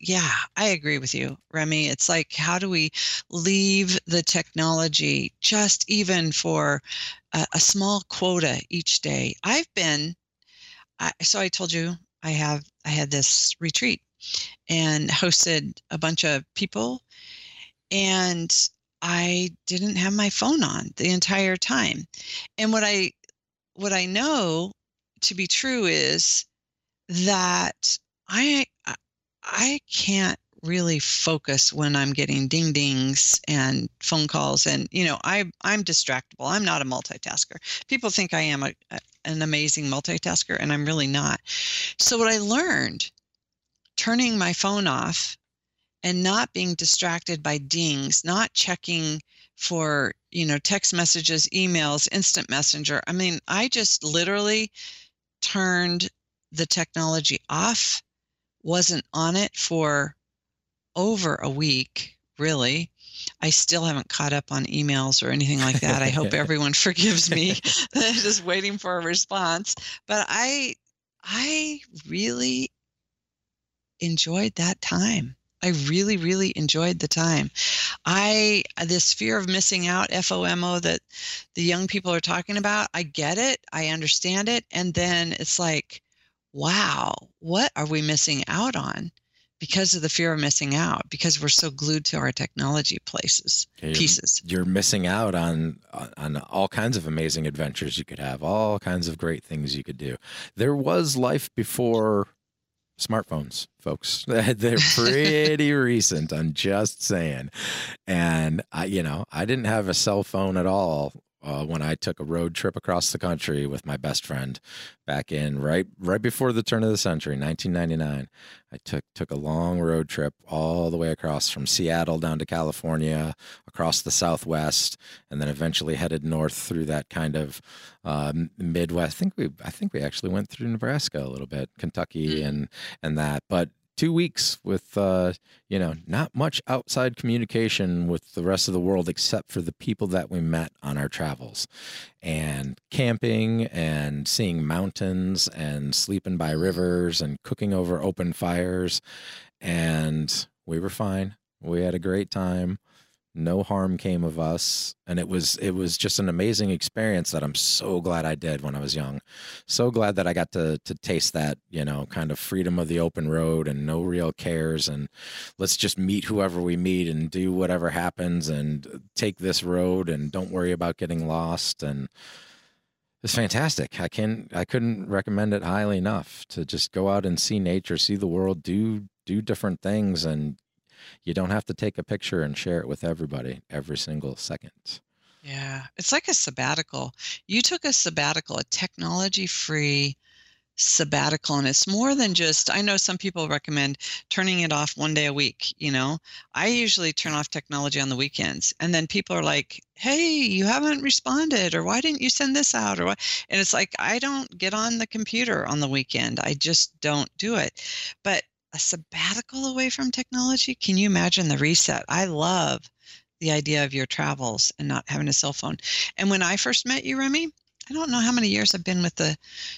yeah, 0.00 0.32
I 0.56 0.68
agree 0.68 0.98
with 0.98 1.14
you, 1.14 1.38
Remy. 1.52 1.86
It's 1.88 2.08
like, 2.08 2.32
how 2.34 2.58
do 2.58 2.68
we 2.68 2.90
leave 3.30 3.98
the 4.06 4.22
technology 4.22 5.32
just 5.40 5.88
even 5.88 6.32
for 6.32 6.82
a, 7.32 7.46
a 7.54 7.60
small 7.60 8.02
quota 8.08 8.60
each 8.70 9.00
day? 9.02 9.36
I've 9.44 9.72
been, 9.74 10.16
I, 10.98 11.12
so 11.22 11.38
I 11.38 11.48
told 11.48 11.72
you 11.72 11.94
I 12.24 12.30
have, 12.30 12.64
I 12.84 12.88
had 12.88 13.10
this 13.10 13.54
retreat 13.60 14.02
and 14.68 15.08
hosted 15.08 15.78
a 15.90 15.98
bunch 15.98 16.24
of 16.24 16.44
people 16.54 17.02
and 17.92 18.52
I 19.02 19.50
didn't 19.66 19.96
have 19.96 20.12
my 20.12 20.30
phone 20.30 20.62
on 20.62 20.90
the 20.96 21.10
entire 21.10 21.56
time. 21.56 22.06
And 22.58 22.72
what 22.72 22.84
I 22.84 23.12
what 23.74 23.92
I 23.92 24.06
know 24.06 24.72
to 25.22 25.34
be 25.34 25.46
true 25.46 25.86
is 25.86 26.44
that 27.08 27.98
I 28.28 28.66
I 29.44 29.80
can't 29.92 30.38
really 30.62 31.00
focus 31.00 31.72
when 31.72 31.96
I'm 31.96 32.12
getting 32.12 32.46
ding 32.46 32.72
dings 32.72 33.40
and 33.48 33.88
phone 34.00 34.28
calls 34.28 34.66
and 34.66 34.88
you 34.92 35.04
know 35.04 35.18
I 35.24 35.44
I'm 35.62 35.82
distractible. 35.84 36.46
I'm 36.46 36.64
not 36.64 36.82
a 36.82 36.86
multitasker. 36.86 37.56
People 37.88 38.10
think 38.10 38.32
I 38.32 38.40
am 38.40 38.62
a, 38.62 38.72
a 38.90 38.98
an 39.24 39.42
amazing 39.42 39.86
multitasker 39.86 40.56
and 40.58 40.72
I'm 40.72 40.84
really 40.84 41.06
not. 41.06 41.40
So 41.98 42.18
what 42.18 42.32
I 42.32 42.38
learned 42.38 43.10
turning 43.96 44.38
my 44.38 44.52
phone 44.52 44.86
off 44.86 45.36
and 46.02 46.22
not 46.22 46.52
being 46.52 46.74
distracted 46.74 47.42
by 47.42 47.58
dings, 47.58 48.24
not 48.24 48.52
checking 48.52 49.20
for, 49.56 50.12
you 50.30 50.44
know, 50.44 50.58
text 50.58 50.92
messages, 50.92 51.48
emails, 51.54 52.08
instant 52.10 52.50
messenger. 52.50 53.00
I 53.06 53.12
mean, 53.12 53.38
I 53.46 53.68
just 53.68 54.02
literally 54.02 54.72
turned 55.42 56.08
the 56.52 56.66
technology 56.66 57.40
off, 57.48 58.02
wasn't 58.62 59.04
on 59.12 59.36
it 59.36 59.54
for 59.56 60.16
over 60.96 61.36
a 61.36 61.50
week, 61.50 62.16
really. 62.38 62.90
I 63.40 63.50
still 63.50 63.84
haven't 63.84 64.08
caught 64.08 64.32
up 64.32 64.50
on 64.50 64.64
emails 64.66 65.22
or 65.22 65.30
anything 65.30 65.60
like 65.60 65.80
that. 65.80 66.02
I 66.02 66.08
hope 66.08 66.32
everyone 66.34 66.72
forgives 66.72 67.30
me 67.30 67.52
just 67.94 68.44
waiting 68.44 68.78
for 68.78 68.98
a 68.98 69.04
response. 69.04 69.74
But 70.06 70.26
I 70.28 70.74
I 71.22 71.80
really 72.08 72.70
enjoyed 74.00 74.54
that 74.56 74.80
time. 74.80 75.36
I 75.62 75.68
really, 75.86 76.16
really 76.16 76.52
enjoyed 76.56 76.98
the 76.98 77.08
time. 77.08 77.50
I 78.04 78.64
this 78.84 79.12
fear 79.12 79.38
of 79.38 79.48
missing 79.48 79.86
out, 79.86 80.10
FOMO 80.10 80.80
that 80.82 81.00
the 81.54 81.62
young 81.62 81.86
people 81.86 82.12
are 82.12 82.20
talking 82.20 82.56
about, 82.56 82.88
I 82.94 83.04
get 83.04 83.38
it, 83.38 83.60
I 83.72 83.88
understand 83.88 84.48
it, 84.48 84.64
and 84.72 84.92
then 84.92 85.32
it's 85.32 85.58
like, 85.58 86.02
wow, 86.52 87.14
what 87.38 87.70
are 87.76 87.86
we 87.86 88.02
missing 88.02 88.42
out 88.48 88.76
on? 88.76 89.12
Because 89.60 89.94
of 89.94 90.02
the 90.02 90.08
fear 90.08 90.32
of 90.32 90.40
missing 90.40 90.74
out, 90.74 91.08
because 91.08 91.40
we're 91.40 91.48
so 91.48 91.70
glued 91.70 92.04
to 92.06 92.16
our 92.16 92.32
technology 92.32 92.98
places 93.06 93.68
you're, 93.80 93.94
pieces. 93.94 94.42
You're 94.44 94.64
missing 94.64 95.06
out 95.06 95.36
on 95.36 95.78
on 96.16 96.36
all 96.50 96.66
kinds 96.66 96.96
of 96.96 97.06
amazing 97.06 97.46
adventures 97.46 97.96
you 97.96 98.04
could 98.04 98.18
have, 98.18 98.42
all 98.42 98.80
kinds 98.80 99.06
of 99.06 99.18
great 99.18 99.44
things 99.44 99.76
you 99.76 99.84
could 99.84 99.98
do. 99.98 100.16
There 100.56 100.74
was 100.74 101.16
life 101.16 101.48
before 101.54 102.26
smartphones, 103.06 103.66
folks. 103.80 104.24
They're 104.28 104.78
pretty 104.94 105.72
recent. 105.72 106.32
I'm 106.32 106.52
just 106.52 107.02
saying. 107.02 107.50
And 108.06 108.62
I, 108.72 108.86
you 108.86 109.02
know, 109.02 109.24
I 109.32 109.44
didn't 109.44 109.64
have 109.64 109.88
a 109.88 109.94
cell 109.94 110.22
phone 110.22 110.56
at 110.56 110.66
all 110.66 111.12
uh, 111.42 111.64
when 111.64 111.82
I 111.82 111.94
took 111.94 112.20
a 112.20 112.24
road 112.24 112.54
trip 112.54 112.76
across 112.76 113.12
the 113.12 113.18
country 113.18 113.66
with 113.66 113.84
my 113.84 113.96
best 113.96 114.24
friend 114.24 114.60
back 115.06 115.32
in 115.32 115.60
right 115.60 115.86
right 115.98 116.22
before 116.22 116.52
the 116.52 116.62
turn 116.62 116.84
of 116.84 116.90
the 116.90 116.96
century, 116.96 117.36
1999. 117.36 118.28
I 118.72 118.76
took 118.84 119.04
took 119.14 119.30
a 119.30 119.36
long 119.36 119.80
road 119.80 120.08
trip 120.08 120.34
all 120.46 120.90
the 120.90 120.96
way 120.96 121.10
across 121.10 121.50
from 121.50 121.66
Seattle 121.66 122.18
down 122.18 122.38
to 122.38 122.46
California, 122.46 123.34
across 123.66 124.02
the 124.02 124.10
Southwest, 124.10 124.96
and 125.30 125.40
then 125.40 125.48
eventually 125.48 125.96
headed 125.96 126.24
north 126.24 126.54
through 126.54 126.86
that 126.86 127.10
kind 127.10 127.36
of 127.36 127.60
uh, 128.04 128.32
Midwest. 128.56 129.16
I 129.16 129.18
think 129.18 129.34
we 129.36 129.50
I 129.64 129.70
think 129.70 129.92
we 129.92 130.00
actually 130.00 130.30
went 130.30 130.48
through 130.48 130.68
Nebraska 130.68 131.22
a 131.22 131.28
little 131.28 131.46
bit, 131.46 131.70
Kentucky, 131.78 132.40
mm. 132.40 132.46
and 132.46 132.68
and 133.02 133.18
that. 133.18 133.42
But 133.48 133.70
two 134.02 134.12
weeks 134.12 134.58
with 134.64 134.98
uh, 134.98 135.32
you 135.68 135.78
know 135.78 135.94
not 136.08 136.34
much 136.34 136.60
outside 136.66 137.16
communication 137.16 138.08
with 138.08 138.34
the 138.34 138.42
rest 138.42 138.66
of 138.66 138.74
the 138.74 138.80
world 138.80 139.08
except 139.08 139.52
for 139.52 139.60
the 139.60 139.70
people 139.74 140.08
that 140.08 140.28
we 140.28 140.40
met 140.40 140.72
on 140.82 140.98
our 140.98 141.08
travels. 141.08 141.68
And 142.20 142.80
camping 142.90 143.66
and 143.66 144.26
seeing 144.26 144.66
mountains 144.66 145.46
and 145.46 145.94
sleeping 145.94 146.36
by 146.36 146.50
rivers 146.50 147.22
and 147.22 147.40
cooking 147.44 147.72
over 147.72 148.02
open 148.02 148.32
fires. 148.32 149.00
And 149.60 150.48
we 150.66 150.80
were 150.80 150.90
fine. 150.90 151.36
We 151.60 151.82
had 151.82 151.94
a 151.94 152.00
great 152.00 152.28
time 152.28 152.80
no 153.34 153.62
harm 153.62 153.96
came 153.96 154.24
of 154.24 154.38
us. 154.38 154.94
And 155.06 155.18
it 155.18 155.28
was 155.28 155.56
it 155.56 155.72
was 155.72 155.96
just 155.96 156.18
an 156.18 156.28
amazing 156.28 156.70
experience 156.70 157.30
that 157.32 157.42
i'm 157.42 157.54
so 157.54 158.00
glad 158.00 158.24
i 158.24 158.34
did 158.34 158.60
when 158.62 158.74
i 158.74 158.80
was 158.80 158.94
young. 158.94 159.20
So 159.66 159.90
glad 159.90 160.16
that 160.16 160.26
i 160.26 160.32
got 160.32 160.52
to 160.52 160.78
to 160.84 160.94
taste 160.94 161.32
that 161.32 161.58
you 161.70 161.84
know 161.84 162.06
kind 162.06 162.30
of 162.30 162.38
freedom 162.38 162.78
of 162.78 162.88
the 162.88 163.00
open 163.00 163.30
road 163.30 163.68
and 163.68 163.86
no 163.86 164.02
real 164.02 164.32
cares 164.32 164.88
and 164.88 165.08
let's 165.58 165.76
just 165.76 165.98
meet 165.98 166.24
whoever 166.24 166.60
we 166.60 166.76
meet 166.76 167.08
and 167.08 167.30
do 167.30 167.52
whatever 167.52 167.90
happens 167.90 168.48
and 168.48 169.02
take 169.16 169.38
this 169.38 169.62
road 169.62 170.08
and 170.08 170.32
don't 170.32 170.50
worry 170.50 170.72
about 170.72 170.96
getting 170.96 171.26
lost. 171.26 171.82
And 171.82 172.08
it's 173.22 173.34
fantastic. 173.34 174.00
I 174.00 174.08
can 174.08 174.48
I 174.52 174.64
couldn't 174.64 175.08
recommend 175.08 175.54
it 175.54 175.62
highly 175.62 175.98
enough 175.98 176.44
to 176.48 176.64
just 176.64 176.92
go 176.92 177.08
out 177.08 177.24
and 177.24 177.38
see 177.38 177.58
nature, 177.58 177.96
see 177.96 178.16
the 178.16 178.26
world, 178.26 178.62
do 178.62 179.04
do 179.26 179.40
different 179.40 179.80
things 179.80 180.24
and 180.24 180.56
you 181.24 181.34
don't 181.34 181.50
have 181.50 181.64
to 181.66 181.74
take 181.74 181.98
a 181.98 182.04
picture 182.04 182.42
and 182.42 182.56
share 182.56 182.80
it 182.80 182.88
with 182.88 183.04
everybody 183.04 183.62
every 183.70 183.98
single 183.98 184.36
second. 184.36 185.00
Yeah, 185.42 185.82
it's 185.96 186.12
like 186.12 186.28
a 186.28 186.34
sabbatical. 186.34 187.12
You 187.48 187.62
took 187.62 187.84
a 187.84 187.92
sabbatical, 187.92 188.58
a 188.58 188.64
technology 188.64 189.46
free 189.46 190.16
sabbatical 190.76 191.56
and 191.56 191.68
it's 191.68 191.86
more 191.86 192.14
than 192.14 192.32
just 192.32 192.70
i 192.70 192.80
know 192.80 192.96
some 192.96 193.18
people 193.18 193.46
recommend 193.46 193.98
turning 194.30 194.60
it 194.60 194.72
off 194.72 194.96
one 194.96 195.12
day 195.12 195.26
a 195.26 195.32
week 195.32 195.74
you 195.76 195.90
know 195.92 196.16
i 196.54 196.66
usually 196.66 197.12
turn 197.12 197.34
off 197.34 197.50
technology 197.50 198.00
on 198.00 198.08
the 198.08 198.16
weekends 198.16 198.72
and 198.80 198.94
then 198.94 199.06
people 199.06 199.36
are 199.36 199.42
like 199.42 199.80
hey 199.94 200.30
you 200.30 200.64
haven't 200.64 201.02
responded 201.02 201.74
or 201.74 201.84
why 201.84 202.00
didn't 202.00 202.22
you 202.22 202.30
send 202.30 202.56
this 202.56 202.74
out 202.74 202.98
or 202.98 203.04
what 203.04 203.20
and 203.50 203.60
it's 203.60 203.74
like 203.74 203.94
i 203.98 204.18
don't 204.18 204.56
get 204.56 204.72
on 204.72 204.96
the 204.96 205.06
computer 205.06 205.66
on 205.66 205.78
the 205.78 205.88
weekend 205.88 206.40
i 206.40 206.54
just 206.54 206.98
don't 207.00 207.30
do 207.36 207.54
it 207.54 207.72
but 208.24 208.42
a 208.72 208.78
sabbatical 208.78 209.66
away 209.66 209.90
from 209.90 210.10
technology 210.10 210.74
can 210.74 210.96
you 210.96 211.06
imagine 211.06 211.48
the 211.48 211.58
reset 211.58 212.04
i 212.08 212.24
love 212.24 212.80
the 213.40 213.50
idea 213.50 213.84
of 213.84 213.94
your 213.94 214.06
travels 214.06 214.72
and 214.78 214.88
not 214.88 215.04
having 215.08 215.28
a 215.28 215.32
cell 215.32 215.52
phone 215.52 215.76
and 216.16 216.30
when 216.30 216.42
i 216.42 216.56
first 216.56 216.86
met 216.86 217.04
you 217.04 217.18
remy 217.18 217.48
I 217.90 217.94
don't 217.94 218.10
know 218.10 218.20
how 218.20 218.32
many 218.32 218.48
years 218.48 218.74
I've 218.74 218.84
been 218.84 219.02
with 219.02 219.16
the 219.16 219.36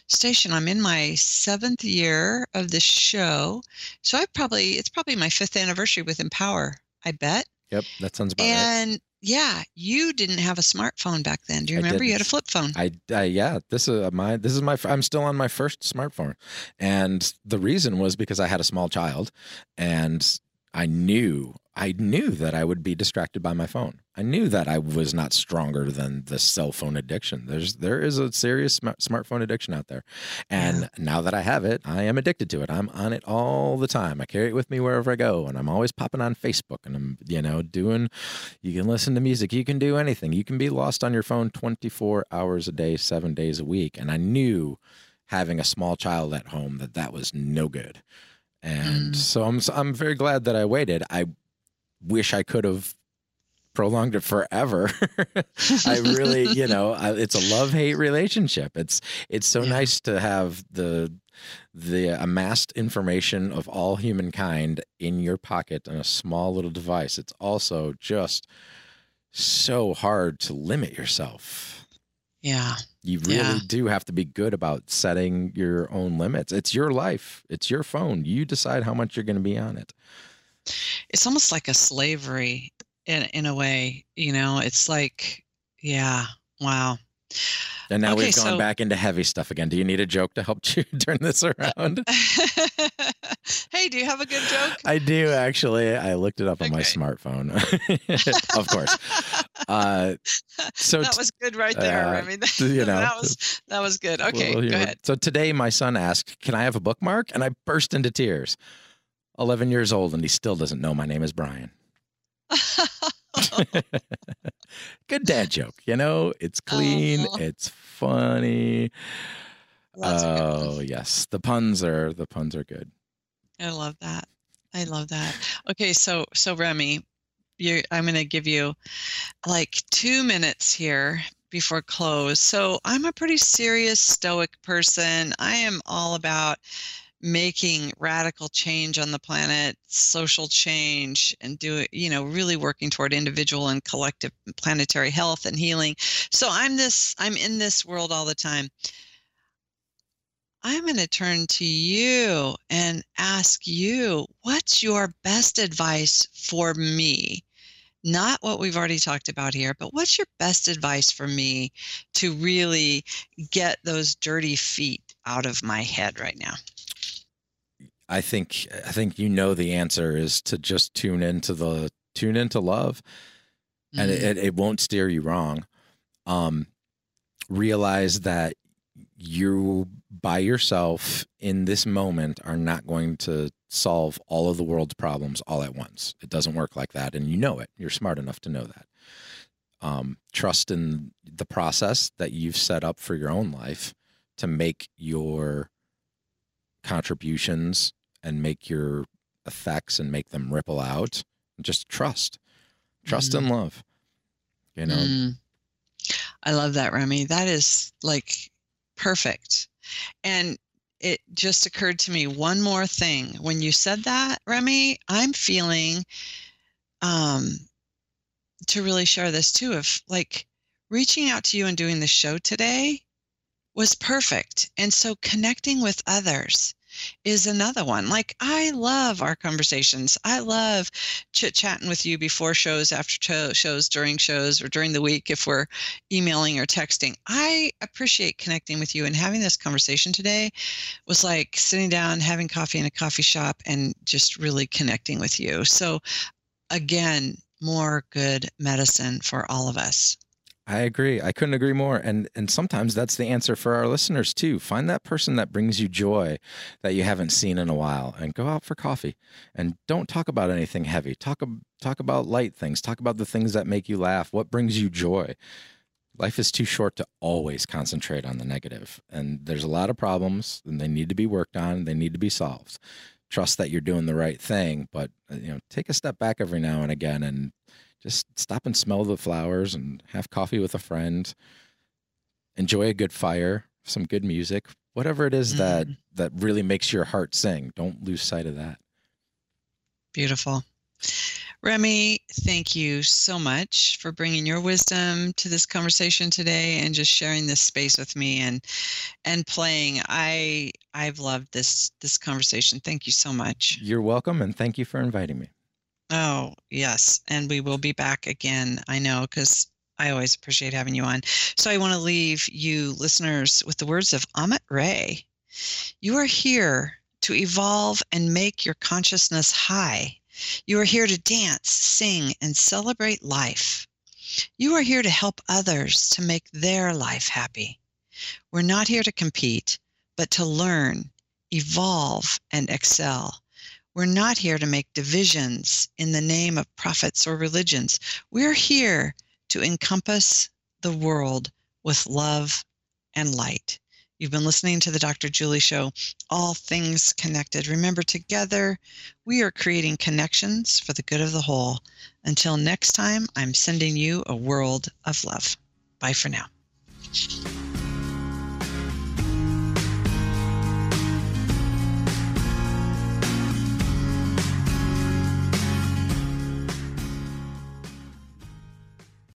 station. 0.09 0.53
I'm 0.53 0.69
in 0.69 0.81
my 0.81 1.15
seventh 1.15 1.83
year 1.83 2.47
of 2.55 2.71
the 2.71 2.81
show. 2.81 3.63
So 4.03 4.19
I 4.19 4.27
probably, 4.35 4.73
it's 4.73 4.91
probably 4.91 5.17
my 5.17 5.31
fifth 5.31 5.57
anniversary 5.57 6.03
with 6.03 6.21
Empower, 6.21 6.77
I 7.05 7.13
bet. 7.13 7.47
Yep, 7.71 7.85
that 8.01 8.15
sounds 8.15 8.33
about 8.35 8.45
and 8.45 8.91
right. 8.91 9.01
Yeah, 9.25 9.63
you 9.75 10.13
didn't 10.13 10.39
have 10.39 10.59
a 10.59 10.63
smartphone 10.63 11.25
back 11.25 11.41
then. 11.49 11.65
Do 11.65 11.73
you 11.73 11.79
remember? 11.79 12.05
You 12.05 12.13
had 12.13 12.21
a 12.21 12.25
flip 12.25 12.45
phone. 12.47 12.73
I, 12.77 12.93
I 13.11 13.25
yeah, 13.25 13.61
this 13.71 13.89
is 13.89 14.13
my 14.13 14.37
this 14.37 14.53
is 14.53 14.61
my 14.61 14.77
I'm 14.85 15.01
still 15.01 15.23
on 15.23 15.35
my 15.35 15.49
first 15.49 15.81
smartphone. 15.81 16.35
And 16.79 17.33
the 17.45 17.59
reason 17.59 17.99
was 17.99 18.17
because 18.17 18.39
I 18.39 18.49
had 18.49 18.61
a 18.61 18.65
small 18.65 18.91
child 18.91 19.33
and 19.79 20.39
I 20.75 20.85
knew 20.85 21.55
I 21.75 21.95
knew 21.97 22.31
that 22.33 22.55
I 22.55 22.65
would 22.65 22.83
be 22.83 22.95
distracted 22.95 23.43
by 23.43 23.55
my 23.55 23.67
phone. 23.67 24.01
I 24.17 24.23
knew 24.23 24.49
that 24.49 24.69
I 24.69 24.79
was 24.79 25.13
not 25.13 25.33
stronger 25.33 25.91
than 25.91 26.25
the 26.27 26.39
cell 26.39 26.71
phone 26.71 26.97
addiction. 26.97 27.47
There's 27.47 27.77
there 27.77 28.01
is 28.01 28.19
a 28.19 28.31
serious 28.33 28.75
smart, 28.75 29.01
smartphone 29.01 29.43
addiction 29.43 29.75
out 29.75 29.89
there, 29.89 30.05
and 30.49 30.83
yeah. 30.83 30.89
now 30.99 31.21
that 31.21 31.35
I 31.35 31.41
have 31.41 31.65
it, 31.65 31.83
I 31.85 32.03
am 32.03 32.17
addicted 32.17 32.49
to 32.51 32.63
it. 32.63 32.71
I'm 32.71 32.89
on 32.91 33.13
it 33.13 33.25
all 33.25 33.77
the 33.77 33.89
time. 33.89 34.21
I 34.21 34.27
carry 34.27 34.49
it 34.49 34.55
with 34.55 34.71
me 34.71 34.79
wherever 34.79 35.11
I 35.11 35.17
go, 35.17 35.47
and 35.47 35.59
I'm 35.59 35.69
always 35.69 35.91
popping 35.93 36.21
on 36.21 36.35
Facebook, 36.35 36.85
and 36.85 36.95
I'm 36.95 37.19
you 37.27 37.43
know 37.43 37.63
doing. 37.63 38.09
You 38.63 38.79
can 38.79 38.89
listen 38.89 39.15
to 39.15 39.21
music. 39.21 39.53
You 39.53 39.65
can 39.65 39.79
do 39.79 39.97
anything. 39.97 40.33
You 40.33 40.45
can 40.45 40.59
be 40.59 40.71
lost 40.71 41.03
on 41.03 41.13
your 41.13 41.23
phone 41.23 41.51
24 41.51 42.27
hours 42.31 42.69
a 42.69 42.73
day, 42.73 42.97
seven 42.97 43.35
days 43.35 43.59
a 43.59 43.65
week. 43.65 43.99
And 43.99 44.11
I 44.11 44.17
knew 44.17 44.79
having 45.27 45.59
a 45.59 45.65
small 45.65 45.97
child 45.97 46.35
at 46.35 46.49
home 46.49 46.79
that 46.79 46.95
that 46.95 47.13
was 47.13 47.35
no 47.35 47.69
good. 47.69 48.03
And 48.63 49.15
mm. 49.15 49.17
so 49.17 49.43
I'm 49.43 49.61
I'm 49.73 49.93
very 49.93 50.15
glad 50.15 50.45
that 50.45 50.57
I 50.57 50.65
waited. 50.65 51.03
I 51.11 51.27
wish 52.03 52.33
I 52.33 52.43
could 52.43 52.65
have 52.65 52.95
prolonged 53.75 54.15
it 54.15 54.23
forever. 54.23 54.91
I 55.87 55.99
really, 55.99 56.45
you 56.45 56.67
know, 56.67 56.93
I, 56.93 57.13
it's 57.13 57.35
a 57.35 57.55
love 57.55 57.73
hate 57.73 57.97
relationship. 57.97 58.77
It's 58.77 59.01
it's 59.29 59.47
so 59.47 59.63
yeah. 59.63 59.71
nice 59.71 60.01
to 60.03 60.21
have 60.21 60.65
the 60.71 61.13
the 61.75 62.09
amassed 62.09 62.73
information 62.73 63.53
of 63.53 63.69
all 63.69 63.97
humankind 63.97 64.83
in 65.01 65.19
your 65.19 65.37
pocket 65.37 65.89
on 65.89 65.97
a 65.97 66.05
small 66.05 66.55
little 66.55 66.71
device. 66.71 67.19
It's 67.19 67.33
also 67.41 67.95
just 67.99 68.47
so 69.33 69.95
hard 69.95 70.39
to 70.41 70.53
limit 70.53 70.93
yourself. 70.97 71.87
Yeah. 72.41 72.75
You 73.03 73.19
really 73.21 73.39
yeah. 73.39 73.59
do 73.67 73.87
have 73.87 74.05
to 74.05 74.13
be 74.13 74.25
good 74.25 74.55
about 74.55 74.91
setting 74.91 75.53
your 75.57 75.91
own 75.93 76.19
limits. 76.19 76.53
It's 76.53 76.75
your 76.75 76.91
life. 76.91 77.43
It's 77.51 77.71
your 77.71 77.83
phone. 77.83 78.25
You 78.25 78.45
decide 78.45 78.85
how 78.85 78.95
much 78.95 79.17
you're 79.17 79.25
going 79.25 79.37
to 79.37 79.43
be 79.43 79.59
on 79.59 79.77
it 79.77 79.93
it's 81.11 81.27
almost 81.27 81.53
like 81.53 81.69
a 81.69 81.75
slavery 81.75 82.73
in 83.07 83.25
in 83.35 83.47
a 83.47 83.55
way 83.55 84.05
you 84.17 84.33
know 84.33 84.59
it's 84.59 84.89
like 84.89 85.45
yeah 85.83 86.25
wow 86.61 86.97
and 87.91 88.03
now 88.03 88.13
okay, 88.15 88.27
we've 88.27 88.35
gone 88.35 88.45
so, 88.45 88.59
back 88.59 88.81
into 88.81 88.97
heavy 88.97 89.25
stuff 89.25 89.51
again. 89.51 89.69
Do 89.69 89.77
you 89.77 89.85
need 89.85 90.01
a 90.01 90.07
joke 90.07 90.35
to 90.35 90.43
help 90.43 90.59
you 90.77 90.85
turn 90.85 91.19
this 91.21 91.43
around? 91.43 92.03
hey, 93.71 93.89
do 93.89 93.99
you 93.99 94.05
have 94.05 94.21
a 94.21 94.27
good 94.27 94.43
joke? 94.43 94.79
I 94.85 94.99
do 94.99 95.29
actually. 95.29 95.95
I 95.95 96.15
looked 96.15 96.41
it 96.41 96.49
up 96.49 96.61
okay. 96.61 96.71
on 96.71 96.73
my 96.73 96.81
smartphone, 96.81 97.53
of 98.59 98.67
course. 98.69 98.97
Uh, 99.69 100.15
so 100.75 101.03
that 101.03 101.17
was 101.17 101.31
good 101.43 101.57
right 101.57 101.77
there. 101.77 102.07
Uh, 102.07 102.19
I 102.19 102.23
mean, 102.23 102.41
you 102.59 102.85
know, 102.85 102.99
that 102.99 103.17
was 103.21 103.63
that 103.69 103.81
was 103.81 103.99
good. 103.99 104.21
Okay, 104.21 104.55
well, 104.55 104.69
go 104.69 104.75
ahead. 104.75 104.99
So 105.03 105.15
today, 105.15 105.53
my 105.53 105.69
son 105.69 105.97
asked, 105.97 106.41
"Can 106.41 106.55
I 106.55 106.63
have 106.63 106.77
a 106.77 106.81
bookmark?" 106.81 107.31
And 107.35 107.45
I 107.45 107.51
burst 107.67 107.95
into 107.95 108.11
tears. 108.11 108.57
11 109.37 109.69
years 109.69 109.93
old 109.93 110.15
and 110.15 110.23
he 110.23 110.29
still 110.29 110.55
doesn't 110.55 110.81
know 110.81 110.95
my 110.95 111.07
name 111.07 111.21
is 111.21 111.33
Brian. 111.33 111.73
Good 115.09 115.25
dad 115.25 115.51
joke, 115.51 115.75
you 115.87 115.97
know? 115.97 116.33
It's 116.41 116.61
clean, 116.61 117.21
uh-huh. 117.21 117.39
it's 117.41 117.69
funny. 117.69 118.91
Oh, 120.03 120.81
yes. 120.81 121.27
The 121.31 121.41
puns 121.41 121.85
are 121.85 122.13
the 122.13 122.27
puns 122.27 122.57
are 122.57 122.65
good. 122.65 122.91
I 123.61 123.71
love 123.71 123.97
that. 124.01 124.27
I 124.75 124.85
love 124.85 125.09
that. 125.09 125.37
Okay, 125.71 125.93
so 125.93 126.25
so 126.35 126.57
Remy, 126.57 127.05
you 127.59 127.83
I'm 127.91 128.05
going 128.05 128.15
to 128.15 128.25
give 128.25 128.47
you 128.47 128.75
like 129.47 129.83
2 129.93 130.25
minutes 130.25 130.75
here 130.75 131.21
before 131.51 131.83
close. 131.83 132.41
So 132.41 132.81
I'm 132.85 133.05
a 133.05 133.13
pretty 133.13 133.37
serious 133.37 134.01
stoic 134.01 134.61
person. 134.63 135.33
I 135.39 135.55
am 135.55 135.81
all 135.87 136.17
about 136.17 136.59
making 137.25 137.91
radical 137.99 138.51
change 138.51 138.99
on 138.99 139.11
the 139.11 139.19
planet, 139.19 139.79
social 139.87 140.47
change, 140.47 141.35
and 141.41 141.59
do 141.59 141.87
you 141.91 142.11
know, 142.11 142.23
really 142.23 142.55
working 142.55 142.91
toward 142.91 143.15
individual 143.15 143.69
and 143.69 143.83
collective 143.83 144.31
planetary 144.59 145.09
health 145.09 145.47
and 145.47 145.59
healing. 145.59 145.97
So 145.99 146.49
I'm 146.51 146.77
this, 146.77 147.15
I'm 147.19 147.35
in 147.37 147.59
this 147.59 147.83
world 147.83 148.13
all 148.13 148.27
the 148.27 148.35
time. 148.35 148.69
I'm 150.63 150.83
going 150.83 150.97
to 150.97 151.07
turn 151.07 151.47
to 151.47 151.65
you 151.65 152.57
and 152.69 153.03
ask 153.17 153.67
you, 153.67 154.27
what's 154.43 154.83
your 154.83 155.15
best 155.23 155.59
advice 155.59 156.27
for 156.35 156.75
me? 156.75 157.43
Not 158.05 158.43
what 158.43 158.59
we've 158.59 158.77
already 158.77 158.99
talked 158.99 159.31
about 159.31 159.55
here, 159.55 159.75
but 159.79 159.95
what's 159.95 160.19
your 160.19 160.27
best 160.39 160.69
advice 160.69 161.11
for 161.11 161.27
me 161.27 161.73
to 162.15 162.35
really 162.35 163.03
get 163.51 163.79
those 163.83 164.15
dirty 164.15 164.57
feet 164.57 165.03
out 165.25 165.47
of 165.47 165.63
my 165.63 165.83
head 165.83 166.21
right 166.21 166.39
now? 166.39 166.55
I 168.09 168.21
think 168.21 168.67
I 168.87 168.93
think 168.93 169.19
you 169.19 169.29
know 169.29 169.55
the 169.55 169.73
answer 169.73 170.17
is 170.17 170.43
to 170.43 170.59
just 170.59 170.95
tune 170.95 171.23
into 171.23 171.55
the 171.55 171.91
tune 172.15 172.37
into 172.37 172.61
love, 172.61 173.03
mm-hmm. 173.95 174.01
and 174.01 174.11
it, 174.11 174.39
it 174.39 174.55
won't 174.55 174.81
steer 174.81 175.09
you 175.09 175.23
wrong. 175.23 175.67
Um, 176.27 176.67
realize 177.49 178.21
that 178.21 178.55
you 179.17 179.89
by 180.11 180.39
yourself 180.39 181.25
in 181.41 181.65
this 181.65 181.87
moment 181.87 182.41
are 182.45 182.57
not 182.57 182.87
going 182.87 183.17
to 183.17 183.51
solve 183.69 184.19
all 184.27 184.51
of 184.51 184.57
the 184.57 184.65
world's 184.65 184.95
problems 184.95 185.41
all 185.47 185.63
at 185.63 185.75
once. 185.75 186.15
It 186.23 186.29
doesn't 186.29 186.55
work 186.55 186.77
like 186.77 186.93
that, 186.93 187.15
and 187.15 187.29
you 187.29 187.37
know 187.37 187.59
it. 187.59 187.71
You're 187.77 187.91
smart 187.91 188.19
enough 188.19 188.41
to 188.41 188.49
know 188.49 188.65
that. 188.65 188.87
Um, 189.81 190.19
trust 190.33 190.71
in 190.71 191.13
the 191.25 191.45
process 191.45 192.11
that 192.19 192.33
you've 192.33 192.57
set 192.57 192.85
up 192.85 192.99
for 192.99 193.15
your 193.15 193.31
own 193.31 193.51
life 193.51 193.95
to 194.39 194.47
make 194.47 194.89
your 194.97 195.71
contributions 196.85 197.93
and 198.23 198.43
make 198.43 198.71
your 198.71 199.05
effects 199.47 199.99
and 199.99 200.13
make 200.13 200.29
them 200.29 200.53
ripple 200.53 200.81
out. 200.81 201.25
Just 201.61 201.89
trust, 201.89 202.39
trust 203.05 203.33
mm. 203.33 203.39
and 203.39 203.51
love. 203.51 203.83
You 204.77 204.87
know. 204.87 204.95
Mm. 204.95 205.35
I 206.43 206.53
love 206.53 206.75
that, 206.75 206.93
Remy. 206.93 207.25
That 207.25 207.49
is 207.49 207.93
like 208.03 208.51
perfect. 208.97 209.69
And 210.23 210.59
it 211.01 211.21
just 211.33 211.67
occurred 211.67 211.99
to 212.01 212.11
me 212.11 212.27
one 212.27 212.61
more 212.61 212.87
thing. 212.87 213.37
When 213.41 213.63
you 213.63 213.73
said 213.73 214.05
that, 214.05 214.39
Remy, 214.47 214.99
I'm 215.09 215.33
feeling 215.33 216.05
um, 217.03 217.59
to 218.69 218.83
really 218.83 219.05
share 219.05 219.31
this 219.31 219.53
too. 219.53 219.73
If 219.73 220.03
like 220.09 220.47
reaching 220.91 221.31
out 221.31 221.45
to 221.45 221.59
you 221.59 221.67
and 221.67 221.77
doing 221.77 222.01
the 222.01 222.07
show 222.07 222.39
today 222.39 223.03
was 223.75 223.95
perfect. 223.95 224.71
And 224.79 224.93
so 224.93 225.17
connecting 225.17 225.81
with 225.81 226.03
others 226.07 226.75
is 227.25 227.47
another 227.47 227.85
one. 227.85 228.09
Like, 228.09 228.37
I 228.41 228.71
love 228.71 229.21
our 229.21 229.35
conversations. 229.35 230.17
I 230.25 230.39
love 230.39 230.91
chit 231.33 231.55
chatting 231.55 231.89
with 231.89 232.07
you 232.07 232.19
before 232.19 232.55
shows, 232.55 232.93
after 232.93 233.53
shows, 233.53 233.89
during 233.89 234.17
shows, 234.17 234.63
or 234.63 234.69
during 234.69 234.93
the 234.93 235.03
week 235.03 235.31
if 235.31 235.47
we're 235.47 235.67
emailing 236.13 236.59
or 236.59 236.67
texting. 236.67 237.17
I 237.27 237.73
appreciate 237.81 238.39
connecting 238.39 238.79
with 238.79 238.95
you 238.95 239.05
and 239.07 239.17
having 239.17 239.41
this 239.41 239.57
conversation 239.57 240.13
today 240.13 240.51
was 241.07 241.25
like 241.25 241.57
sitting 241.57 241.89
down, 241.89 242.21
having 242.21 242.49
coffee 242.49 242.79
in 242.79 242.87
a 242.87 242.91
coffee 242.91 243.23
shop, 243.23 243.61
and 243.67 243.95
just 244.05 244.37
really 244.37 244.67
connecting 244.67 245.19
with 245.19 245.41
you. 245.41 245.65
So, 245.65 246.01
again, 246.71 247.37
more 247.61 248.05
good 248.11 248.49
medicine 248.59 249.21
for 249.21 249.51
all 249.51 249.69
of 249.69 249.77
us. 249.77 250.17
I 250.67 250.79
agree. 250.79 251.21
I 251.21 251.33
couldn't 251.33 251.55
agree 251.55 251.75
more. 251.75 251.97
And 251.97 252.29
and 252.35 252.51
sometimes 252.51 252.95
that's 252.95 253.17
the 253.17 253.29
answer 253.29 253.55
for 253.55 253.75
our 253.75 253.87
listeners 253.87 254.33
too. 254.33 254.59
Find 254.59 254.89
that 254.89 255.03
person 255.05 255.37
that 255.37 255.53
brings 255.53 255.79
you 255.79 255.89
joy 255.89 256.39
that 256.83 256.95
you 256.95 257.03
haven't 257.03 257.31
seen 257.31 257.59
in 257.59 257.69
a 257.69 257.75
while 257.75 258.15
and 258.19 258.33
go 258.33 258.47
out 258.47 258.65
for 258.65 258.75
coffee. 258.75 259.17
And 259.55 259.77
don't 259.87 260.09
talk 260.09 260.27
about 260.27 260.51
anything 260.51 260.85
heavy. 260.85 261.15
Talk 261.15 261.43
talk 261.83 262.01
about 262.01 262.27
light 262.27 262.55
things. 262.55 262.81
Talk 262.81 262.99
about 262.99 263.19
the 263.19 263.27
things 263.27 263.53
that 263.53 263.67
make 263.67 263.91
you 263.91 263.99
laugh. 263.99 264.33
What 264.33 264.51
brings 264.51 264.81
you 264.81 264.89
joy? 264.89 265.35
life 266.17 266.39
is 266.39 266.53
too 266.53 266.65
short 266.65 266.97
to 266.97 267.07
always 267.21 267.67
concentrate 267.67 268.25
on 268.25 268.39
the 268.39 268.45
negative. 268.45 269.01
and 269.11 269.41
there's 269.45 269.65
a 269.65 269.69
lot 269.69 269.91
of 269.91 269.97
problems 269.97 270.63
and 270.65 270.81
they 270.81 270.89
need 270.89 271.09
to 271.09 271.15
be 271.15 271.27
worked 271.27 271.57
on 271.57 271.85
they 271.85 271.95
need 271.95 272.13
to 272.13 272.19
be 272.19 272.29
solved 272.29 272.79
trust 273.31 273.59
that 273.59 273.71
you're 273.71 273.81
doing 273.81 274.07
the 274.07 274.15
right 274.15 274.41
thing 274.41 274.89
but 274.93 275.11
uh, 275.31 275.35
you 275.37 275.49
know 275.49 275.59
take 275.69 275.89
a 275.89 275.95
step 275.95 276.19
back 276.19 276.37
every 276.39 276.61
now 276.61 276.83
and 276.83 276.93
again 276.93 277.23
and 277.23 277.53
just 278.05 278.27
stop 278.39 278.67
and 278.67 278.77
smell 278.77 279.05
the 279.05 279.17
flowers 279.17 279.75
and 279.75 280.03
have 280.13 280.31
coffee 280.31 280.59
with 280.59 280.75
a 280.75 280.79
friend 280.79 281.35
enjoy 282.57 282.87
a 282.87 282.95
good 282.95 283.13
fire 283.13 283.65
some 283.85 284.05
good 284.05 284.23
music 284.23 284.69
whatever 284.93 285.27
it 285.27 285.35
is 285.35 285.55
mm. 285.55 285.59
that 285.59 285.87
that 286.15 286.31
really 286.37 286.63
makes 286.63 286.93
your 286.93 287.05
heart 287.05 287.35
sing 287.35 287.73
don't 287.75 288.05
lose 288.05 288.23
sight 288.23 288.47
of 288.47 288.57
that 288.57 288.79
beautiful 290.13 290.63
Remy, 291.65 292.19
thank 292.31 292.77
you 292.77 293.03
so 293.03 293.39
much 293.39 293.97
for 293.97 294.13
bringing 294.13 294.45
your 294.45 294.61
wisdom 294.61 295.33
to 295.39 295.49
this 295.49 295.65
conversation 295.65 296.29
today 296.29 296.81
and 296.81 296.95
just 296.95 297.11
sharing 297.11 297.47
this 297.47 297.63
space 297.63 297.97
with 297.97 298.15
me 298.15 298.41
and 298.41 298.63
and 299.25 299.47
playing. 299.47 300.03
I 300.11 300.73
I've 300.93 301.19
loved 301.19 301.55
this 301.55 301.91
this 302.03 302.19
conversation. 302.19 302.81
Thank 302.81 303.07
you 303.07 303.13
so 303.13 303.33
much. 303.33 303.79
You're 303.81 304.03
welcome 304.03 304.43
and 304.43 304.55
thank 304.55 304.77
you 304.77 304.85
for 304.85 305.01
inviting 305.01 305.39
me. 305.39 305.49
Oh, 306.11 306.55
yes, 306.71 307.21
and 307.29 307.49
we 307.49 307.61
will 307.61 307.79
be 307.79 307.93
back 307.93 308.27
again. 308.27 308.83
I 308.89 308.99
know 308.99 309.27
cuz 309.27 309.69
I 309.99 310.11
always 310.11 310.35
appreciate 310.35 310.75
having 310.75 310.95
you 310.95 311.05
on. 311.05 311.23
So 311.57 311.71
I 311.71 311.79
want 311.79 311.93
to 311.93 311.99
leave 311.99 312.49
you 312.49 312.93
listeners 312.95 313.63
with 313.65 313.79
the 313.79 313.87
words 313.87 314.13
of 314.13 314.27
Amit 314.33 314.65
Ray. 314.69 315.27
You 316.01 316.17
are 316.17 316.27
here 316.27 317.01
to 317.23 317.35
evolve 317.35 318.03
and 318.13 318.35
make 318.35 318.65
your 318.65 318.75
consciousness 318.75 319.51
high 319.53 320.19
you 320.67 320.81
are 320.81 320.85
here 320.85 321.07
to 321.07 321.17
dance, 321.17 321.71
sing, 321.71 322.35
and 322.41 322.57
celebrate 322.57 323.23
life. 323.23 323.87
You 324.59 324.75
are 324.75 324.83
here 324.83 325.01
to 325.01 325.09
help 325.09 325.41
others 325.49 326.09
to 326.11 326.23
make 326.23 326.51
their 326.51 326.93
life 326.93 327.29
happy. 327.29 327.79
We're 328.51 328.63
not 328.63 328.89
here 328.89 329.05
to 329.05 329.13
compete, 329.13 329.79
but 330.17 330.33
to 330.33 330.45
learn, 330.45 331.13
evolve, 331.53 332.41
and 332.51 332.69
excel. 332.69 333.44
We're 333.95 334.07
not 334.07 334.39
here 334.39 334.59
to 334.59 334.67
make 334.67 334.93
divisions 334.93 335.89
in 335.99 336.11
the 336.11 336.21
name 336.21 336.59
of 336.59 336.77
prophets 336.77 337.27
or 337.27 337.37
religions. 337.37 338.01
We're 338.31 338.53
here 338.53 339.15
to 339.51 339.63
encompass 339.63 340.49
the 340.81 340.93
world 340.93 341.53
with 341.85 342.07
love 342.07 342.65
and 343.15 343.35
light. 343.35 343.79
You've 344.19 344.33
been 344.33 344.45
listening 344.45 344.81
to 344.81 344.91
the 344.91 344.99
Dr. 344.99 345.29
Julie 345.29 345.61
Show, 345.61 345.93
all 346.29 346.55
things 346.55 347.13
connected. 347.13 347.69
Remember, 347.69 348.03
together 348.03 348.79
we 349.25 349.43
are 349.43 349.51
creating 349.53 349.97
connections 349.99 350.81
for 350.81 350.93
the 350.93 351.03
good 351.03 351.21
of 351.21 351.33
the 351.33 351.43
whole. 351.43 351.81
Until 352.25 352.57
next 352.57 352.93
time, 352.93 353.27
I'm 353.37 353.55
sending 353.55 353.97
you 353.97 354.25
a 354.27 354.35
world 354.35 354.89
of 355.05 355.23
love. 355.25 355.57
Bye 356.01 356.15
for 356.15 356.29
now. 356.29 356.47